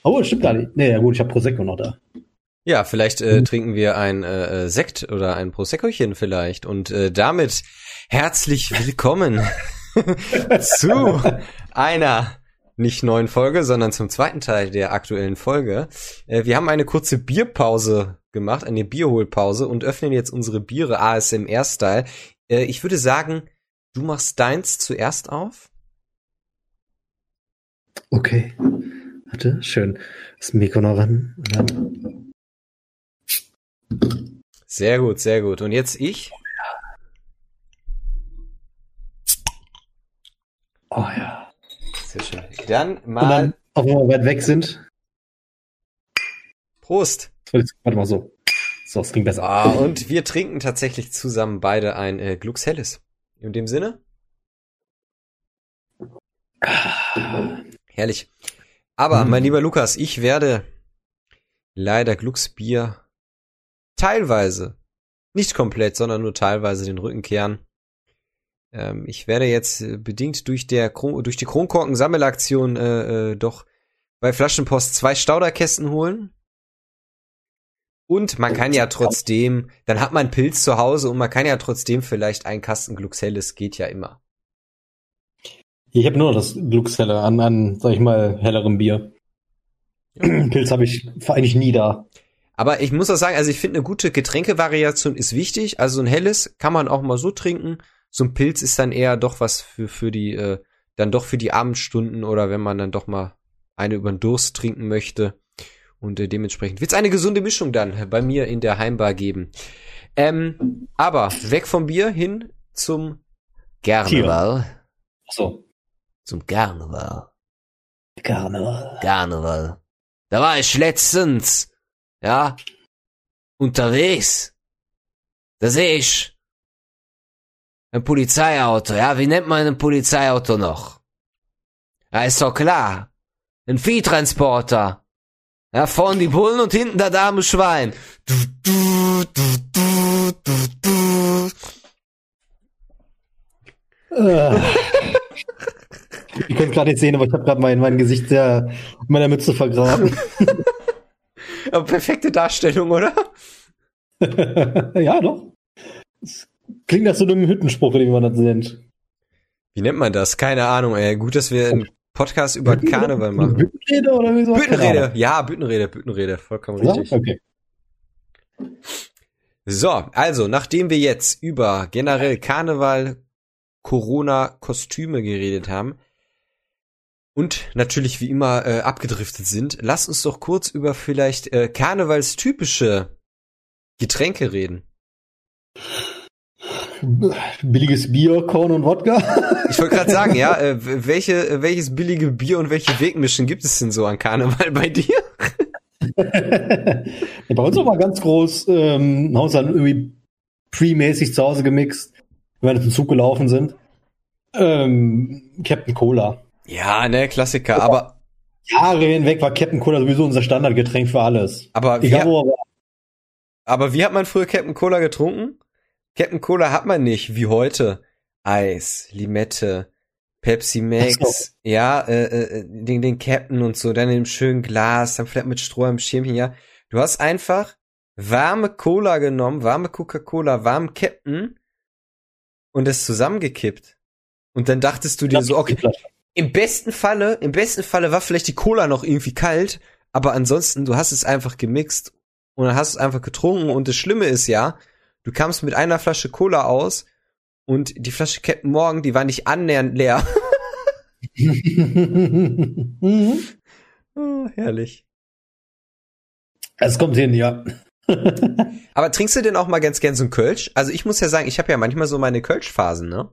Oh, 0.03 0.21
stimmt 0.21 0.41
gar 0.41 0.51
nicht. 0.51 0.75
Nee, 0.75 0.91
ja 0.91 0.97
gut, 0.97 1.15
ich 1.15 1.21
habe 1.21 1.29
Prosecco 1.29 1.63
noch 1.63 1.77
da. 1.77 1.97
Ja, 2.65 2.83
vielleicht 2.83 3.21
äh, 3.21 3.39
mhm. 3.39 3.45
trinken 3.45 3.75
wir 3.75 3.97
ein 3.97 4.23
äh, 4.23 4.65
äh 4.65 4.67
Sekt 4.67 5.09
oder 5.09 5.37
ein 5.37 5.53
Proseccochen 5.53 6.15
vielleicht. 6.15 6.65
Und 6.65 6.91
äh, 6.91 7.09
damit 7.09 7.63
herzlich 8.09 8.71
willkommen 8.85 9.39
zu 10.59 11.21
einer 11.71 12.37
nicht 12.77 13.03
neuen 13.03 13.27
Folge, 13.27 13.63
sondern 13.63 13.91
zum 13.91 14.09
zweiten 14.09 14.39
Teil 14.39 14.69
der 14.69 14.93
aktuellen 14.93 15.35
Folge. 15.35 15.87
Äh, 16.27 16.45
wir 16.45 16.55
haben 16.55 16.69
eine 16.69 16.85
kurze 16.85 17.17
Bierpause 17.17 18.19
gemacht, 18.31 18.65
eine 18.65 18.85
Bierholpause 18.85 19.67
und 19.67 19.83
öffnen 19.83 20.11
jetzt 20.11 20.29
unsere 20.29 20.59
Biere 20.59 20.99
ASMR-Style. 20.99 22.05
Äh, 22.49 22.65
ich 22.65 22.83
würde 22.83 22.97
sagen, 22.97 23.49
du 23.93 24.03
machst 24.03 24.39
deins 24.39 24.77
zuerst 24.77 25.29
auf. 25.29 25.69
Okay. 28.11 28.53
Warte, 29.25 29.61
schön. 29.61 29.99
Das 30.39 30.53
Mikro 30.53 30.81
noch 30.81 30.97
ran. 30.97 31.35
Sehr 34.67 34.99
gut, 34.99 35.19
sehr 35.19 35.41
gut. 35.41 35.61
Und 35.61 35.71
jetzt 35.71 35.99
ich. 35.99 36.31
Oh 40.97 41.05
ja. 41.15 41.53
Sehr 42.05 42.23
schön. 42.23 42.43
Dann 42.67 43.01
mal. 43.05 43.21
Und 43.21 43.29
dann, 43.29 43.53
auch 43.75 43.85
wenn 43.85 43.97
wir 43.99 44.15
weit 44.15 44.25
weg 44.25 44.41
sind. 44.41 44.83
Prost. 46.81 47.31
Warte 47.51 47.95
mal 47.95 48.07
so. 48.07 48.35
So, 48.87 49.01
es 49.01 49.11
klingt 49.11 49.25
besser. 49.25 49.43
Ah, 49.43 49.69
und 49.69 50.09
wir 50.09 50.23
trinken 50.23 50.59
tatsächlich 50.59 51.13
zusammen 51.13 51.59
beide 51.59 51.97
ein 51.97 52.17
äh, 52.17 52.35
Glux 52.35 52.65
Helles. 52.65 53.03
In 53.39 53.53
dem 53.53 53.67
Sinne? 53.67 54.01
Herrlich. 57.85 58.33
Aber, 58.95 59.23
mein 59.25 59.43
lieber 59.43 59.61
Lukas, 59.61 59.97
ich 59.97 60.23
werde 60.23 60.65
leider 61.75 62.15
Glücksbier 62.15 63.05
teilweise, 63.97 64.79
nicht 65.33 65.53
komplett, 65.53 65.95
sondern 65.95 66.23
nur 66.23 66.33
teilweise 66.33 66.85
den 66.85 66.97
Rücken 66.97 67.21
kehren. 67.21 67.59
Ähm, 68.71 69.05
ich 69.07 69.27
werde 69.27 69.45
jetzt 69.45 69.81
äh, 69.81 69.97
bedingt 69.97 70.47
durch, 70.47 70.67
der, 70.67 70.89
durch 70.89 71.37
die 71.37 71.45
Kronkorken-Sammelaktion 71.45 72.75
äh, 72.75 73.31
äh, 73.31 73.35
doch 73.35 73.65
bei 74.19 74.33
Flaschenpost 74.33 74.95
zwei 74.95 75.15
Stauderkästen 75.15 75.89
holen. 75.89 76.33
Und 78.07 78.39
man 78.39 78.53
kann 78.53 78.71
ja 78.71 78.85
trotzdem, 78.87 79.69
dann 79.85 79.99
hat 79.99 80.13
man 80.13 80.31
Pilz 80.31 80.63
zu 80.63 80.77
Hause 80.77 81.09
und 81.09 81.17
man 81.17 81.29
kann 81.29 81.45
ja 81.45 81.57
trotzdem 81.57 82.01
vielleicht 82.01 82.45
einen 82.45 82.61
Kasten 82.61 82.95
Gluxelles, 82.95 83.55
geht 83.55 83.77
ja 83.77 83.87
immer. 83.87 84.21
Ich 85.91 86.05
habe 86.05 86.17
nur 86.17 86.31
das 86.31 86.53
Gluxhelle 86.53 87.19
an, 87.19 87.39
an, 87.39 87.79
sag 87.79 87.91
ich 87.93 87.99
mal, 87.99 88.37
hellerem 88.39 88.77
Bier. 88.77 89.11
Pilz 90.15 90.71
habe 90.71 90.85
ich 90.85 91.09
eigentlich 91.27 91.55
nie 91.55 91.73
da. 91.73 92.07
Aber 92.53 92.81
ich 92.81 92.91
muss 92.91 93.09
auch 93.09 93.17
sagen, 93.17 93.35
also 93.35 93.51
ich 93.51 93.59
finde, 93.59 93.79
eine 93.79 93.83
gute 93.83 94.09
Getränkevariation 94.11 95.15
ist 95.15 95.35
wichtig. 95.35 95.79
Also 95.79 96.01
ein 96.01 96.07
helles 96.07 96.55
kann 96.57 96.73
man 96.73 96.87
auch 96.87 97.01
mal 97.01 97.17
so 97.17 97.31
trinken. 97.31 97.77
So 98.09 98.23
ein 98.23 98.33
Pilz 98.33 98.61
ist 98.61 98.79
dann 98.79 98.91
eher 98.91 99.17
doch 99.17 99.39
was 99.39 99.61
für, 99.61 99.87
für 99.87 100.11
die, 100.11 100.33
äh, 100.33 100.59
dann 100.95 101.11
doch 101.11 101.25
für 101.25 101.37
die 101.37 101.53
Abendstunden 101.53 102.23
oder 102.23 102.49
wenn 102.49 102.61
man 102.61 102.77
dann 102.77 102.91
doch 102.91 103.07
mal 103.07 103.35
eine 103.75 103.95
über 103.95 104.11
den 104.11 104.19
Durst 104.19 104.55
trinken 104.55 104.87
möchte. 104.87 105.39
Und 105.99 106.19
äh, 106.19 106.27
dementsprechend 106.27 106.81
wird 106.81 106.91
es 106.91 106.97
eine 106.97 107.09
gesunde 107.09 107.41
Mischung 107.41 107.71
dann 107.71 108.09
bei 108.09 108.21
mir 108.21 108.47
in 108.47 108.61
der 108.61 108.77
Heimbar 108.77 109.13
geben. 109.13 109.51
Ähm, 110.15 110.87
aber 110.95 111.31
weg 111.43 111.67
vom 111.67 111.85
Bier 111.85 112.09
hin 112.09 112.51
zum 112.73 113.23
Karneval. 113.83 114.85
Ach 115.27 115.33
so. 115.33 115.65
Zum 116.23 116.45
Karneval. 116.45 117.29
Karneval. 118.23 118.99
Karneval. 119.01 119.81
Da 120.29 120.41
war 120.41 120.59
ich 120.59 120.77
letztens, 120.77 121.71
ja, 122.21 122.55
unterwegs. 123.57 124.53
Da 125.59 125.69
sehe 125.69 125.95
ich 125.95 126.36
ein 127.91 128.03
Polizeiauto, 128.03 128.93
ja, 128.93 129.17
wie 129.17 129.27
nennt 129.27 129.47
man 129.47 129.65
ein 129.65 129.77
Polizeiauto 129.77 130.57
noch? 130.57 130.99
Ja, 132.11 132.23
ist 132.23 132.41
doch 132.41 132.53
klar. 132.53 133.11
Ein 133.65 133.77
Viehtransporter. 133.77 135.03
Ja, 135.73 135.87
vorn 135.87 136.19
die 136.19 136.29
Bullen 136.29 136.59
und 136.61 136.71
hinten 136.71 136.97
der 136.97 137.09
Dame 137.09 137.43
Schwein. 137.43 137.93
Du, 138.25 138.33
du, 138.63 139.23
du, 139.33 139.41
du, 139.73 140.31
du, 140.43 140.53
du. 140.81 141.51
Ich 146.47 146.55
könnte 146.55 146.73
gerade 146.73 146.89
nicht 146.89 146.99
sehen, 146.99 147.15
aber 147.15 147.25
ich 147.25 147.33
habe 147.33 147.43
gerade 147.43 147.61
mein, 147.61 147.79
mein 147.79 147.97
Gesicht 147.97 148.29
sehr 148.29 148.67
in 148.69 149.05
meiner 149.07 149.27
Mütze 149.27 149.53
vergraben. 149.53 150.17
aber 151.71 151.85
perfekte 151.85 152.31
Darstellung, 152.31 152.89
oder? 152.91 153.13
ja, 154.95 155.19
doch. 155.19 155.51
Klingt 156.87 157.03
nach 157.03 157.15
so 157.15 157.25
einem 157.25 157.47
Hüttenspruch, 157.47 157.93
wie 157.93 158.05
man 158.05 158.23
das 158.23 158.37
nennt. 158.37 158.81
Wie 159.75 159.81
nennt 159.81 159.97
man 159.97 160.13
das? 160.13 160.37
Keine 160.37 160.65
Ahnung, 160.65 160.95
ey. 160.95 161.15
Gut, 161.17 161.35
dass 161.35 161.51
wir 161.51 161.69
einen 161.69 161.89
Podcast 162.13 162.55
über 162.55 162.75
Büttenrede? 162.75 162.99
Karneval 162.99 163.31
machen. 163.33 163.55
Büttenrede 163.57 164.11
oder 164.11 164.35
wie 164.35 164.45
so? 164.45 164.53
Büttenrede, 164.53 165.11
ja, 165.13 165.41
Büttenrede, 165.41 165.87
Büttenrede, 165.87 166.37
vollkommen 166.37 166.83
ja? 166.83 166.93
richtig. 166.93 167.11
Okay. 167.11 167.39
So, 169.65 169.89
also, 169.89 170.47
nachdem 170.47 170.89
wir 170.89 170.97
jetzt 170.97 171.43
über 171.43 171.87
generell 171.91 172.37
Karneval, 172.37 173.17
Corona-Kostüme 173.83 175.21
geredet 175.21 175.69
haben, 175.69 175.99
und 177.37 177.69
natürlich 177.75 178.19
wie 178.19 178.31
immer 178.31 178.65
äh, 178.65 178.79
abgedriftet 178.79 179.45
sind, 179.45 179.77
lass 179.81 180.07
uns 180.07 180.23
doch 180.23 180.39
kurz 180.39 180.69
über 180.69 180.95
vielleicht 180.95 181.53
äh, 181.53 181.67
karnevalstypische 181.67 183.15
Getränke 183.99 184.53
reden. 184.53 184.81
Billiges 187.61 188.11
Bier, 188.11 188.45
Korn 188.47 188.71
und 188.71 188.83
Wodka. 188.83 189.17
Ich 189.69 189.79
wollte 189.79 189.95
gerade 189.95 190.11
sagen, 190.11 190.35
ja, 190.35 190.57
äh, 190.59 190.77
welche, 190.79 191.49
äh, 191.49 191.61
welches 191.61 191.95
billige 191.95 192.31
Bier 192.31 192.59
und 192.59 192.69
welche 192.69 192.99
Wegmischen 192.99 193.45
gibt 193.45 193.63
es 193.63 193.79
denn 193.79 193.91
so 193.91 194.05
an 194.05 194.17
Karneval 194.17 194.71
bei 194.71 194.89
dir? 194.89 195.15
bei 196.15 197.63
uns 197.63 197.77
auch 197.77 197.85
mal 197.85 197.97
ganz 197.97 198.21
groß, 198.21 198.67
ähm, 198.69 199.37
haben 199.37 199.51
dann 199.51 199.67
irgendwie 199.67 200.13
pre-mäßig 200.71 201.33
zu 201.33 201.43
Hause 201.43 201.63
gemixt, 201.63 202.13
wenn 202.61 202.75
wir 202.75 202.81
zum 202.81 202.91
Zug 202.91 203.09
gelaufen 203.09 203.49
sind. 203.49 203.75
Ähm, 204.55 205.41
Captain 205.63 205.93
Cola. 205.93 206.41
Ja, 206.65 207.07
ne, 207.07 207.27
Klassiker, 207.27 207.81
aber. 207.81 208.15
Jahre 208.69 209.05
hinweg 209.05 209.41
war 209.41 209.53
Captain 209.53 209.79
Cola 209.79 209.99
sowieso 209.99 210.25
unser 210.25 210.41
Standardgetränk 210.41 211.07
für 211.07 211.21
alles. 211.21 211.69
Aber 211.71 212.01
wie, 212.01 212.07
Egal, 212.07 212.23
aber, 212.23 212.43
aber 213.63 213.93
wie 213.93 214.03
hat 214.03 214.11
man 214.11 214.25
früher 214.25 214.45
Captain 214.45 214.73
Cola 214.73 214.99
getrunken? 214.99 215.57
Captain 216.17 216.41
Cola 216.41 216.71
hat 216.71 216.85
man 216.85 217.03
nicht, 217.03 217.35
wie 217.35 217.45
heute. 217.45 218.01
Eis, 218.43 219.09
Limette, 219.11 219.91
Pepsi 220.41 220.81
Max, 220.81 221.17
so. 221.19 221.51
ja, 221.63 222.01
äh, 222.01 222.23
äh, 222.23 222.65
den, 222.65 223.01
den 223.01 223.19
Captain 223.19 223.61
und 223.61 223.77
so, 223.77 223.93
dann 223.93 224.09
in 224.09 224.15
einem 224.15 224.25
schönen 224.25 224.61
Glas, 224.61 225.17
dann 225.17 225.27
vielleicht 225.27 225.47
mit 225.47 225.59
Stroh 225.59 225.85
am 225.85 225.99
Schirmchen, 225.99 226.35
ja. 226.35 226.55
Du 226.89 226.99
hast 226.99 227.19
einfach 227.19 227.75
warme 228.15 228.69
Cola 228.69 229.19
genommen, 229.19 229.63
warme 229.63 229.89
Coca-Cola, 229.89 230.63
warmen 230.63 230.93
Captain 230.93 231.59
und 232.71 232.87
es 232.87 233.05
zusammengekippt. 233.05 233.97
Und 234.53 234.69
dann 234.69 234.81
dachtest 234.81 235.21
du 235.21 235.27
dir 235.27 235.43
so, 235.43 235.57
okay, 235.57 235.77
im 236.33 236.51
besten 236.51 236.91
Falle, 236.91 237.33
im 237.41 237.51
besten 237.51 237.83
Falle 237.83 238.11
war 238.11 238.21
vielleicht 238.21 238.47
die 238.47 238.55
Cola 238.55 238.87
noch 238.87 239.03
irgendwie 239.03 239.33
kalt, 239.33 239.79
aber 240.13 240.33
ansonsten, 240.33 240.85
du 240.85 240.95
hast 240.95 241.11
es 241.11 241.25
einfach 241.25 241.57
gemixt 241.57 242.13
und 242.55 242.65
dann 242.65 242.75
hast 242.75 242.89
es 242.89 242.97
einfach 242.97 243.21
getrunken 243.21 243.69
und 243.69 243.87
das 243.87 243.95
Schlimme 243.95 244.25
ist 244.25 244.47
ja, 244.47 244.79
du 245.27 245.33
kamst 245.33 245.61
mit 245.61 245.73
einer 245.73 245.99
Flasche 245.99 246.29
Cola 246.29 246.63
aus 246.63 247.05
und 247.65 247.93
die 247.97 248.11
Flasche 248.11 248.39
Captain 248.39 248.71
Morgan, 248.71 249.01
die 249.01 249.13
war 249.13 249.25
nicht 249.25 249.45
annähernd 249.45 249.97
leer. 249.97 250.25
oh, 254.15 254.47
herrlich. 254.55 255.05
Es 256.77 256.97
kommt 256.97 257.17
hin, 257.17 257.33
ja. 257.33 257.65
aber 258.93 259.11
trinkst 259.11 259.35
du 259.35 259.41
denn 259.41 259.57
auch 259.57 259.67
mal 259.67 259.79
ganz 259.79 259.99
gern 259.99 260.15
so 260.15 260.23
ein 260.23 260.29
Kölsch? 260.29 260.71
Also 260.75 260.93
ich 260.93 261.03
muss 261.03 261.19
ja 261.19 261.27
sagen, 261.27 261.49
ich 261.49 261.59
habe 261.59 261.73
ja 261.73 261.77
manchmal 261.77 262.07
so 262.07 262.17
meine 262.17 262.41
Kölsch-Phasen, 262.41 263.09
ne? 263.09 263.29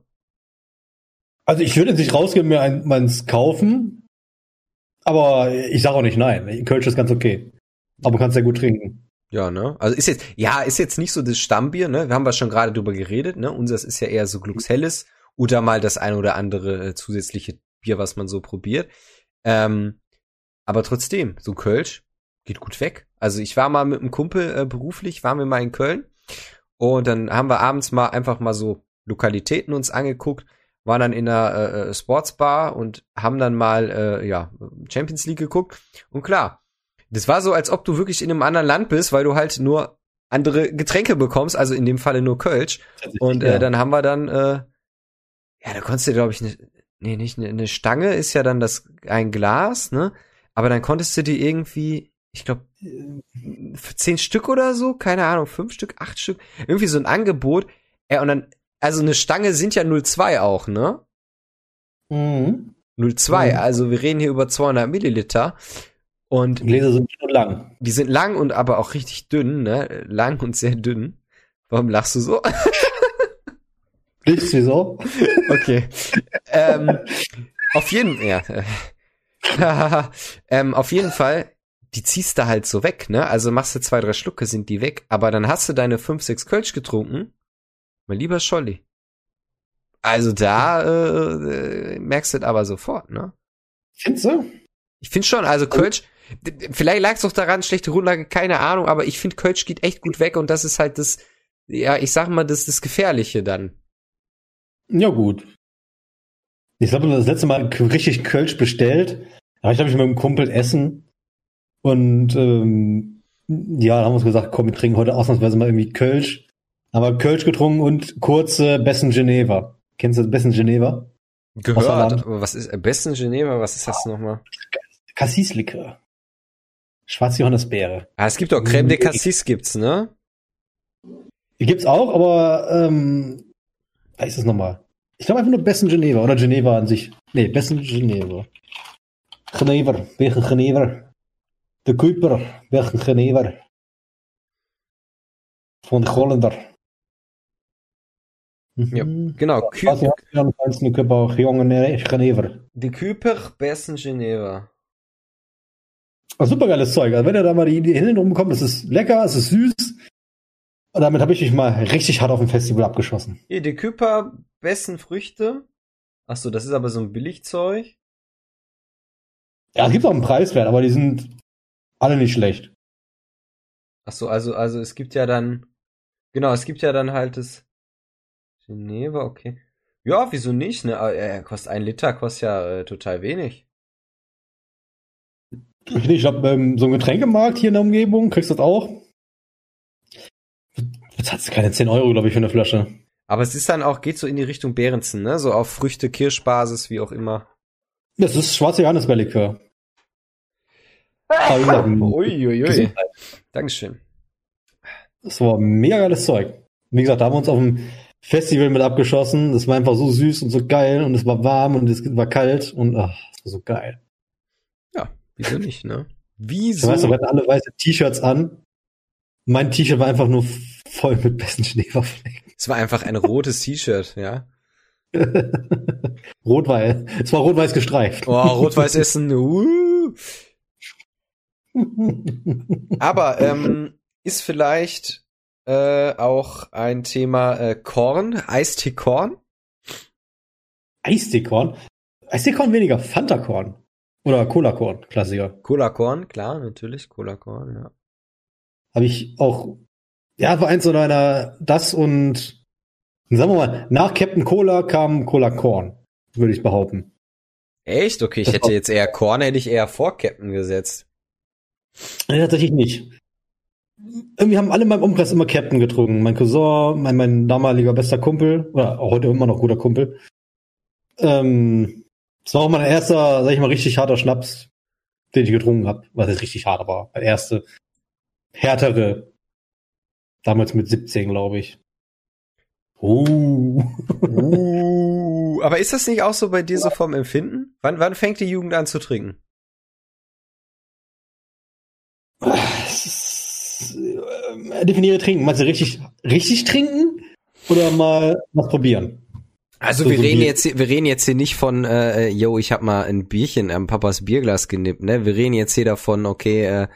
Also 1.45 1.63
ich 1.63 1.77
würde 1.77 1.93
nicht 1.93 2.13
rausgehen, 2.13 2.49
mir 2.49 2.59
ein, 2.59 2.85
meins 2.85 3.25
kaufen, 3.25 4.09
aber 5.05 5.55
ich 5.55 5.81
sage 5.81 5.95
auch 5.95 6.01
nicht 6.01 6.17
nein. 6.17 6.65
Kölsch 6.65 6.87
ist 6.87 6.97
ganz 6.97 7.09
okay. 7.09 7.53
Aber 8.03 8.11
du 8.11 8.17
kannst 8.17 8.35
ja 8.35 8.43
gut 8.43 8.57
trinken. 8.57 9.04
Ja, 9.29 9.51
ne? 9.51 9.75
Also 9.79 9.95
ist 9.95 10.07
jetzt, 10.07 10.23
ja, 10.35 10.61
ist 10.61 10.77
jetzt 10.77 10.97
nicht 10.97 11.11
so 11.11 11.21
das 11.21 11.37
Stammbier, 11.37 11.87
ne? 11.87 12.07
Wir 12.07 12.15
haben 12.15 12.25
ja 12.25 12.31
schon 12.31 12.49
gerade 12.49 12.71
drüber 12.71 12.93
geredet, 12.93 13.37
ne? 13.37 13.51
Unseres 13.51 13.83
ist 13.83 13.99
ja 13.99 14.07
eher 14.07 14.27
so 14.27 14.39
Glux 14.39 14.69
Helles 14.69 15.05
oder 15.35 15.61
mal 15.61 15.81
das 15.81 15.97
eine 15.97 16.17
oder 16.17 16.35
andere 16.35 16.87
äh, 16.87 16.93
zusätzliche 16.95 17.59
Bier, 17.81 17.97
was 17.97 18.15
man 18.15 18.27
so 18.27 18.41
probiert. 18.41 18.89
Ähm, 19.43 19.99
aber 20.65 20.83
trotzdem, 20.83 21.35
so 21.39 21.53
Kölsch 21.53 22.03
geht 22.45 22.59
gut 22.59 22.79
weg. 22.79 23.07
Also 23.19 23.41
ich 23.41 23.57
war 23.57 23.69
mal 23.69 23.85
mit 23.85 24.01
einem 24.01 24.11
Kumpel 24.11 24.57
äh, 24.57 24.65
beruflich, 24.65 25.23
waren 25.23 25.39
wir 25.39 25.45
mal 25.45 25.61
in 25.61 25.71
Köln 25.71 26.05
und 26.77 27.07
dann 27.07 27.29
haben 27.31 27.49
wir 27.49 27.59
abends 27.59 27.91
mal 27.91 28.07
einfach 28.07 28.39
mal 28.39 28.53
so 28.53 28.83
Lokalitäten 29.05 29.73
uns 29.73 29.91
angeguckt 29.91 30.45
waren 30.85 31.01
dann 31.01 31.13
in 31.13 31.27
einer 31.27 31.55
äh, 31.55 31.89
äh, 31.89 31.93
Sportsbar 31.93 32.75
und 32.75 33.03
haben 33.17 33.39
dann 33.39 33.55
mal 33.55 33.89
äh, 33.89 34.27
ja 34.27 34.51
Champions 34.89 35.25
League 35.25 35.39
geguckt 35.39 35.81
und 36.11 36.21
klar, 36.21 36.63
das 37.15 37.27
war 37.27 37.41
so, 37.41 37.53
als 37.53 37.69
ob 37.69 37.85
du 37.85 37.97
wirklich 37.97 38.21
in 38.21 38.29
einem 38.29 38.41
anderen 38.41 38.67
Land 38.67 38.89
bist, 38.89 39.13
weil 39.13 39.23
du 39.23 39.35
halt 39.35 39.59
nur 39.59 39.97
andere 40.29 40.73
Getränke 40.73 41.15
bekommst, 41.15 41.55
also 41.55 41.73
in 41.73 41.85
dem 41.85 41.97
Falle 41.97 42.21
nur 42.21 42.37
Kölsch. 42.37 42.79
Und 43.19 43.43
äh, 43.43 43.53
ja. 43.53 43.59
dann 43.59 43.77
haben 43.77 43.91
wir 43.91 44.01
dann, 44.01 44.27
äh, 44.27 44.61
ja, 45.63 45.73
da 45.73 45.81
konntest 45.81 46.07
du, 46.07 46.13
glaube 46.13 46.33
ich, 46.33 46.41
ne, 46.41 46.57
nee, 46.99 47.15
nicht 47.15 47.37
eine 47.37 47.53
ne 47.53 47.67
Stange 47.67 48.13
ist 48.13 48.33
ja 48.33 48.43
dann 48.43 48.59
das 48.59 48.87
ein 49.07 49.31
Glas, 49.31 49.91
ne? 49.91 50.13
Aber 50.53 50.69
dann 50.69 50.81
konntest 50.81 51.15
du 51.17 51.23
dir 51.23 51.37
irgendwie, 51.37 52.13
ich 52.31 52.45
glaube, 52.45 52.65
zehn 53.95 54.17
Stück 54.17 54.49
oder 54.49 54.73
so, 54.73 54.93
keine 54.93 55.25
Ahnung, 55.25 55.47
fünf 55.47 55.73
Stück, 55.73 55.95
acht 55.99 56.19
Stück, 56.19 56.39
irgendwie 56.67 56.87
so 56.87 56.97
ein 56.97 57.05
Angebot. 57.05 57.67
Ja, 58.09 58.21
und 58.21 58.27
dann 58.27 58.47
also 58.79 59.01
eine 59.01 59.13
Stange 59.13 59.53
sind 59.53 59.75
ja 59.75 59.83
0,2 59.83 60.39
auch, 60.39 60.67
ne? 60.67 60.99
Mhm. 62.09 62.75
0,2, 62.97 63.51
mhm. 63.51 63.57
also 63.57 63.89
wir 63.89 64.01
reden 64.01 64.19
hier 64.19 64.29
über 64.29 64.47
200 64.47 64.89
Milliliter. 64.89 65.55
Und 66.27 66.59
die 66.59 66.65
Gläser 66.65 66.91
sind 66.91 67.11
schon 67.11 67.29
lang. 67.29 67.75
Die 67.79 67.91
sind 67.91 68.09
lang 68.09 68.35
und 68.35 68.51
aber 68.51 68.79
auch 68.79 68.93
richtig 68.93 69.29
dünn, 69.29 69.63
ne? 69.63 70.05
Lang 70.07 70.41
und 70.41 70.55
sehr 70.55 70.75
dünn. 70.75 71.17
Warum 71.69 71.89
lachst 71.89 72.15
du 72.15 72.19
so? 72.19 72.41
Nicht 74.25 74.41
so? 74.41 74.97
Okay. 75.49 75.87
ähm, 76.47 76.97
auf 77.75 77.91
jeden 77.91 78.19
ja. 78.25 78.41
ähm, 80.49 80.73
auf 80.73 80.91
jeden 80.91 81.11
Fall, 81.11 81.51
die 81.93 82.01
ziehst 82.01 82.39
du 82.39 82.47
halt 82.47 82.65
so 82.65 82.81
weg, 82.83 83.09
ne? 83.09 83.27
Also 83.27 83.51
machst 83.51 83.75
du 83.75 83.79
zwei, 83.79 84.01
drei 84.01 84.13
Schlucke, 84.13 84.47
sind 84.47 84.69
die 84.69 84.81
weg, 84.81 85.05
aber 85.09 85.29
dann 85.29 85.47
hast 85.47 85.69
du 85.69 85.73
deine 85.73 85.99
fünf, 85.99 86.23
sechs 86.23 86.47
Kölsch 86.47 86.73
getrunken. 86.73 87.33
Mein 88.07 88.19
lieber 88.19 88.39
Scholli. 88.39 88.83
Also 90.01 90.33
da 90.33 90.81
äh, 90.81 91.99
merkst 91.99 92.33
du 92.33 92.37
es 92.39 92.43
aber 92.43 92.65
sofort, 92.65 93.09
ne? 93.11 93.33
Findest 93.93 94.25
du? 94.25 94.51
Ich 94.99 95.09
finde 95.09 95.27
schon, 95.27 95.45
also 95.45 95.67
Kölsch, 95.67 96.03
vielleicht 96.71 97.01
lag 97.01 97.13
es 97.13 97.21
doch 97.21 97.31
daran, 97.31 97.63
schlechte 97.63 97.91
Grundlage, 97.91 98.25
keine 98.25 98.59
Ahnung, 98.59 98.87
aber 98.87 99.05
ich 99.05 99.19
finde 99.19 99.35
Kölsch 99.35 99.65
geht 99.65 99.83
echt 99.83 100.01
gut 100.01 100.19
weg 100.19 100.37
und 100.37 100.49
das 100.49 100.65
ist 100.65 100.79
halt 100.79 100.97
das, 100.97 101.17
ja, 101.67 101.97
ich 101.97 102.11
sag 102.11 102.29
mal, 102.29 102.43
das 102.43 102.65
das 102.65 102.81
Gefährliche 102.81 103.43
dann. 103.43 103.71
Ja, 104.89 105.09
gut. 105.09 105.45
Ich 106.79 106.89
glaube, 106.89 107.07
das 107.07 107.25
letzte 107.25 107.47
Mal 107.47 107.65
richtig 107.67 108.23
Kölsch 108.23 108.57
bestellt. 108.57 109.25
Da 109.61 109.71
ich, 109.71 109.77
glaube 109.77 109.89
ich, 109.89 109.95
mit 109.95 110.03
einem 110.03 110.15
Kumpel 110.15 110.49
essen. 110.49 111.09
Und 111.81 112.35
ähm, 112.35 113.23
ja, 113.47 113.99
da 113.99 114.05
haben 114.05 114.11
wir 114.11 114.15
uns 114.15 114.25
gesagt, 114.25 114.51
komm, 114.51 114.67
wir 114.67 114.73
trinken 114.73 114.97
heute 114.97 115.15
ausnahmsweise 115.15 115.57
mal 115.57 115.67
irgendwie 115.67 115.89
Kölsch. 115.89 116.47
Aber 116.91 117.17
Kölsch 117.17 117.45
getrunken 117.45 117.81
und 117.81 118.19
kurze 118.21 118.79
Bessen 118.79 119.11
Geneva. 119.11 119.79
Kennst 119.97 120.19
du 120.19 120.27
Bessen 120.27 120.51
Geneva? 120.51 121.09
Gehört. 121.55 122.23
Was 122.25 122.55
ist 122.55 122.81
Bessen 122.81 123.13
Geneva? 123.13 123.59
Was 123.59 123.75
ist 123.75 123.87
das 123.87 124.05
nochmal? 124.05 124.41
Cassis-Likör. 125.15 125.97
Schwarze 127.05 127.39
Johannisbeere. 127.39 128.07
Ah, 128.17 128.27
es 128.27 128.37
gibt 128.37 128.53
auch 128.53 128.63
Creme 128.63 128.89
de 128.89 128.97
Cassis 128.97 129.45
gibt's, 129.45 129.75
ne? 129.75 130.09
Gibt's 131.57 131.85
auch, 131.85 132.13
aber 132.13 132.67
ähm, 132.71 133.53
ist 134.17 134.37
das 134.37 134.45
nochmal? 134.45 134.83
Ich 135.17 135.25
glaube 135.25 135.39
einfach 135.39 135.51
nur 135.51 135.63
Bessen 135.63 135.87
Geneva 135.87 136.21
oder 136.21 136.35
Geneva 136.35 136.77
an 136.77 136.87
sich. 136.87 137.11
Nee, 137.33 137.47
Bessen 137.47 137.81
Geneva. 137.81 138.45
Genever, 139.57 140.07
welchen 140.17 140.43
Genever? 140.43 141.13
De 141.87 141.95
Kuiper, 141.95 142.41
welchen 142.71 142.99
Genever? 142.99 143.53
Von 145.85 146.01
de 146.01 146.11
Holländer. 146.11 146.53
Ja, 148.75 149.05
mhm. 149.05 149.35
genau. 149.37 149.69
Küper. 149.69 149.95
Die 152.73 152.91
Küper, 152.91 153.53
Bessen 153.57 153.95
Geneva. 153.95 154.69
Oh, 156.37 156.45
super 156.45 156.67
geiles 156.67 156.93
Zeug. 156.93 157.13
Also 157.13 157.25
wenn 157.25 157.35
ihr 157.35 157.43
da 157.43 157.53
mal 157.53 157.65
die 157.65 157.77
Idee 157.77 158.11
rumkommt, 158.11 158.51
es 158.51 158.61
ist 158.61 158.83
lecker, 158.85 159.23
es 159.23 159.35
ist 159.35 159.49
süß. 159.49 159.73
Und 160.93 161.01
damit 161.01 161.21
habe 161.21 161.33
ich 161.33 161.41
mich 161.41 161.53
mal 161.53 161.71
richtig 161.85 162.21
hart 162.21 162.31
auf 162.31 162.39
dem 162.39 162.49
Festival 162.49 162.83
abgeschossen. 162.83 163.39
Hier, 163.47 163.61
die 163.61 163.75
Küper, 163.75 164.37
besten 164.61 164.97
Früchte. 164.97 165.67
Achso, 166.27 166.49
das 166.49 166.65
ist 166.65 166.71
aber 166.71 166.89
so 166.89 166.99
ein 166.99 167.13
Billigzeug. 167.13 167.95
Ja, 169.75 169.87
es 169.87 169.91
gibt 169.91 170.05
auch 170.05 170.11
einen 170.11 170.21
Preiswert, 170.21 170.67
aber 170.67 170.81
die 170.81 170.89
sind 170.89 171.29
alle 171.99 172.17
nicht 172.17 172.33
schlecht. 172.33 172.73
Achso, 174.05 174.27
also, 174.27 174.55
also 174.55 174.79
es 174.79 174.95
gibt 174.95 175.15
ja 175.15 175.25
dann, 175.25 175.65
genau, 176.33 176.53
es 176.53 176.65
gibt 176.65 176.81
ja 176.81 176.93
dann 176.93 177.11
halt 177.11 177.37
das 177.37 177.65
Geneva, 178.65 179.19
okay. 179.23 179.61
Ja, 180.03 180.31
wieso 180.31 180.53
nicht, 180.53 180.85
ne? 180.85 180.93
Er 180.93 181.43
kostet 181.43 181.71
ein 181.71 181.81
Liter, 181.81 182.13
kostet 182.13 182.43
ja 182.43 182.79
äh, 182.79 182.85
total 182.85 183.21
wenig. 183.21 183.64
Ich 185.87 186.21
glaube, 186.21 186.47
ähm, 186.49 186.77
so 186.77 186.85
ein 186.85 186.91
Getränkemarkt 186.91 187.57
hier 187.57 187.69
in 187.69 187.73
der 187.75 187.81
Umgebung 187.81 188.29
kriegst 188.29 188.49
du 188.49 188.55
das 188.55 188.63
auch. 188.63 188.89
Jetzt 191.17 191.31
hat 191.31 191.45
keine 191.51 191.71
10 191.71 191.87
Euro, 191.89 192.11
glaube 192.11 192.27
ich, 192.27 192.33
für 192.33 192.37
eine 192.39 192.49
Flasche. 192.49 192.87
Aber 193.27 193.41
es 193.41 193.55
ist 193.55 193.69
dann 193.69 193.83
auch, 193.83 194.01
geht 194.01 194.17
so 194.17 194.27
in 194.27 194.35
die 194.35 194.43
Richtung 194.43 194.75
Behrensen, 194.75 195.23
ne? 195.23 195.39
So 195.39 195.51
auf 195.51 195.69
Früchte, 195.69 196.09
Kirschbasis, 196.09 196.89
wie 196.89 196.99
auch 196.99 197.11
immer. 197.11 197.47
Das 198.17 198.35
ist 198.35 198.55
schwarze 198.55 198.81
Johannisbeerlikör. 198.83 199.59
Uiuiui. 202.13 202.91
Dankeschön. 203.51 203.99
Das 205.21 205.41
war 205.41 205.57
mega 205.57 205.97
geiles 205.97 206.25
Zeug. 206.25 206.53
Wie 206.91 207.01
gesagt, 207.01 207.21
da 207.21 207.25
haben 207.25 207.33
wir 207.33 207.39
uns 207.39 207.49
auf 207.49 207.57
dem 207.57 207.79
Festival 208.21 208.69
mit 208.69 208.81
abgeschossen. 208.81 209.51
Das 209.51 209.67
war 209.67 209.75
einfach 209.75 209.95
so 209.95 210.11
süß 210.11 210.43
und 210.43 210.51
so 210.51 210.65
geil 210.65 211.03
und 211.03 211.15
es 211.15 211.25
war 211.25 211.43
warm 211.43 211.75
und 211.75 211.89
es 211.89 212.03
war 212.15 212.27
kalt 212.27 212.73
und 212.73 212.95
ach, 212.95 213.17
das 213.31 213.45
war 213.45 213.51
so 213.51 213.61
geil. 213.61 213.99
Wieso 215.35 215.57
nicht, 215.57 215.85
ne? 215.85 216.05
Wieso? 216.37 216.87
Weißt 216.87 217.03
du, 217.03 217.07
wir 217.07 217.15
hatten 217.15 217.25
alle 217.25 217.47
weiße 217.47 217.71
T-Shirts 217.77 218.19
an. 218.21 218.63
Mein 219.45 219.71
T-Shirt 219.71 219.99
war 219.99 220.07
einfach 220.07 220.27
nur 220.27 220.43
voll 220.87 221.15
mit 221.17 221.37
besten 221.37 221.63
Schneeflocken. 221.63 222.09
Es 222.57 222.69
war 222.69 222.77
einfach 222.77 223.03
ein 223.03 223.15
rotes 223.15 223.61
T-Shirt, 223.61 224.15
ja. 224.15 224.47
Rot-Weiß. 226.45 227.05
Es 227.23 227.33
war 227.33 227.41
rot-weiß 227.41 227.73
gestreift. 227.73 228.27
Oh, 228.27 228.41
rot-weiß 228.41 228.95
essen. 228.95 229.31
Uh. 229.31 230.13
Aber 232.99 233.39
ähm, 233.41 233.99
ist 234.23 234.41
vielleicht 234.41 235.25
äh, 235.65 236.13
auch 236.15 236.71
ein 236.71 237.03
Thema 237.03 237.57
äh, 237.57 237.75
Korn, 237.75 238.41
Eistee-Korn? 238.47 239.37
Eistee-Korn? 241.03 241.77
Eistee-Korn 242.27 242.73
weniger, 242.73 242.99
Fanta-Korn. 242.99 243.75
Oder 244.25 244.47
Cola-Korn, 244.47 245.05
Klassiker. 245.07 245.49
Cola-Korn, 245.49 246.27
klar, 246.27 246.59
natürlich, 246.59 247.09
Cola-Korn, 247.09 247.75
ja. 247.75 247.91
Habe 248.95 249.05
ich 249.05 249.35
auch, 249.37 249.77
ja, 250.37 250.59
war 250.59 250.67
eins 250.67 250.87
oder 250.87 251.03
einer, 251.03 251.57
das 251.59 251.93
und, 251.93 252.65
sagen 253.29 253.51
wir 253.51 253.57
mal, 253.57 253.87
nach 253.91 254.15
Captain 254.15 254.43
Cola 254.43 254.81
kam 254.81 255.27
Cola-Korn, 255.27 255.95
würde 256.33 256.53
ich 256.53 256.63
behaupten. 256.63 257.11
Echt? 257.83 258.23
Okay, 258.23 258.41
ich 258.41 258.47
das 258.47 258.55
hätte 258.55 258.71
jetzt 258.71 258.89
eher 258.89 259.07
Korn, 259.07 259.41
hätte 259.41 259.59
ich 259.59 259.69
eher 259.69 259.87
vor 259.87 260.17
Captain 260.17 260.51
gesetzt. 260.51 261.05
Nee, 262.27 262.39
tatsächlich 262.39 262.71
nicht. 262.71 263.11
Irgendwie 264.37 264.57
haben 264.57 264.71
alle 264.71 264.83
in 264.83 264.89
meinem 264.89 265.03
Umkreis 265.03 265.31
immer 265.31 265.45
Captain 265.45 265.79
getrunken. 265.79 266.23
Mein 266.23 266.35
Cousin, 266.35 266.99
mein, 267.01 267.15
mein 267.15 267.47
damaliger 267.47 267.93
bester 267.93 268.17
Kumpel, 268.17 268.71
oder 268.73 268.99
auch 268.99 269.11
heute 269.11 269.27
immer 269.27 269.45
noch 269.45 269.59
guter 269.59 269.77
Kumpel. 269.77 270.19
Ähm, 271.19 272.04
das 272.45 272.53
war 272.53 272.61
auch 272.61 272.69
mein 272.69 272.85
erster, 272.85 273.43
sag 273.43 273.51
ich 273.51 273.59
mal, 273.59 273.69
richtig 273.69 273.97
harter 273.97 274.17
Schnaps, 274.17 274.69
den 275.33 275.45
ich 275.45 275.51
getrunken 275.51 275.87
habe. 275.87 276.03
Was 276.13 276.29
jetzt 276.29 276.43
richtig 276.43 276.65
hart 276.65 276.87
war. 276.87 277.09
Mein 277.13 277.23
erste 277.23 277.65
härtere. 278.53 279.33
Damals 280.43 280.75
mit 280.75 280.87
17, 280.87 281.29
glaube 281.29 281.57
ich. 281.57 281.79
Uh. 283.01 283.83
uh. 284.21 285.61
Aber 285.63 285.79
ist 285.79 285.91
das 285.91 286.07
nicht 286.07 286.21
auch 286.21 286.35
so 286.35 286.51
bei 286.51 286.61
dir 286.61 286.77
so 286.77 286.91
vom 286.91 287.15
Empfinden? 287.15 287.75
Wann, 287.81 287.97
wann 287.97 288.13
fängt 288.13 288.39
die 288.39 288.45
Jugend 288.45 288.75
an 288.75 288.85
zu 288.85 288.99
trinken? 288.99 289.41
Äh, 292.41 292.55
definiere 294.85 295.17
trinken. 295.17 295.45
Meinst 295.45 295.61
du 295.61 295.65
richtig, 295.65 295.99
richtig 296.23 296.65
trinken? 296.65 297.23
Oder 297.69 297.89
mal 297.89 298.39
was 298.53 298.69
probieren? 298.69 299.24
Also 299.79 300.03
so, 300.03 300.09
wir 300.09 300.17
so 300.17 300.23
reden 300.23 300.41
jetzt, 300.41 300.63
hier, 300.63 300.77
wir 300.77 300.87
reden 300.87 301.05
jetzt 301.05 301.25
hier 301.25 301.35
nicht 301.35 301.55
von, 301.55 301.85
äh, 301.85 302.29
yo, 302.29 302.57
ich 302.57 302.71
hab 302.71 302.81
mal 302.81 303.03
ein 303.03 303.27
Bierchen 303.27 303.71
am 303.71 303.87
Papas 303.87 304.23
Bierglas 304.25 304.67
genippt, 304.67 305.03
ne? 305.03 305.25
Wir 305.25 305.35
reden 305.35 305.53
jetzt 305.53 305.73
hier 305.73 305.85
davon, 305.85 306.25
okay, 306.25 306.65
äh, 306.65 306.87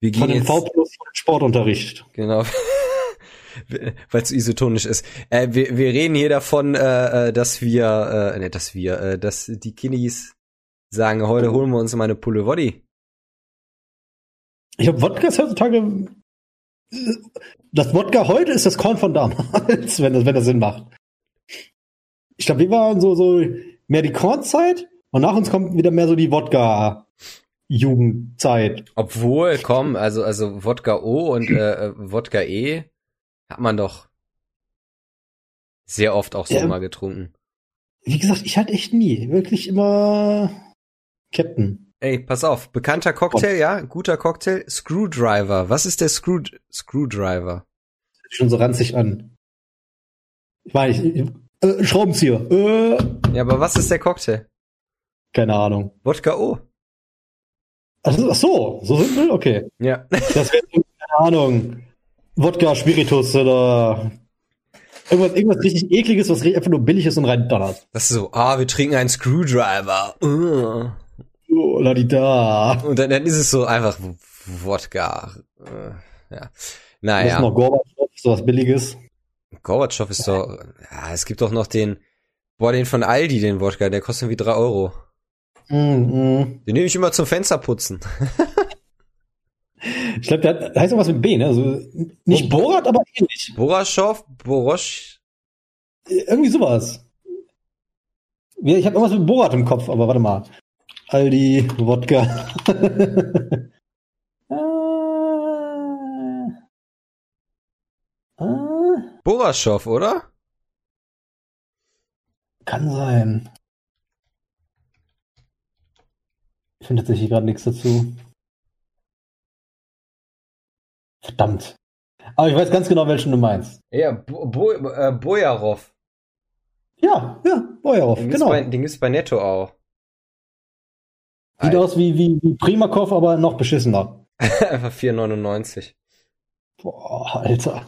wir 0.00 0.10
gehen 0.10 0.20
von 0.20 0.30
jetzt. 0.30 0.46
Von 0.46 0.62
V 0.62 0.70
plus 0.72 0.90
Sportunterricht. 1.12 2.04
Genau. 2.12 2.44
Weil 4.10 4.22
es 4.22 4.32
isotonisch 4.32 4.86
ist. 4.86 5.04
Äh, 5.30 5.48
wir, 5.50 5.76
wir 5.76 5.88
reden 5.88 6.14
hier 6.14 6.28
davon, 6.28 6.74
äh, 6.74 7.28
äh, 7.28 7.32
dass 7.32 7.60
wir, 7.60 8.32
äh, 8.34 8.38
ne, 8.38 8.50
dass 8.50 8.74
wir, 8.74 9.00
äh, 9.00 9.18
dass 9.18 9.46
die 9.46 9.74
Kinnis 9.74 10.34
sagen, 10.90 11.26
heute 11.26 11.52
holen 11.52 11.70
wir 11.70 11.78
uns 11.78 11.94
mal 11.94 12.04
eine 12.04 12.14
Pulle 12.14 12.46
Woddy. 12.46 12.82
Ich 14.78 14.88
habe 14.88 15.00
Wodka 15.02 15.28
heutzutage. 15.28 16.08
Das 17.72 17.94
Wodka 17.94 18.26
heute 18.26 18.52
ist 18.52 18.66
das 18.66 18.78
Korn 18.78 18.96
von 18.96 19.14
damals, 19.14 20.00
wenn 20.02 20.14
das, 20.14 20.24
wenn 20.24 20.34
das 20.34 20.44
Sinn 20.44 20.58
macht. 20.58 20.86
Ich 22.42 22.46
glaube, 22.46 22.62
wir 22.62 22.70
waren 22.70 23.00
so, 23.00 23.14
so 23.14 23.40
mehr 23.86 24.02
die 24.02 24.10
Kornzeit 24.10 24.88
und 25.12 25.22
nach 25.22 25.36
uns 25.36 25.48
kommt 25.48 25.76
wieder 25.76 25.92
mehr 25.92 26.08
so 26.08 26.16
die 26.16 26.32
Wodka. 26.32 27.06
Jugendzeit. 27.68 28.90
Obwohl, 28.96 29.58
komm, 29.58 29.94
also, 29.94 30.24
also 30.24 30.64
Wodka 30.64 30.96
O 30.96 31.32
und 31.34 31.48
äh, 31.48 31.86
äh, 31.86 31.92
Wodka 31.96 32.42
E 32.42 32.82
hat 33.48 33.60
man 33.60 33.76
doch 33.76 34.08
sehr 35.86 36.16
oft 36.16 36.34
auch 36.34 36.48
so 36.48 36.56
ja, 36.56 36.66
mal 36.66 36.80
getrunken. 36.80 37.32
Wie 38.02 38.18
gesagt, 38.18 38.42
ich 38.44 38.58
hatte 38.58 38.72
echt 38.72 38.92
nie. 38.92 39.30
Wirklich 39.30 39.68
immer 39.68 40.50
Captain. 41.32 41.92
Ey, 42.00 42.18
pass 42.18 42.42
auf, 42.42 42.70
bekannter 42.70 43.12
Cocktail, 43.12 43.56
ja, 43.56 43.82
guter 43.82 44.16
Cocktail, 44.16 44.64
Screwdriver. 44.68 45.68
Was 45.68 45.86
ist 45.86 46.00
der 46.00 46.08
Screw 46.08 46.42
Screwdriver? 46.72 47.64
Schon 48.30 48.48
so 48.48 48.56
ranzig 48.56 48.96
an. 48.96 49.36
Ich 50.64 50.74
meine, 50.74 50.92
ich, 50.92 51.32
äh, 51.62 51.84
Schraubenzieher. 51.84 52.40
Äh. 52.50 52.98
Ja, 53.34 53.42
aber 53.42 53.60
was 53.60 53.76
ist 53.76 53.90
der 53.90 53.98
Cocktail? 53.98 54.46
Keine 55.32 55.54
Ahnung. 55.54 55.92
Wodka 56.04 56.36
O. 56.36 56.58
Ach, 58.02 58.18
ach 58.30 58.34
so, 58.34 58.80
so 58.82 58.96
simpel? 58.96 59.30
Okay. 59.30 59.68
Ja. 59.78 60.06
Das 60.10 60.52
wäre, 60.52 60.62
keine 60.72 61.18
Ahnung, 61.18 61.82
Wodka, 62.36 62.74
Spiritus 62.74 63.34
oder 63.36 64.10
irgendwas, 65.10 65.36
irgendwas 65.36 65.62
richtig 65.62 65.90
ekliges, 65.90 66.28
was 66.28 66.42
einfach 66.42 66.70
nur 66.70 66.80
billig 66.80 67.06
ist 67.06 67.16
und 67.16 67.26
rein 67.26 67.48
donnert. 67.48 67.86
Das 67.92 68.10
ist 68.10 68.16
so, 68.16 68.30
ah, 68.32 68.58
wir 68.58 68.66
trinken 68.66 68.96
einen 68.96 69.08
Screwdriver. 69.08 70.16
Uh. 70.22 70.90
Oh, 71.54 71.80
la 71.80 71.94
di 71.94 72.08
da. 72.08 72.82
Und 72.84 72.98
dann, 72.98 73.10
dann 73.10 73.24
ist 73.24 73.36
es 73.36 73.50
so 73.50 73.64
einfach, 73.64 73.98
Wodka. 74.46 75.32
Äh, 75.60 76.34
ja. 76.34 76.50
Naja. 77.02 77.24
Das 77.24 77.34
ist 77.34 77.40
noch 77.40 77.54
Gorbatschow, 77.54 78.08
sowas 78.14 78.44
Billiges. 78.44 78.96
Gorbatschow 79.62 80.10
ist 80.10 80.26
doch, 80.26 80.58
ja, 80.90 81.12
es 81.12 81.24
gibt 81.26 81.40
doch 81.40 81.50
noch 81.50 81.66
den, 81.66 81.98
boah, 82.58 82.72
den 82.72 82.86
von 82.86 83.02
Aldi, 83.02 83.40
den 83.40 83.60
Wodka, 83.60 83.88
der 83.88 84.00
kostet 84.00 84.28
wie 84.28 84.36
drei 84.36 84.54
Euro. 84.54 84.92
Mm, 85.68 85.76
mm. 85.76 86.64
Den 86.66 86.74
nehme 86.74 86.86
ich 86.86 86.94
immer 86.94 87.12
zum 87.12 87.26
Fensterputzen. 87.26 88.00
ich 90.20 90.28
glaube, 90.28 90.42
der 90.42 90.72
heißt 90.74 90.96
was 90.96 91.08
mit 91.08 91.22
B, 91.22 91.36
ne? 91.36 91.46
Also 91.46 91.80
nicht 92.24 92.48
Borat, 92.48 92.86
aber 92.86 93.02
ähnlich. 93.14 93.52
Boraschow, 93.56 94.24
Borosch. 94.44 95.20
Irgendwie 96.08 96.50
sowas. 96.50 97.04
Ich 98.64 98.86
habe 98.86 98.96
irgendwas 98.96 99.18
mit 99.18 99.26
Borat 99.26 99.54
im 99.54 99.64
Kopf, 99.64 99.88
aber 99.88 100.06
warte 100.06 100.20
mal. 100.20 100.44
Aldi, 101.08 101.68
Wodka. 101.78 102.48
Boraschow, 109.24 109.86
oder? 109.86 110.32
Kann 112.64 112.90
sein. 112.90 113.50
Ich 116.80 116.86
finde 116.86 117.02
tatsächlich 117.02 117.30
gerade 117.30 117.46
nichts 117.46 117.64
dazu. 117.64 118.14
Verdammt. 121.22 121.76
Aber 122.36 122.48
ich 122.48 122.54
weiß 122.54 122.70
ganz 122.70 122.88
genau, 122.88 123.06
welchen 123.06 123.32
du 123.32 123.38
meinst. 123.38 123.80
Ja, 123.90 124.12
Bo 124.12 124.46
Bo 124.46 124.72
äh, 124.72 125.12
Bojarov. 125.12 125.92
Ja, 126.96 127.40
ja, 127.44 127.68
Bojarov, 127.82 128.18
den 128.18 128.30
genau. 128.30 128.48
Bei, 128.48 128.62
den 128.62 128.80
gibt's 128.82 128.98
bei 128.98 129.08
Netto 129.08 129.40
auch. 129.40 129.74
Sieht 131.60 131.70
Alter. 131.70 131.80
aus 131.80 131.96
wie, 131.96 132.16
wie, 132.16 132.40
wie 132.42 132.54
Primakov, 132.56 133.12
aber 133.12 133.36
noch 133.36 133.56
beschissener. 133.56 134.26
Einfach 134.38 134.92
4,99. 134.92 135.94
Boah, 136.82 137.36
Alter. 137.36 137.86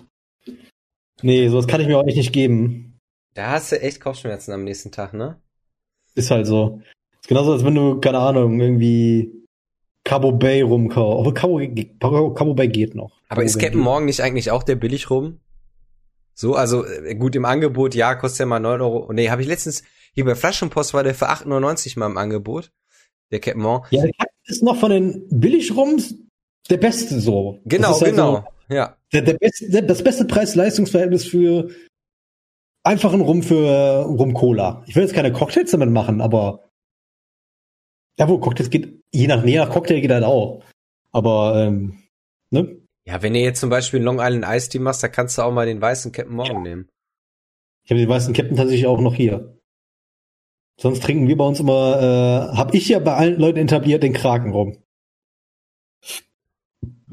Nee, 1.24 1.48
sowas 1.48 1.66
kann 1.66 1.80
ich 1.80 1.86
mir 1.86 1.96
auch 1.96 2.06
echt 2.06 2.18
nicht 2.18 2.34
geben. 2.34 3.00
Da 3.32 3.52
hast 3.52 3.72
du 3.72 3.80
echt 3.80 3.98
Kopfschmerzen 3.98 4.52
am 4.52 4.62
nächsten 4.62 4.92
Tag, 4.92 5.14
ne? 5.14 5.40
Ist 6.14 6.30
halt 6.30 6.46
so. 6.46 6.82
Ist 7.22 7.28
genauso, 7.28 7.52
als 7.52 7.64
wenn 7.64 7.74
du, 7.74 7.98
keine 7.98 8.18
Ahnung, 8.18 8.60
irgendwie 8.60 9.32
Cabo 10.04 10.32
Bay 10.32 10.60
rumkaufst. 10.60 11.20
Aber 11.20 11.32
Cabo, 11.32 12.34
Cabo 12.34 12.52
Bay 12.52 12.68
geht 12.68 12.94
noch. 12.94 13.22
Aber 13.30 13.40
Cabo 13.40 13.46
ist 13.46 13.58
Captain 13.58 13.80
Morgan 13.80 14.04
nicht 14.04 14.20
eigentlich 14.20 14.50
auch 14.50 14.62
der 14.62 14.76
billig 14.76 15.08
rum? 15.08 15.40
So, 16.34 16.56
also 16.56 16.84
äh, 16.84 17.14
gut 17.14 17.34
im 17.36 17.46
Angebot, 17.46 17.94
ja, 17.94 18.14
kostet 18.16 18.40
ja 18.40 18.46
mal 18.46 18.60
9 18.60 18.82
Euro. 18.82 19.10
Nee, 19.10 19.30
habe 19.30 19.40
ich 19.40 19.48
letztens, 19.48 19.82
hier 20.12 20.26
bei 20.26 20.34
Flaschenpost 20.34 20.92
war 20.92 21.04
der 21.04 21.14
für 21.14 21.30
8,99 21.30 21.98
mal 21.98 22.06
im 22.06 22.18
Angebot. 22.18 22.70
Der 23.30 23.40
Captain 23.40 23.62
Morgan. 23.62 23.88
Ja, 23.92 24.02
der 24.02 24.12
ist 24.44 24.62
noch 24.62 24.76
von 24.76 24.90
den 24.90 25.26
Billigrums 25.30 26.16
der 26.68 26.76
beste 26.76 27.18
so. 27.18 27.60
Genau, 27.64 27.98
halt 27.98 28.04
genau. 28.04 28.44
So, 28.68 28.74
ja. 28.74 28.98
Der, 29.14 29.22
der 29.22 29.34
beste, 29.34 29.82
das 29.82 30.02
beste 30.02 30.24
Preis-Leistungsverhältnis 30.24 31.24
für 31.24 31.70
einfachen 32.82 33.20
Rum 33.20 33.42
für 33.42 34.02
Rum 34.02 34.34
Cola. 34.34 34.82
Ich 34.86 34.96
will 34.96 35.04
jetzt 35.04 35.14
keine 35.14 35.32
Cocktails 35.32 35.70
damit 35.70 35.90
machen, 35.90 36.20
aber 36.20 36.68
ja, 38.18 38.28
wo 38.28 38.38
Cocktails 38.38 38.70
geht, 38.70 39.02
je 39.12 39.26
nach, 39.26 39.44
je 39.44 39.58
nach 39.58 39.70
Cocktail 39.70 40.00
geht 40.00 40.10
halt 40.10 40.24
auch. 40.24 40.64
Aber, 41.12 41.64
ähm, 41.64 42.02
ne? 42.50 42.76
Ja, 43.06 43.22
wenn 43.22 43.34
ihr 43.34 43.42
jetzt 43.42 43.60
zum 43.60 43.70
Beispiel 43.70 44.02
Long 44.02 44.18
Island 44.18 44.44
Ice 44.48 44.68
Tea 44.68 44.80
machst, 44.80 45.02
da 45.02 45.08
kannst 45.08 45.38
du 45.38 45.42
auch 45.42 45.52
mal 45.52 45.66
den 45.66 45.80
weißen 45.80 46.10
Captain 46.10 46.34
Morgan 46.34 46.56
ja. 46.56 46.62
nehmen. 46.62 46.88
Ich 47.84 47.90
habe 47.90 48.00
den 48.00 48.08
weißen 48.08 48.34
Captain 48.34 48.56
tatsächlich 48.56 48.86
auch 48.86 49.00
noch 49.00 49.14
hier. 49.14 49.58
Sonst 50.80 51.02
trinken 51.02 51.28
wir 51.28 51.36
bei 51.36 51.44
uns 51.44 51.60
immer, 51.60 52.00
äh, 52.52 52.56
habe 52.56 52.76
ich 52.76 52.88
ja 52.88 52.98
bei 52.98 53.14
allen 53.14 53.38
Leuten 53.38 53.58
etabliert, 53.58 54.02
den 54.02 54.12
Kraken 54.12 54.52
rum. 54.52 54.78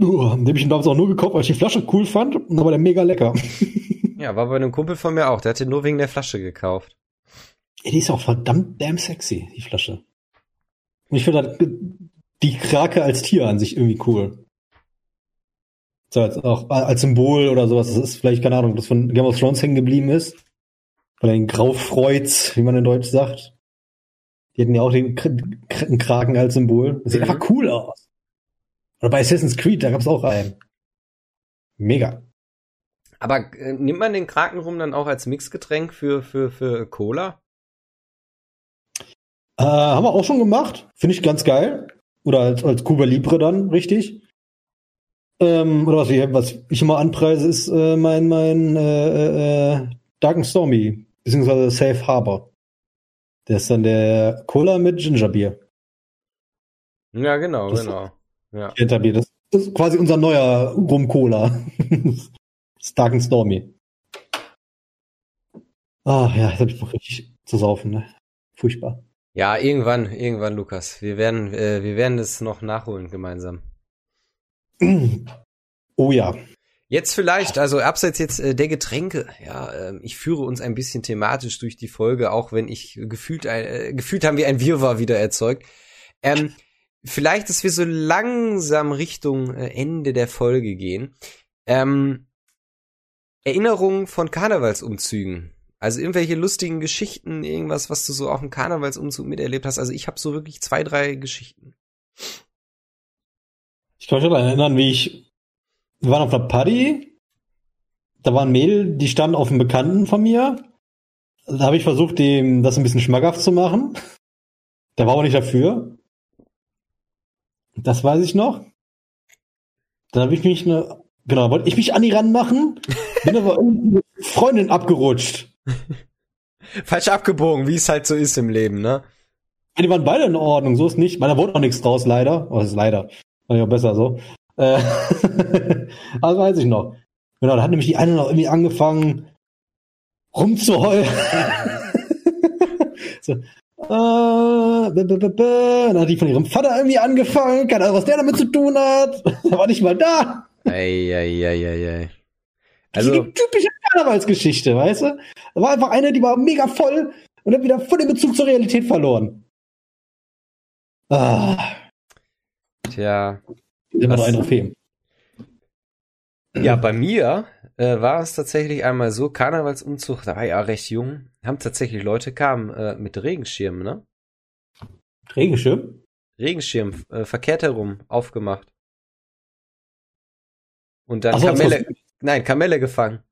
Uh, 0.01 0.35
den 0.35 0.47
habe 0.47 0.57
ich 0.57 0.67
damals 0.67 0.87
auch 0.87 0.95
nur 0.95 1.09
gekauft, 1.09 1.35
weil 1.35 1.41
ich 1.41 1.47
die 1.47 1.53
Flasche 1.53 1.85
cool 1.93 2.05
fand, 2.05 2.35
aber 2.35 2.71
der 2.71 2.79
mega 2.79 3.03
lecker. 3.03 3.33
Ja, 4.17 4.35
war 4.35 4.45
bei 4.49 4.55
einem 4.55 4.71
Kumpel 4.71 4.95
von 4.95 5.15
mir 5.15 5.31
auch. 5.31 5.41
Der 5.41 5.49
hat 5.49 5.59
den 5.59 5.69
nur 5.69 5.83
wegen 5.83 5.97
der 5.97 6.07
Flasche 6.07 6.39
gekauft. 6.39 6.95
Die 7.83 7.97
ist 7.97 8.11
auch 8.11 8.21
verdammt 8.21 8.79
damn 8.79 8.99
sexy, 8.99 9.49
die 9.55 9.61
Flasche. 9.61 10.03
Und 11.09 11.17
ich 11.17 11.23
finde 11.23 11.57
die 12.43 12.55
Krake 12.55 13.01
als 13.03 13.23
Tier 13.23 13.47
an 13.47 13.57
sich 13.57 13.75
irgendwie 13.75 13.99
cool. 14.05 14.45
So 16.13 16.21
als, 16.21 16.37
auch 16.37 16.69
als 16.69 17.01
Symbol 17.01 17.47
oder 17.47 17.67
sowas. 17.67 17.87
Das 17.87 17.97
ist 17.97 18.17
vielleicht, 18.17 18.43
keine 18.43 18.57
Ahnung, 18.57 18.75
das 18.75 18.85
von 18.85 19.11
Game 19.11 19.25
of 19.25 19.39
Thrones 19.39 19.63
hängen 19.63 19.73
geblieben 19.73 20.09
ist. 20.09 20.35
Oder 21.23 21.33
den 21.33 21.47
Graufreuz, 21.47 22.55
wie 22.55 22.61
man 22.61 22.75
in 22.75 22.83
Deutsch 22.83 23.07
sagt. 23.07 23.55
Die 24.55 24.61
hatten 24.61 24.75
ja 24.75 24.83
auch 24.83 24.91
den 24.91 25.15
Kraken 25.15 26.37
als 26.37 26.53
Symbol. 26.53 27.01
Das 27.03 27.13
sieht 27.13 27.23
mhm. 27.23 27.29
einfach 27.31 27.49
cool 27.49 27.69
aus. 27.69 28.10
Oder 29.01 29.09
bei 29.09 29.21
Assassin's 29.21 29.57
Creed, 29.57 29.83
da 29.83 29.91
gab 29.91 30.01
es 30.01 30.07
auch 30.07 30.23
einen. 30.23 30.55
Mega. 31.77 32.21
Aber 33.19 33.53
äh, 33.53 33.73
nimmt 33.73 33.99
man 33.99 34.13
den 34.13 34.27
Kraken 34.27 34.59
rum 34.59 34.79
dann 34.79 34.93
auch 34.93 35.07
als 35.07 35.25
Mixgetränk 35.25 35.93
für, 35.93 36.23
für, 36.23 36.51
für 36.51 36.87
Cola? 36.87 37.41
Äh, 39.57 39.63
haben 39.63 40.03
wir 40.03 40.13
auch 40.13 40.23
schon 40.23 40.39
gemacht. 40.39 40.87
Finde 40.95 41.15
ich 41.15 41.23
ganz 41.23 41.43
geil. 41.43 41.87
Oder 42.23 42.39
als, 42.39 42.63
als 42.63 42.83
Cuba 42.83 43.05
Libre 43.05 43.39
dann, 43.39 43.69
richtig. 43.69 44.21
Ähm, 45.39 45.87
oder 45.87 45.97
was 45.97 46.09
ich, 46.09 46.33
was 46.33 46.55
ich 46.69 46.81
immer 46.83 46.99
anpreise, 46.99 47.47
ist 47.47 47.67
äh, 47.67 47.97
mein, 47.97 48.27
mein 48.27 48.75
äh, 48.75 49.73
äh, 49.73 49.87
Dark 50.19 50.37
and 50.37 50.45
Stormy, 50.45 51.07
beziehungsweise 51.23 51.71
Safe 51.71 52.05
Harbor. 52.05 52.51
Der 53.47 53.57
ist 53.57 53.69
dann 53.71 53.81
der 53.81 54.43
Cola 54.45 54.77
mit 54.77 54.99
Gingerbier. 54.99 55.59
Ja, 57.13 57.37
genau, 57.37 57.71
das 57.71 57.81
genau. 57.81 58.11
Ja. 58.51 58.73
Etabliert. 58.75 59.17
Das 59.51 59.61
ist 59.63 59.73
quasi 59.73 59.97
unser 59.97 60.17
neuer 60.17 60.73
Rum-Cola. 60.73 61.65
Stark 62.81 63.13
and 63.13 63.23
Stormy. 63.23 63.73
Ah, 66.03 66.31
ja, 66.35 66.49
jetzt 66.49 66.59
hab 66.59 66.67
ich 66.67 66.81
noch 66.81 66.93
richtig 66.93 67.31
zu 67.45 67.57
saufen, 67.57 67.91
ne? 67.91 68.15
Furchtbar. 68.55 69.03
Ja, 69.33 69.57
irgendwann, 69.57 70.11
irgendwann, 70.11 70.55
Lukas. 70.55 71.01
Wir 71.01 71.17
werden, 71.17 71.53
äh, 71.53 71.83
wir 71.83 71.95
werden 71.95 72.19
es 72.19 72.41
noch 72.41 72.61
nachholen 72.61 73.09
gemeinsam. 73.09 73.61
Oh 75.97 76.11
ja. 76.11 76.33
Jetzt 76.87 77.13
vielleicht, 77.13 77.59
also 77.59 77.79
abseits 77.79 78.17
jetzt 78.17 78.39
äh, 78.39 78.55
der 78.55 78.67
Getränke, 78.67 79.27
ja, 79.45 79.71
äh, 79.71 79.99
ich 80.01 80.17
führe 80.17 80.41
uns 80.41 80.61
ein 80.61 80.73
bisschen 80.73 81.03
thematisch 81.03 81.59
durch 81.59 81.75
die 81.75 81.87
Folge, 81.87 82.31
auch 82.31 82.51
wenn 82.51 82.67
ich 82.67 82.99
gefühlt, 83.03 83.45
äh, 83.45 83.93
gefühlt 83.93 84.25
haben 84.25 84.37
wir 84.37 84.47
ein 84.47 84.59
Wirrwarr 84.59 84.97
wieder 84.97 85.19
erzeugt. 85.19 85.63
Ähm, 86.23 86.55
vielleicht, 87.03 87.49
dass 87.49 87.63
wir 87.63 87.71
so 87.71 87.83
langsam 87.83 88.91
Richtung 88.91 89.53
äh, 89.53 89.69
Ende 89.69 90.13
der 90.13 90.27
Folge 90.27 90.75
gehen. 90.75 91.15
Ähm, 91.65 92.27
Erinnerungen 93.43 94.07
von 94.07 94.29
Karnevalsumzügen. 94.29 95.51
Also 95.79 95.99
irgendwelche 95.99 96.35
lustigen 96.35 96.79
Geschichten, 96.79 97.43
irgendwas, 97.43 97.89
was 97.89 98.05
du 98.05 98.13
so 98.13 98.29
auf 98.29 98.39
dem 98.39 98.51
Karnevalsumzug 98.51 99.25
miterlebt 99.25 99.65
hast. 99.65 99.79
Also 99.79 99.93
ich 99.93 100.05
habe 100.05 100.19
so 100.19 100.33
wirklich 100.33 100.61
zwei, 100.61 100.83
drei 100.83 101.15
Geschichten. 101.15 101.73
Ich 103.97 104.07
kann 104.07 104.19
mich 104.19 104.29
daran 104.29 104.47
erinnern, 104.47 104.77
wie 104.77 104.91
ich, 104.91 105.33
wir 105.99 106.11
waren 106.11 106.21
auf 106.21 106.33
einer 106.33 106.47
Party, 106.47 107.19
da 108.21 108.33
war 108.33 108.43
ein 108.43 108.51
Mädel, 108.51 108.95
die 108.97 109.07
stand 109.07 109.35
auf 109.35 109.49
einem 109.49 109.57
Bekannten 109.57 110.05
von 110.05 110.21
mir. 110.21 110.63
Da 111.47 111.59
habe 111.59 111.77
ich 111.77 111.83
versucht, 111.83 112.19
dem 112.19 112.61
das 112.61 112.77
ein 112.77 112.83
bisschen 112.83 113.01
schmackhaft 113.01 113.41
zu 113.41 113.51
machen. 113.51 113.97
Der 114.97 115.07
war 115.07 115.15
auch 115.15 115.23
nicht 115.23 115.33
dafür. 115.33 115.97
Das 117.83 118.03
weiß 118.03 118.23
ich 118.23 118.35
noch. 118.35 118.63
Dann 120.11 120.23
habe 120.23 120.33
ich 120.33 120.43
mich 120.43 120.65
eine, 120.65 121.01
genau, 121.25 121.49
wollte 121.49 121.67
ich 121.67 121.77
mich 121.77 121.93
an 121.93 122.01
die 122.01 122.11
ranmachen, 122.11 122.79
bin 123.23 123.37
aber 123.37 123.55
irgendwie 123.57 124.01
Freundin 124.21 124.69
abgerutscht. 124.69 125.49
Falsch 126.85 127.07
abgebogen, 127.07 127.67
wie 127.67 127.75
es 127.75 127.89
halt 127.89 128.05
so 128.05 128.15
ist 128.15 128.37
im 128.37 128.49
Leben, 128.49 128.81
ne? 128.81 129.03
Die 129.79 129.89
waren 129.89 130.03
beide 130.03 130.25
in 130.25 130.35
Ordnung, 130.35 130.75
so 130.75 130.85
ist 130.85 130.97
nicht. 130.97 131.21
Da 131.21 131.37
wurde 131.37 131.55
auch 131.55 131.59
nichts 131.59 131.81
draus, 131.81 132.05
leider. 132.05 132.51
Oh, 132.51 132.59
das 132.59 132.69
ist 132.69 132.75
leider. 132.75 133.09
War 133.47 133.57
ja 133.57 133.65
besser 133.65 133.95
so. 133.95 134.19
Äh, 134.57 134.79
das 136.21 136.37
weiß 136.37 136.57
ich 136.57 136.65
noch. 136.65 136.95
Genau, 137.39 137.55
da 137.55 137.63
hat 137.63 137.71
nämlich 137.71 137.87
die 137.87 137.97
eine 137.97 138.13
noch 138.13 138.27
irgendwie 138.27 138.47
angefangen 138.47 139.29
rumzuheulen. 140.35 141.07
so, 143.21 143.37
äh, 143.83 144.91
b 144.91 145.01
-b 145.01 145.17
-b 145.17 145.87
dann 145.93 146.01
hat 146.01 146.09
die 146.09 146.17
von 146.17 146.27
ihrem 146.27 146.45
Vater 146.45 146.75
irgendwie 146.77 146.97
angefangen, 146.97 147.67
keine 147.67 147.85
Ahnung, 147.85 147.97
was 147.97 148.05
der 148.05 148.17
damit 148.17 148.37
zu 148.37 148.45
tun 148.45 148.77
hat. 148.77 149.23
Er 149.51 149.57
war 149.57 149.67
nicht 149.67 149.81
mal 149.81 149.95
da. 149.95 150.47
Ei, 150.65 151.13
ei, 151.13 151.45
ei, 151.45 151.67
ei, 151.67 151.89
ei. 151.89 152.09
Also, 152.93 153.11
die 153.11 153.33
typische 153.33 153.67
Karnevalsgeschichte, 153.91 154.75
weißt 154.75 155.01
du? 155.01 155.17
Da 155.55 155.61
war 155.61 155.71
einfach 155.71 155.89
eine, 155.89 156.11
die 156.11 156.21
war 156.21 156.37
mega 156.37 156.67
voll 156.67 157.13
und 157.43 157.53
hat 157.53 157.63
wieder 157.63 157.79
voll 157.79 157.99
den 157.99 158.09
Bezug 158.09 158.35
zur 158.35 158.45
Realität 158.45 158.85
verloren. 158.85 159.43
Ah. 161.09 161.57
Tja. 162.89 163.41
Immer 163.91 164.17
noch 164.17 164.27
ein 164.27 164.33
Trophäe. 164.33 164.73
Ja, 166.55 166.75
bei 166.75 166.93
mir 166.93 167.45
äh, 167.81 167.99
war 167.99 168.21
es 168.21 168.35
tatsächlich 168.35 168.85
einmal 168.85 169.11
so, 169.11 169.31
Karnevalsumzug, 169.31 170.21
da 170.23 170.35
war 170.35 170.43
ja 170.43 170.61
recht 170.61 170.91
jung, 170.91 171.29
haben 171.43 171.57
tatsächlich 171.57 172.03
Leute 172.03 172.31
kamen 172.31 172.69
äh, 172.69 172.95
mit 172.95 173.17
Regenschirmen, 173.21 173.81
ne? 173.81 174.05
Regenschirm? 175.35 176.03
Regenschirm, 176.39 177.03
äh, 177.09 177.25
verkehrt 177.25 177.63
herum, 177.63 177.99
aufgemacht. 178.07 178.67
und 181.07 181.25
dann 181.25 181.39
so, 181.39 181.47
Kamelle, 181.47 181.87
nein, 182.21 182.43
Kamelle 182.43 182.79
gefangen. 182.79 183.23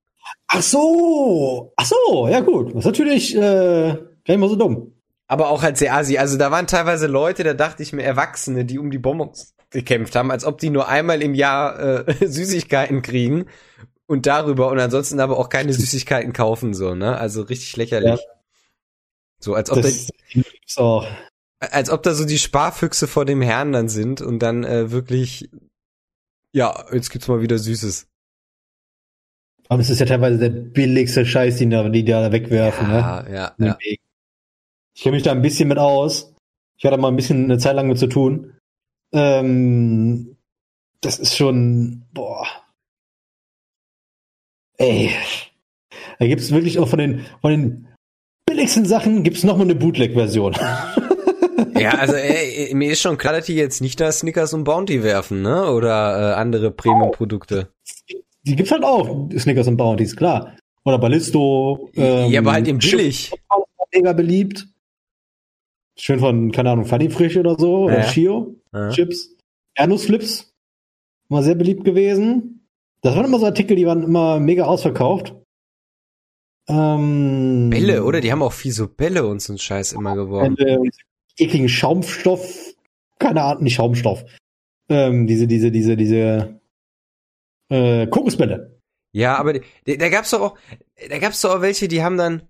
Ach 0.47 0.63
so, 0.63 1.71
ach 1.77 1.85
so, 1.85 2.27
ja 2.27 2.39
gut. 2.39 2.69
Das 2.69 2.79
ist 2.79 2.85
natürlich 2.85 3.35
äh, 3.35 3.39
gar 3.39 4.23
nicht 4.27 4.37
mal 4.37 4.49
so 4.49 4.55
dumm. 4.55 4.93
Aber 5.27 5.49
auch 5.49 5.61
halt 5.61 5.77
sehr 5.77 5.93
asi. 5.93 6.17
Also 6.17 6.37
da 6.37 6.51
waren 6.51 6.67
teilweise 6.67 7.07
Leute, 7.07 7.43
da 7.43 7.53
dachte 7.53 7.83
ich 7.83 7.93
mir 7.93 8.03
Erwachsene, 8.03 8.65
die 8.65 8.79
um 8.79 8.89
die 8.91 8.97
Bonbons 8.97 9.55
gekämpft 9.69 10.15
haben, 10.15 10.31
als 10.31 10.43
ob 10.43 10.57
die 10.57 10.71
nur 10.71 10.89
einmal 10.89 11.21
im 11.21 11.35
Jahr 11.35 12.07
äh, 12.07 12.13
Süßigkeiten 12.27 13.01
kriegen 13.01 13.45
und 14.09 14.25
darüber 14.25 14.69
und 14.69 14.79
ansonsten 14.79 15.19
aber 15.19 15.37
auch 15.37 15.49
keine 15.49 15.71
Süßigkeiten 15.73 16.33
kaufen 16.33 16.73
so, 16.73 16.95
ne? 16.95 17.17
Also 17.17 17.43
richtig 17.43 17.77
lächerlich. 17.77 18.19
Ja. 18.19 18.33
So 19.39 19.53
als 19.53 19.69
ob 19.69 19.81
das 19.81 20.07
da, 20.75 20.81
auch. 20.81 21.07
als 21.59 21.89
ob 21.89 22.03
da 22.03 22.13
so 22.13 22.25
die 22.25 22.39
Sparfüchse 22.39 23.07
vor 23.07 23.25
dem 23.25 23.41
Herrn 23.41 23.71
dann 23.71 23.87
sind 23.87 24.21
und 24.21 24.39
dann 24.39 24.63
äh, 24.63 24.91
wirklich 24.91 25.49
ja, 26.51 26.85
jetzt 26.91 27.11
gibt's 27.11 27.27
mal 27.27 27.41
wieder 27.41 27.57
Süßes. 27.57 28.07
Aber 29.67 29.81
es 29.81 29.89
ist 29.89 29.99
ja 29.99 30.07
teilweise 30.07 30.39
der 30.39 30.49
billigste 30.49 31.25
Scheiß, 31.25 31.57
den 31.57 31.69
da, 31.69 31.87
die 31.89 32.03
da 32.03 32.31
wegwerfen, 32.31 32.89
ja, 32.89 33.21
ne? 33.21 33.33
Ja, 33.33 33.55
ja. 33.59 33.77
Ich 34.95 35.03
kenne 35.03 35.15
mich 35.15 35.23
da 35.23 35.31
ein 35.31 35.43
bisschen 35.43 35.69
mit 35.69 35.77
aus. 35.77 36.33
Ich 36.77 36.85
hatte 36.85 36.97
mal 36.97 37.09
ein 37.09 37.15
bisschen 37.15 37.43
eine 37.43 37.59
Zeit 37.59 37.75
lang 37.75 37.87
mit 37.87 37.99
zu 37.99 38.07
tun. 38.07 38.57
Ähm, 39.13 40.37
das 41.01 41.19
ist 41.19 41.37
schon, 41.37 42.05
boah. 42.11 42.47
Ey. 44.79 45.11
Da 46.17 46.27
gibt's 46.27 46.51
wirklich 46.51 46.79
auch 46.79 46.87
von 46.87 46.99
den, 46.99 47.25
von 47.41 47.51
den 47.51 47.87
billigsten 48.45 48.85
Sachen 48.85 49.23
gibt's 49.23 49.43
noch 49.43 49.57
mal 49.57 49.63
eine 49.63 49.75
Bootleg-Version. 49.75 50.55
Ja, 51.77 51.91
also 51.99 52.15
ey, 52.15 52.73
mir 52.73 52.91
ist 52.91 53.01
schon 53.01 53.17
klar, 53.17 53.33
dass 53.33 53.45
die 53.45 53.55
jetzt 53.55 53.81
nicht 53.81 53.99
da 53.99 54.11
Snickers 54.11 54.53
und 54.53 54.63
Bounty 54.63 55.03
werfen, 55.03 55.41
ne? 55.41 55.71
Oder 55.71 56.31
äh, 56.31 56.33
andere 56.35 56.71
Premium-Produkte. 56.71 57.69
Die 58.43 58.55
gibt's 58.55 58.71
halt 58.71 58.83
auch, 58.83 59.29
Snickers 59.37 59.67
und 59.67 59.77
Bounties, 59.77 60.15
klar. 60.15 60.55
Oder 60.83 60.97
Ballisto. 60.97 61.89
Ähm, 61.95 62.31
ja, 62.31 62.39
aber 62.39 62.53
halt 62.53 62.67
eben 62.67 62.79
billig. 62.79 63.31
Mega 63.93 64.13
beliebt. 64.13 64.67
Schön 65.97 66.19
von, 66.19 66.51
keine 66.51 66.71
Ahnung, 66.71 66.85
Funny 66.85 67.09
Frisch 67.09 67.37
oder 67.37 67.57
so. 67.59 67.85
Oder 67.85 67.99
ja. 67.99 68.05
Chio. 68.05 68.55
Ja. 68.73 68.89
Chips. 68.89 69.35
Erdnussflips. 69.75 70.53
Immer 71.29 71.43
sehr 71.43 71.55
beliebt 71.55 71.83
gewesen. 71.83 72.58
Das 73.01 73.15
waren 73.15 73.25
immer 73.25 73.39
so 73.39 73.45
Artikel, 73.45 73.75
die 73.75 73.85
waren 73.85 74.03
immer 74.03 74.39
mega 74.39 74.65
ausverkauft. 74.65 75.35
Ähm, 76.67 77.69
Bälle, 77.69 78.03
oder? 78.03 78.21
Die 78.21 78.31
haben 78.31 78.43
auch 78.43 78.53
viel 78.53 78.71
so 78.71 78.87
Bälle 78.87 79.25
und 79.25 79.41
so 79.41 79.53
einen 79.53 79.59
Scheiß 79.59 79.93
immer 79.93 80.15
geworfen. 80.15 80.55
Bälle, 80.55 80.81
ekligen 81.37 81.69
Schaumstoff, 81.69 82.75
keine 83.17 83.43
Ahnung, 83.43 83.63
nicht 83.63 83.75
Schaumstoff. 83.75 84.25
Ähm, 84.89 85.27
diese, 85.27 85.47
diese, 85.47 85.71
diese, 85.71 85.95
diese 85.95 86.59
äh, 87.69 88.07
Kokosbälle. 88.07 88.79
Ja, 89.11 89.37
aber 89.37 89.53
da, 89.53 89.59
da 89.85 90.09
gab's 90.09 90.31
doch 90.31 90.41
auch, 90.41 90.57
da 91.09 91.17
gab's 91.17 91.41
doch 91.41 91.55
auch 91.55 91.61
welche, 91.61 91.87
die 91.87 92.03
haben 92.03 92.17
dann, 92.17 92.43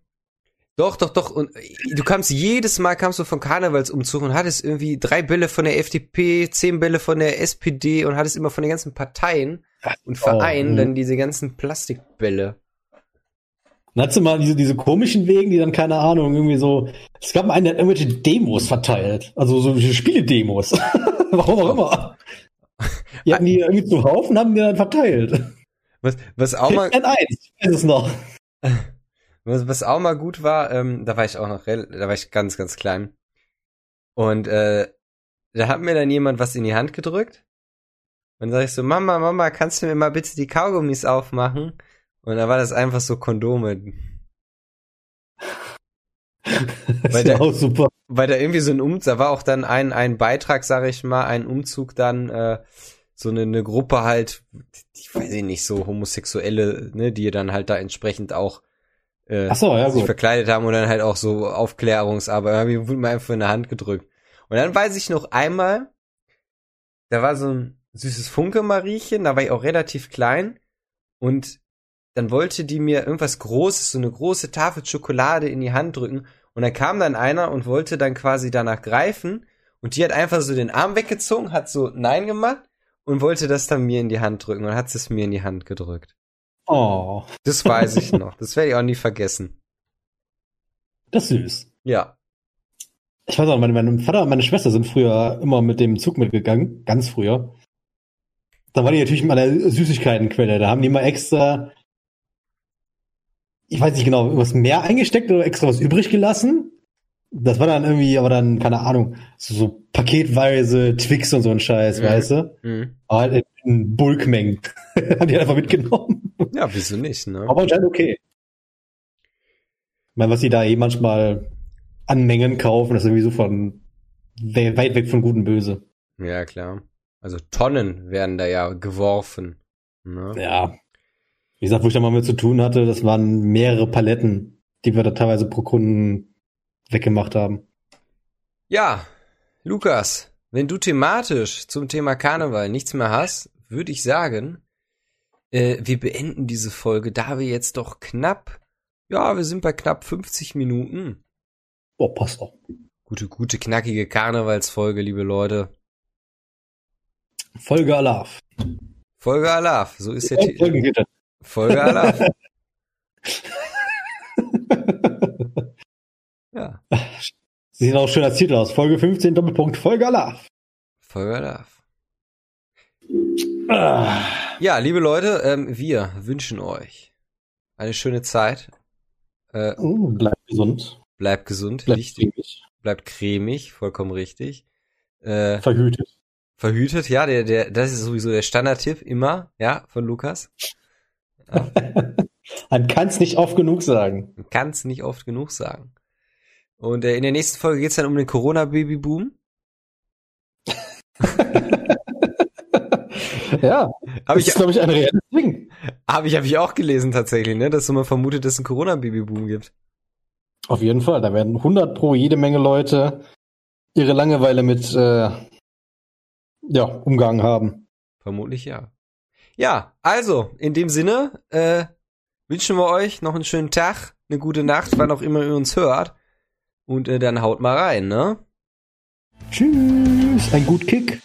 doch, 0.75 0.95
doch, 0.95 1.09
doch, 1.09 1.29
und 1.29 1.51
du 1.91 2.03
kamst 2.03 2.29
jedes 2.29 2.79
Mal, 2.79 2.95
kamst 2.95 3.19
du 3.19 3.25
vom 3.25 3.39
Karnevalsumzug 3.39 4.21
und 4.21 4.33
hattest 4.33 4.63
irgendwie 4.63 4.97
drei 4.97 5.21
Bälle 5.21 5.49
von 5.49 5.65
der 5.65 5.77
FDP, 5.77 6.49
zehn 6.49 6.79
Bälle 6.79 6.99
von 6.99 7.19
der 7.19 7.41
SPD 7.41 8.05
und 8.05 8.15
hattest 8.15 8.37
immer 8.37 8.49
von 8.49 8.63
den 8.63 8.69
ganzen 8.69 8.93
Parteien 8.93 9.63
und 10.05 10.17
Vereinen 10.17 10.73
oh, 10.73 10.77
dann 10.77 10.95
diese 10.95 11.17
ganzen 11.17 11.55
Plastikbälle. 11.55 12.55
Dann 13.95 14.07
hast 14.07 14.15
du 14.15 14.21
mal 14.21 14.39
diese, 14.39 14.55
diese 14.55 14.75
komischen 14.75 15.27
Wegen, 15.27 15.49
die 15.49 15.57
dann, 15.57 15.71
keine 15.71 15.97
Ahnung, 15.97 16.33
irgendwie 16.33 16.57
so. 16.57 16.89
Es 17.21 17.33
gab 17.33 17.49
einen, 17.49 17.65
der 17.65 17.73
hat 17.73 17.79
irgendwelche 17.79 18.07
Demos 18.07 18.67
verteilt. 18.67 19.33
Also 19.35 19.59
so 19.59 19.79
Spiele-Demos. 19.79 20.71
Warum 21.31 21.59
auch 21.59 21.71
immer. 21.71 22.17
Die 23.25 23.33
hatten 23.33 23.45
die 23.45 23.59
irgendwie 23.59 23.83
zu 23.83 24.01
Haufen, 24.03 24.39
haben 24.39 24.55
die 24.55 24.61
dann 24.61 24.77
verteilt. 24.77 25.43
Was, 26.01 26.15
was 26.37 26.55
auch 26.55 26.71
mal. 26.71 26.87
N1, 26.89 27.25
ich 27.29 27.51
weiß 27.61 27.75
es 27.75 27.83
noch. 27.83 28.09
Was, 29.43 29.67
was 29.67 29.83
auch 29.83 29.99
mal 29.99 30.17
gut 30.17 30.43
war, 30.43 30.69
ähm, 30.71 31.05
da 31.05 31.17
war 31.17 31.25
ich 31.25 31.37
auch 31.37 31.47
noch, 31.47 31.63
da 31.65 32.07
war 32.07 32.13
ich 32.13 32.29
ganz, 32.29 32.55
ganz 32.55 32.75
klein. 32.75 33.13
Und 34.13 34.47
äh, 34.47 34.87
da 35.53 35.67
hat 35.67 35.81
mir 35.81 35.95
dann 35.95 36.11
jemand 36.11 36.39
was 36.39 36.55
in 36.55 36.65
die 36.65 36.75
Hand 36.75 36.93
gedrückt. 36.93 37.43
Und 38.39 38.49
dann 38.49 38.51
sag 38.51 38.63
ich 38.63 38.73
so, 38.73 38.83
Mama, 38.83 39.19
Mama, 39.19 39.49
kannst 39.49 39.81
du 39.81 39.85
mir 39.85 39.95
mal 39.95 40.11
bitte 40.11 40.35
die 40.35 40.47
Kaugummis 40.47 41.03
aufmachen? 41.03 41.73
Und 42.21 42.37
da 42.37 42.47
war 42.47 42.57
das 42.57 42.71
einfach 42.71 43.01
so 43.01 43.17
Kondome. 43.17 43.93
weil 47.11 47.27
ja 47.27 47.39
auch 47.39 47.53
super. 47.53 47.89
Weil 48.07 48.27
da 48.27 48.37
irgendwie 48.37 48.61
so 48.61 48.71
ein 48.71 48.81
Umzug, 48.81 49.03
da 49.03 49.19
war 49.19 49.29
auch 49.29 49.43
dann 49.43 49.65
ein, 49.65 49.93
ein 49.93 50.17
Beitrag, 50.17 50.63
sag 50.63 50.85
ich 50.85 51.03
mal, 51.03 51.25
ein 51.25 51.45
Umzug 51.45 51.95
dann, 51.95 52.29
äh, 52.29 52.59
so 53.13 53.29
eine, 53.29 53.41
eine 53.41 53.63
Gruppe 53.63 54.03
halt, 54.03 54.43
ich 54.93 55.13
weiß 55.13 55.29
nicht, 55.29 55.65
so 55.65 55.85
Homosexuelle, 55.85 56.91
ne, 56.93 57.11
die 57.11 57.29
dann 57.31 57.51
halt 57.51 57.69
da 57.69 57.77
entsprechend 57.77 58.31
auch 58.31 58.63
äh, 59.25 59.53
so, 59.53 59.77
ja, 59.77 59.89
sich 59.89 59.99
gut. 59.99 60.05
verkleidet 60.05 60.47
haben 60.47 60.65
und 60.65 60.73
dann 60.73 60.87
halt 60.87 61.01
auch 61.01 61.17
so 61.17 61.47
Aufklärungsarbeit, 61.47 62.55
haben 62.55 62.99
mir 62.99 63.09
einfach 63.09 63.33
in 63.33 63.41
der 63.41 63.49
Hand 63.49 63.67
gedrückt. 63.69 64.07
Und 64.47 64.57
dann 64.57 64.73
weiß 64.73 64.95
ich 64.95 65.09
noch 65.09 65.31
einmal, 65.31 65.91
da 67.09 67.21
war 67.21 67.35
so 67.35 67.49
ein 67.49 67.78
süßes 67.93 68.29
Funke-Mariechen, 68.29 69.23
da 69.23 69.35
war 69.35 69.43
ich 69.43 69.51
auch 69.51 69.63
relativ 69.63 70.09
klein 70.09 70.59
und 71.19 71.59
dann 72.15 72.31
wollte 72.31 72.65
die 72.65 72.79
mir 72.79 73.05
irgendwas 73.05 73.39
Großes, 73.39 73.91
so 73.91 73.97
eine 73.97 74.11
große 74.11 74.51
Tafel 74.51 74.85
Schokolade 74.85 75.47
in 75.47 75.61
die 75.61 75.71
Hand 75.71 75.95
drücken. 75.95 76.25
Und 76.53 76.63
dann 76.63 76.73
kam 76.73 76.99
dann 76.99 77.15
einer 77.15 77.51
und 77.51 77.65
wollte 77.65 77.97
dann 77.97 78.13
quasi 78.13 78.51
danach 78.51 78.81
greifen. 78.81 79.45
Und 79.81 79.95
die 79.95 80.03
hat 80.03 80.11
einfach 80.11 80.41
so 80.41 80.53
den 80.53 80.69
Arm 80.69 80.95
weggezogen, 80.95 81.53
hat 81.53 81.69
so 81.69 81.89
Nein 81.89 82.27
gemacht 82.27 82.69
und 83.05 83.21
wollte 83.21 83.47
das 83.47 83.67
dann 83.67 83.85
mir 83.85 84.01
in 84.01 84.09
die 84.09 84.19
Hand 84.19 84.45
drücken 84.45 84.65
und 84.65 84.75
hat 84.75 84.93
es 84.93 85.09
mir 85.09 85.23
in 85.23 85.31
die 85.31 85.43
Hand 85.43 85.65
gedrückt. 85.65 86.15
Oh. 86.67 87.23
Das 87.43 87.63
weiß 87.63 87.95
ich 87.95 88.11
noch. 88.13 88.35
Das 88.35 88.55
werde 88.55 88.69
ich 88.69 88.75
auch 88.75 88.81
nie 88.81 88.95
vergessen. 88.95 89.61
Das 91.11 91.23
ist 91.23 91.29
süß. 91.29 91.71
Ja. 91.83 92.17
Ich 93.27 93.39
weiß 93.39 93.47
auch, 93.47 93.59
meine, 93.59 93.73
mein 93.73 93.99
Vater 93.99 94.23
und 94.23 94.29
meine 94.29 94.41
Schwester 94.41 94.71
sind 94.71 94.85
früher 94.85 95.39
immer 95.41 95.61
mit 95.61 95.79
dem 95.79 95.97
Zug 95.97 96.17
mitgegangen, 96.17 96.83
ganz 96.83 97.07
früher. 97.07 97.53
Da 98.73 98.83
war 98.83 98.91
die 98.91 98.99
natürlich 98.99 99.23
immer 99.23 99.35
eine 99.35 99.69
Süßigkeitenquelle. 99.69 100.59
Da 100.59 100.69
haben 100.69 100.81
die 100.81 100.87
immer 100.87 101.03
extra 101.03 101.71
ich 103.69 103.79
weiß 103.79 103.93
nicht 103.93 104.05
genau, 104.05 104.35
was 104.35 104.53
mehr 104.53 104.81
eingesteckt 104.81 105.31
oder 105.31 105.45
extra 105.45 105.67
was 105.67 105.79
übrig 105.79 106.09
gelassen. 106.09 106.71
Das 107.31 107.59
war 107.59 107.67
dann 107.67 107.83
irgendwie, 107.83 108.17
aber 108.17 108.29
dann, 108.29 108.57
keine 108.57 108.79
Ahnung, 108.79 109.15
so, 109.37 109.53
so 109.53 109.83
paketweise 109.93 110.97
Twix 110.97 111.31
und 111.33 111.43
so 111.43 111.51
ein 111.51 111.59
Scheiß, 111.59 112.01
mhm. 112.01 112.05
weißt 112.05 112.31
du? 112.31 112.57
Mhm. 112.63 112.95
Aber 113.07 113.21
halt 113.21 113.45
in 113.63 113.95
Bulkmengen. 113.95 114.59
Haben 115.19 115.27
die 115.27 115.37
einfach 115.37 115.55
mitgenommen. 115.55 116.33
Ja, 116.53 116.73
wieso 116.73 116.97
nicht, 116.97 117.27
ne? 117.27 117.45
Aber 117.47 117.61
anscheinend 117.61 117.85
okay. 117.85 118.17
Ich 119.23 120.15
meine, 120.15 120.31
was 120.31 120.39
die 120.39 120.49
da 120.49 120.63
eh 120.63 120.75
manchmal 120.75 121.51
an 122.07 122.25
Mengen 122.25 122.57
kaufen, 122.57 122.95
das 122.95 123.03
ist 123.03 123.07
irgendwie 123.07 123.23
so 123.23 123.31
von 123.31 123.81
weit 124.41 124.95
weg 124.95 125.07
von 125.07 125.21
Gut 125.21 125.35
und 125.35 125.43
Böse. 125.43 125.83
Ja, 126.17 126.45
klar. 126.45 126.81
Also 127.21 127.37
Tonnen 127.51 128.09
werden 128.09 128.37
da 128.37 128.45
ja 128.45 128.73
geworfen. 128.73 129.57
Ne? 130.03 130.33
Ja, 130.37 130.79
wie 131.59 131.65
gesagt, 131.65 131.83
wo 131.83 131.87
ich 131.89 131.93
da 131.93 131.99
mal 131.99 132.11
mit 132.11 132.25
zu 132.25 132.33
tun 132.33 132.61
hatte, 132.61 132.85
das 132.85 133.03
waren 133.03 133.41
mehrere 133.41 133.85
Paletten, 133.85 134.63
die 134.85 134.95
wir 134.95 135.03
da 135.03 135.11
teilweise 135.11 135.49
pro 135.49 135.61
Kunden 135.61 136.33
weggemacht 136.89 137.35
haben. 137.35 137.67
Ja, 138.69 139.05
Lukas, 139.63 140.33
wenn 140.51 140.69
du 140.69 140.77
thematisch 140.77 141.67
zum 141.67 141.89
Thema 141.89 142.15
Karneval 142.15 142.69
nichts 142.69 142.93
mehr 142.93 143.09
hast, 143.09 143.51
würde 143.67 143.91
ich 143.91 144.03
sagen, 144.03 144.63
äh, 145.51 145.77
wir 145.81 145.99
beenden 145.99 146.47
diese 146.47 146.71
Folge, 146.71 147.11
da 147.11 147.37
wir 147.39 147.47
jetzt 147.47 147.75
doch 147.75 147.99
knapp, 147.99 148.61
ja, 149.09 149.35
wir 149.35 149.43
sind 149.43 149.61
bei 149.61 149.73
knapp 149.73 150.05
50 150.05 150.55
Minuten. 150.55 151.25
Oh, 151.97 152.09
passt 152.09 152.39
doch. 152.39 152.53
Gute, 153.03 153.27
gute, 153.27 153.57
knackige 153.57 154.07
Karnevalsfolge, 154.07 155.01
liebe 155.01 155.23
Leute. 155.23 155.75
Folge 157.57 157.95
Alaf. 157.95 158.39
Folge 159.19 159.51
Alaf, 159.51 159.95
so 159.97 160.13
ist 160.13 160.29
der 160.31 160.37
Titel. 160.39 161.03
Folge 161.41 161.81
Alaf. 161.81 162.19
ja. 166.53 166.81
Sieht 167.71 167.95
auch 167.95 168.07
schön 168.07 168.23
als 168.23 168.37
Titel 168.37 168.55
aus. 168.55 168.71
Folge 168.71 168.99
15, 168.99 169.35
Doppelpunkt, 169.35 169.77
Folge 169.77 170.07
Alaf. 170.07 170.47
Folge 170.99 171.35
Alaf. 171.35 171.81
Ah. 173.69 174.21
Ja, 174.59 174.77
liebe 174.77 174.99
Leute, 174.99 175.41
ähm, 175.43 175.77
wir 175.77 176.11
wünschen 176.17 176.59
euch 176.59 177.13
eine 177.77 177.93
schöne 177.93 178.21
Zeit. 178.21 178.69
Äh, 179.53 179.75
oh, 179.77 180.09
bleibt 180.09 180.45
gesund. 180.47 181.01
Bleibt 181.17 181.45
gesund, 181.45 181.85
bleibt 181.85 181.99
wichtig. 181.99 182.33
Cremig. 182.33 182.63
Bleibt 182.81 183.05
cremig, 183.05 183.71
vollkommen 183.73 184.11
richtig. 184.11 184.65
Äh, 185.21 185.59
verhütet. 185.59 186.18
Verhütet, 186.59 187.07
ja, 187.07 187.25
der, 187.25 187.45
der, 187.45 187.71
das 187.71 187.93
ist 187.93 188.01
sowieso 188.01 188.31
der 188.31 188.41
Standardtipp 188.41 189.01
immer, 189.01 189.53
ja, 189.59 189.85
von 189.87 190.03
Lukas. 190.03 190.51
Man 192.69 192.87
kann 192.89 193.07
es 193.07 193.21
nicht 193.21 193.37
oft 193.37 193.55
genug 193.55 193.81
sagen. 193.81 194.33
Man 194.35 194.49
kann 194.49 194.71
es 194.71 194.83
nicht 194.83 195.03
oft 195.03 195.25
genug 195.25 195.51
sagen. 195.51 195.93
Und 196.75 197.05
äh, 197.05 197.15
in 197.15 197.23
der 197.23 197.31
nächsten 197.31 197.59
Folge 197.59 197.79
geht 197.79 197.91
es 197.91 197.95
dann 197.95 198.07
um 198.07 198.17
den 198.17 198.27
Corona-Baby-Boom. 198.27 199.31
ja, 203.61 203.89
das 204.25 204.37
ich, 204.39 204.49
ist, 204.49 204.55
glaube 204.55 204.71
ich, 204.71 204.81
ein 204.81 204.89
reelles 204.89 205.21
Ding. 205.33 205.71
Habe 206.09 206.27
ich, 206.27 206.35
hab 206.35 206.43
ich 206.43 206.57
auch 206.57 206.75
gelesen 206.75 207.13
tatsächlich, 207.13 207.55
ne? 207.55 207.69
dass 207.69 207.87
man 207.87 208.03
vermutet, 208.03 208.43
dass 208.43 208.55
es 208.55 208.59
einen 208.59 208.65
Corona-Babyboom 208.65 209.47
gibt. 209.47 209.71
Auf 210.67 210.81
jeden 210.81 210.99
Fall, 210.99 211.21
da 211.21 211.33
werden 211.33 211.55
100 211.55 211.97
pro 211.97 212.15
jede 212.15 212.35
Menge 212.35 212.57
Leute 212.57 213.23
ihre 213.93 214.11
Langeweile 214.11 214.61
mit 214.61 214.93
äh, 214.93 215.29
ja, 216.69 216.85
umgangen 216.85 217.43
haben. 217.43 217.87
Vermutlich 218.19 218.65
ja. 218.65 218.91
Ja, 219.55 219.93
also, 220.01 220.51
in 220.57 220.73
dem 220.73 220.89
Sinne, 220.89 221.41
äh, 221.49 221.85
wünschen 222.47 222.77
wir 222.77 222.87
euch 222.87 223.21
noch 223.21 223.35
einen 223.35 223.43
schönen 223.43 223.71
Tag, 223.71 224.15
eine 224.29 224.39
gute 224.39 224.63
Nacht, 224.63 224.97
wann 224.97 225.11
auch 225.11 225.21
immer 225.21 225.43
ihr 225.43 225.55
uns 225.55 225.75
hört. 225.75 226.15
Und 226.85 227.07
äh, 227.07 227.19
dann 227.19 227.41
haut 227.41 227.59
mal 227.59 227.77
rein, 227.77 228.07
ne? 228.07 228.37
Tschüss, 229.51 230.53
ein 230.53 230.65
gut 230.65 230.87
Kick. 230.87 231.21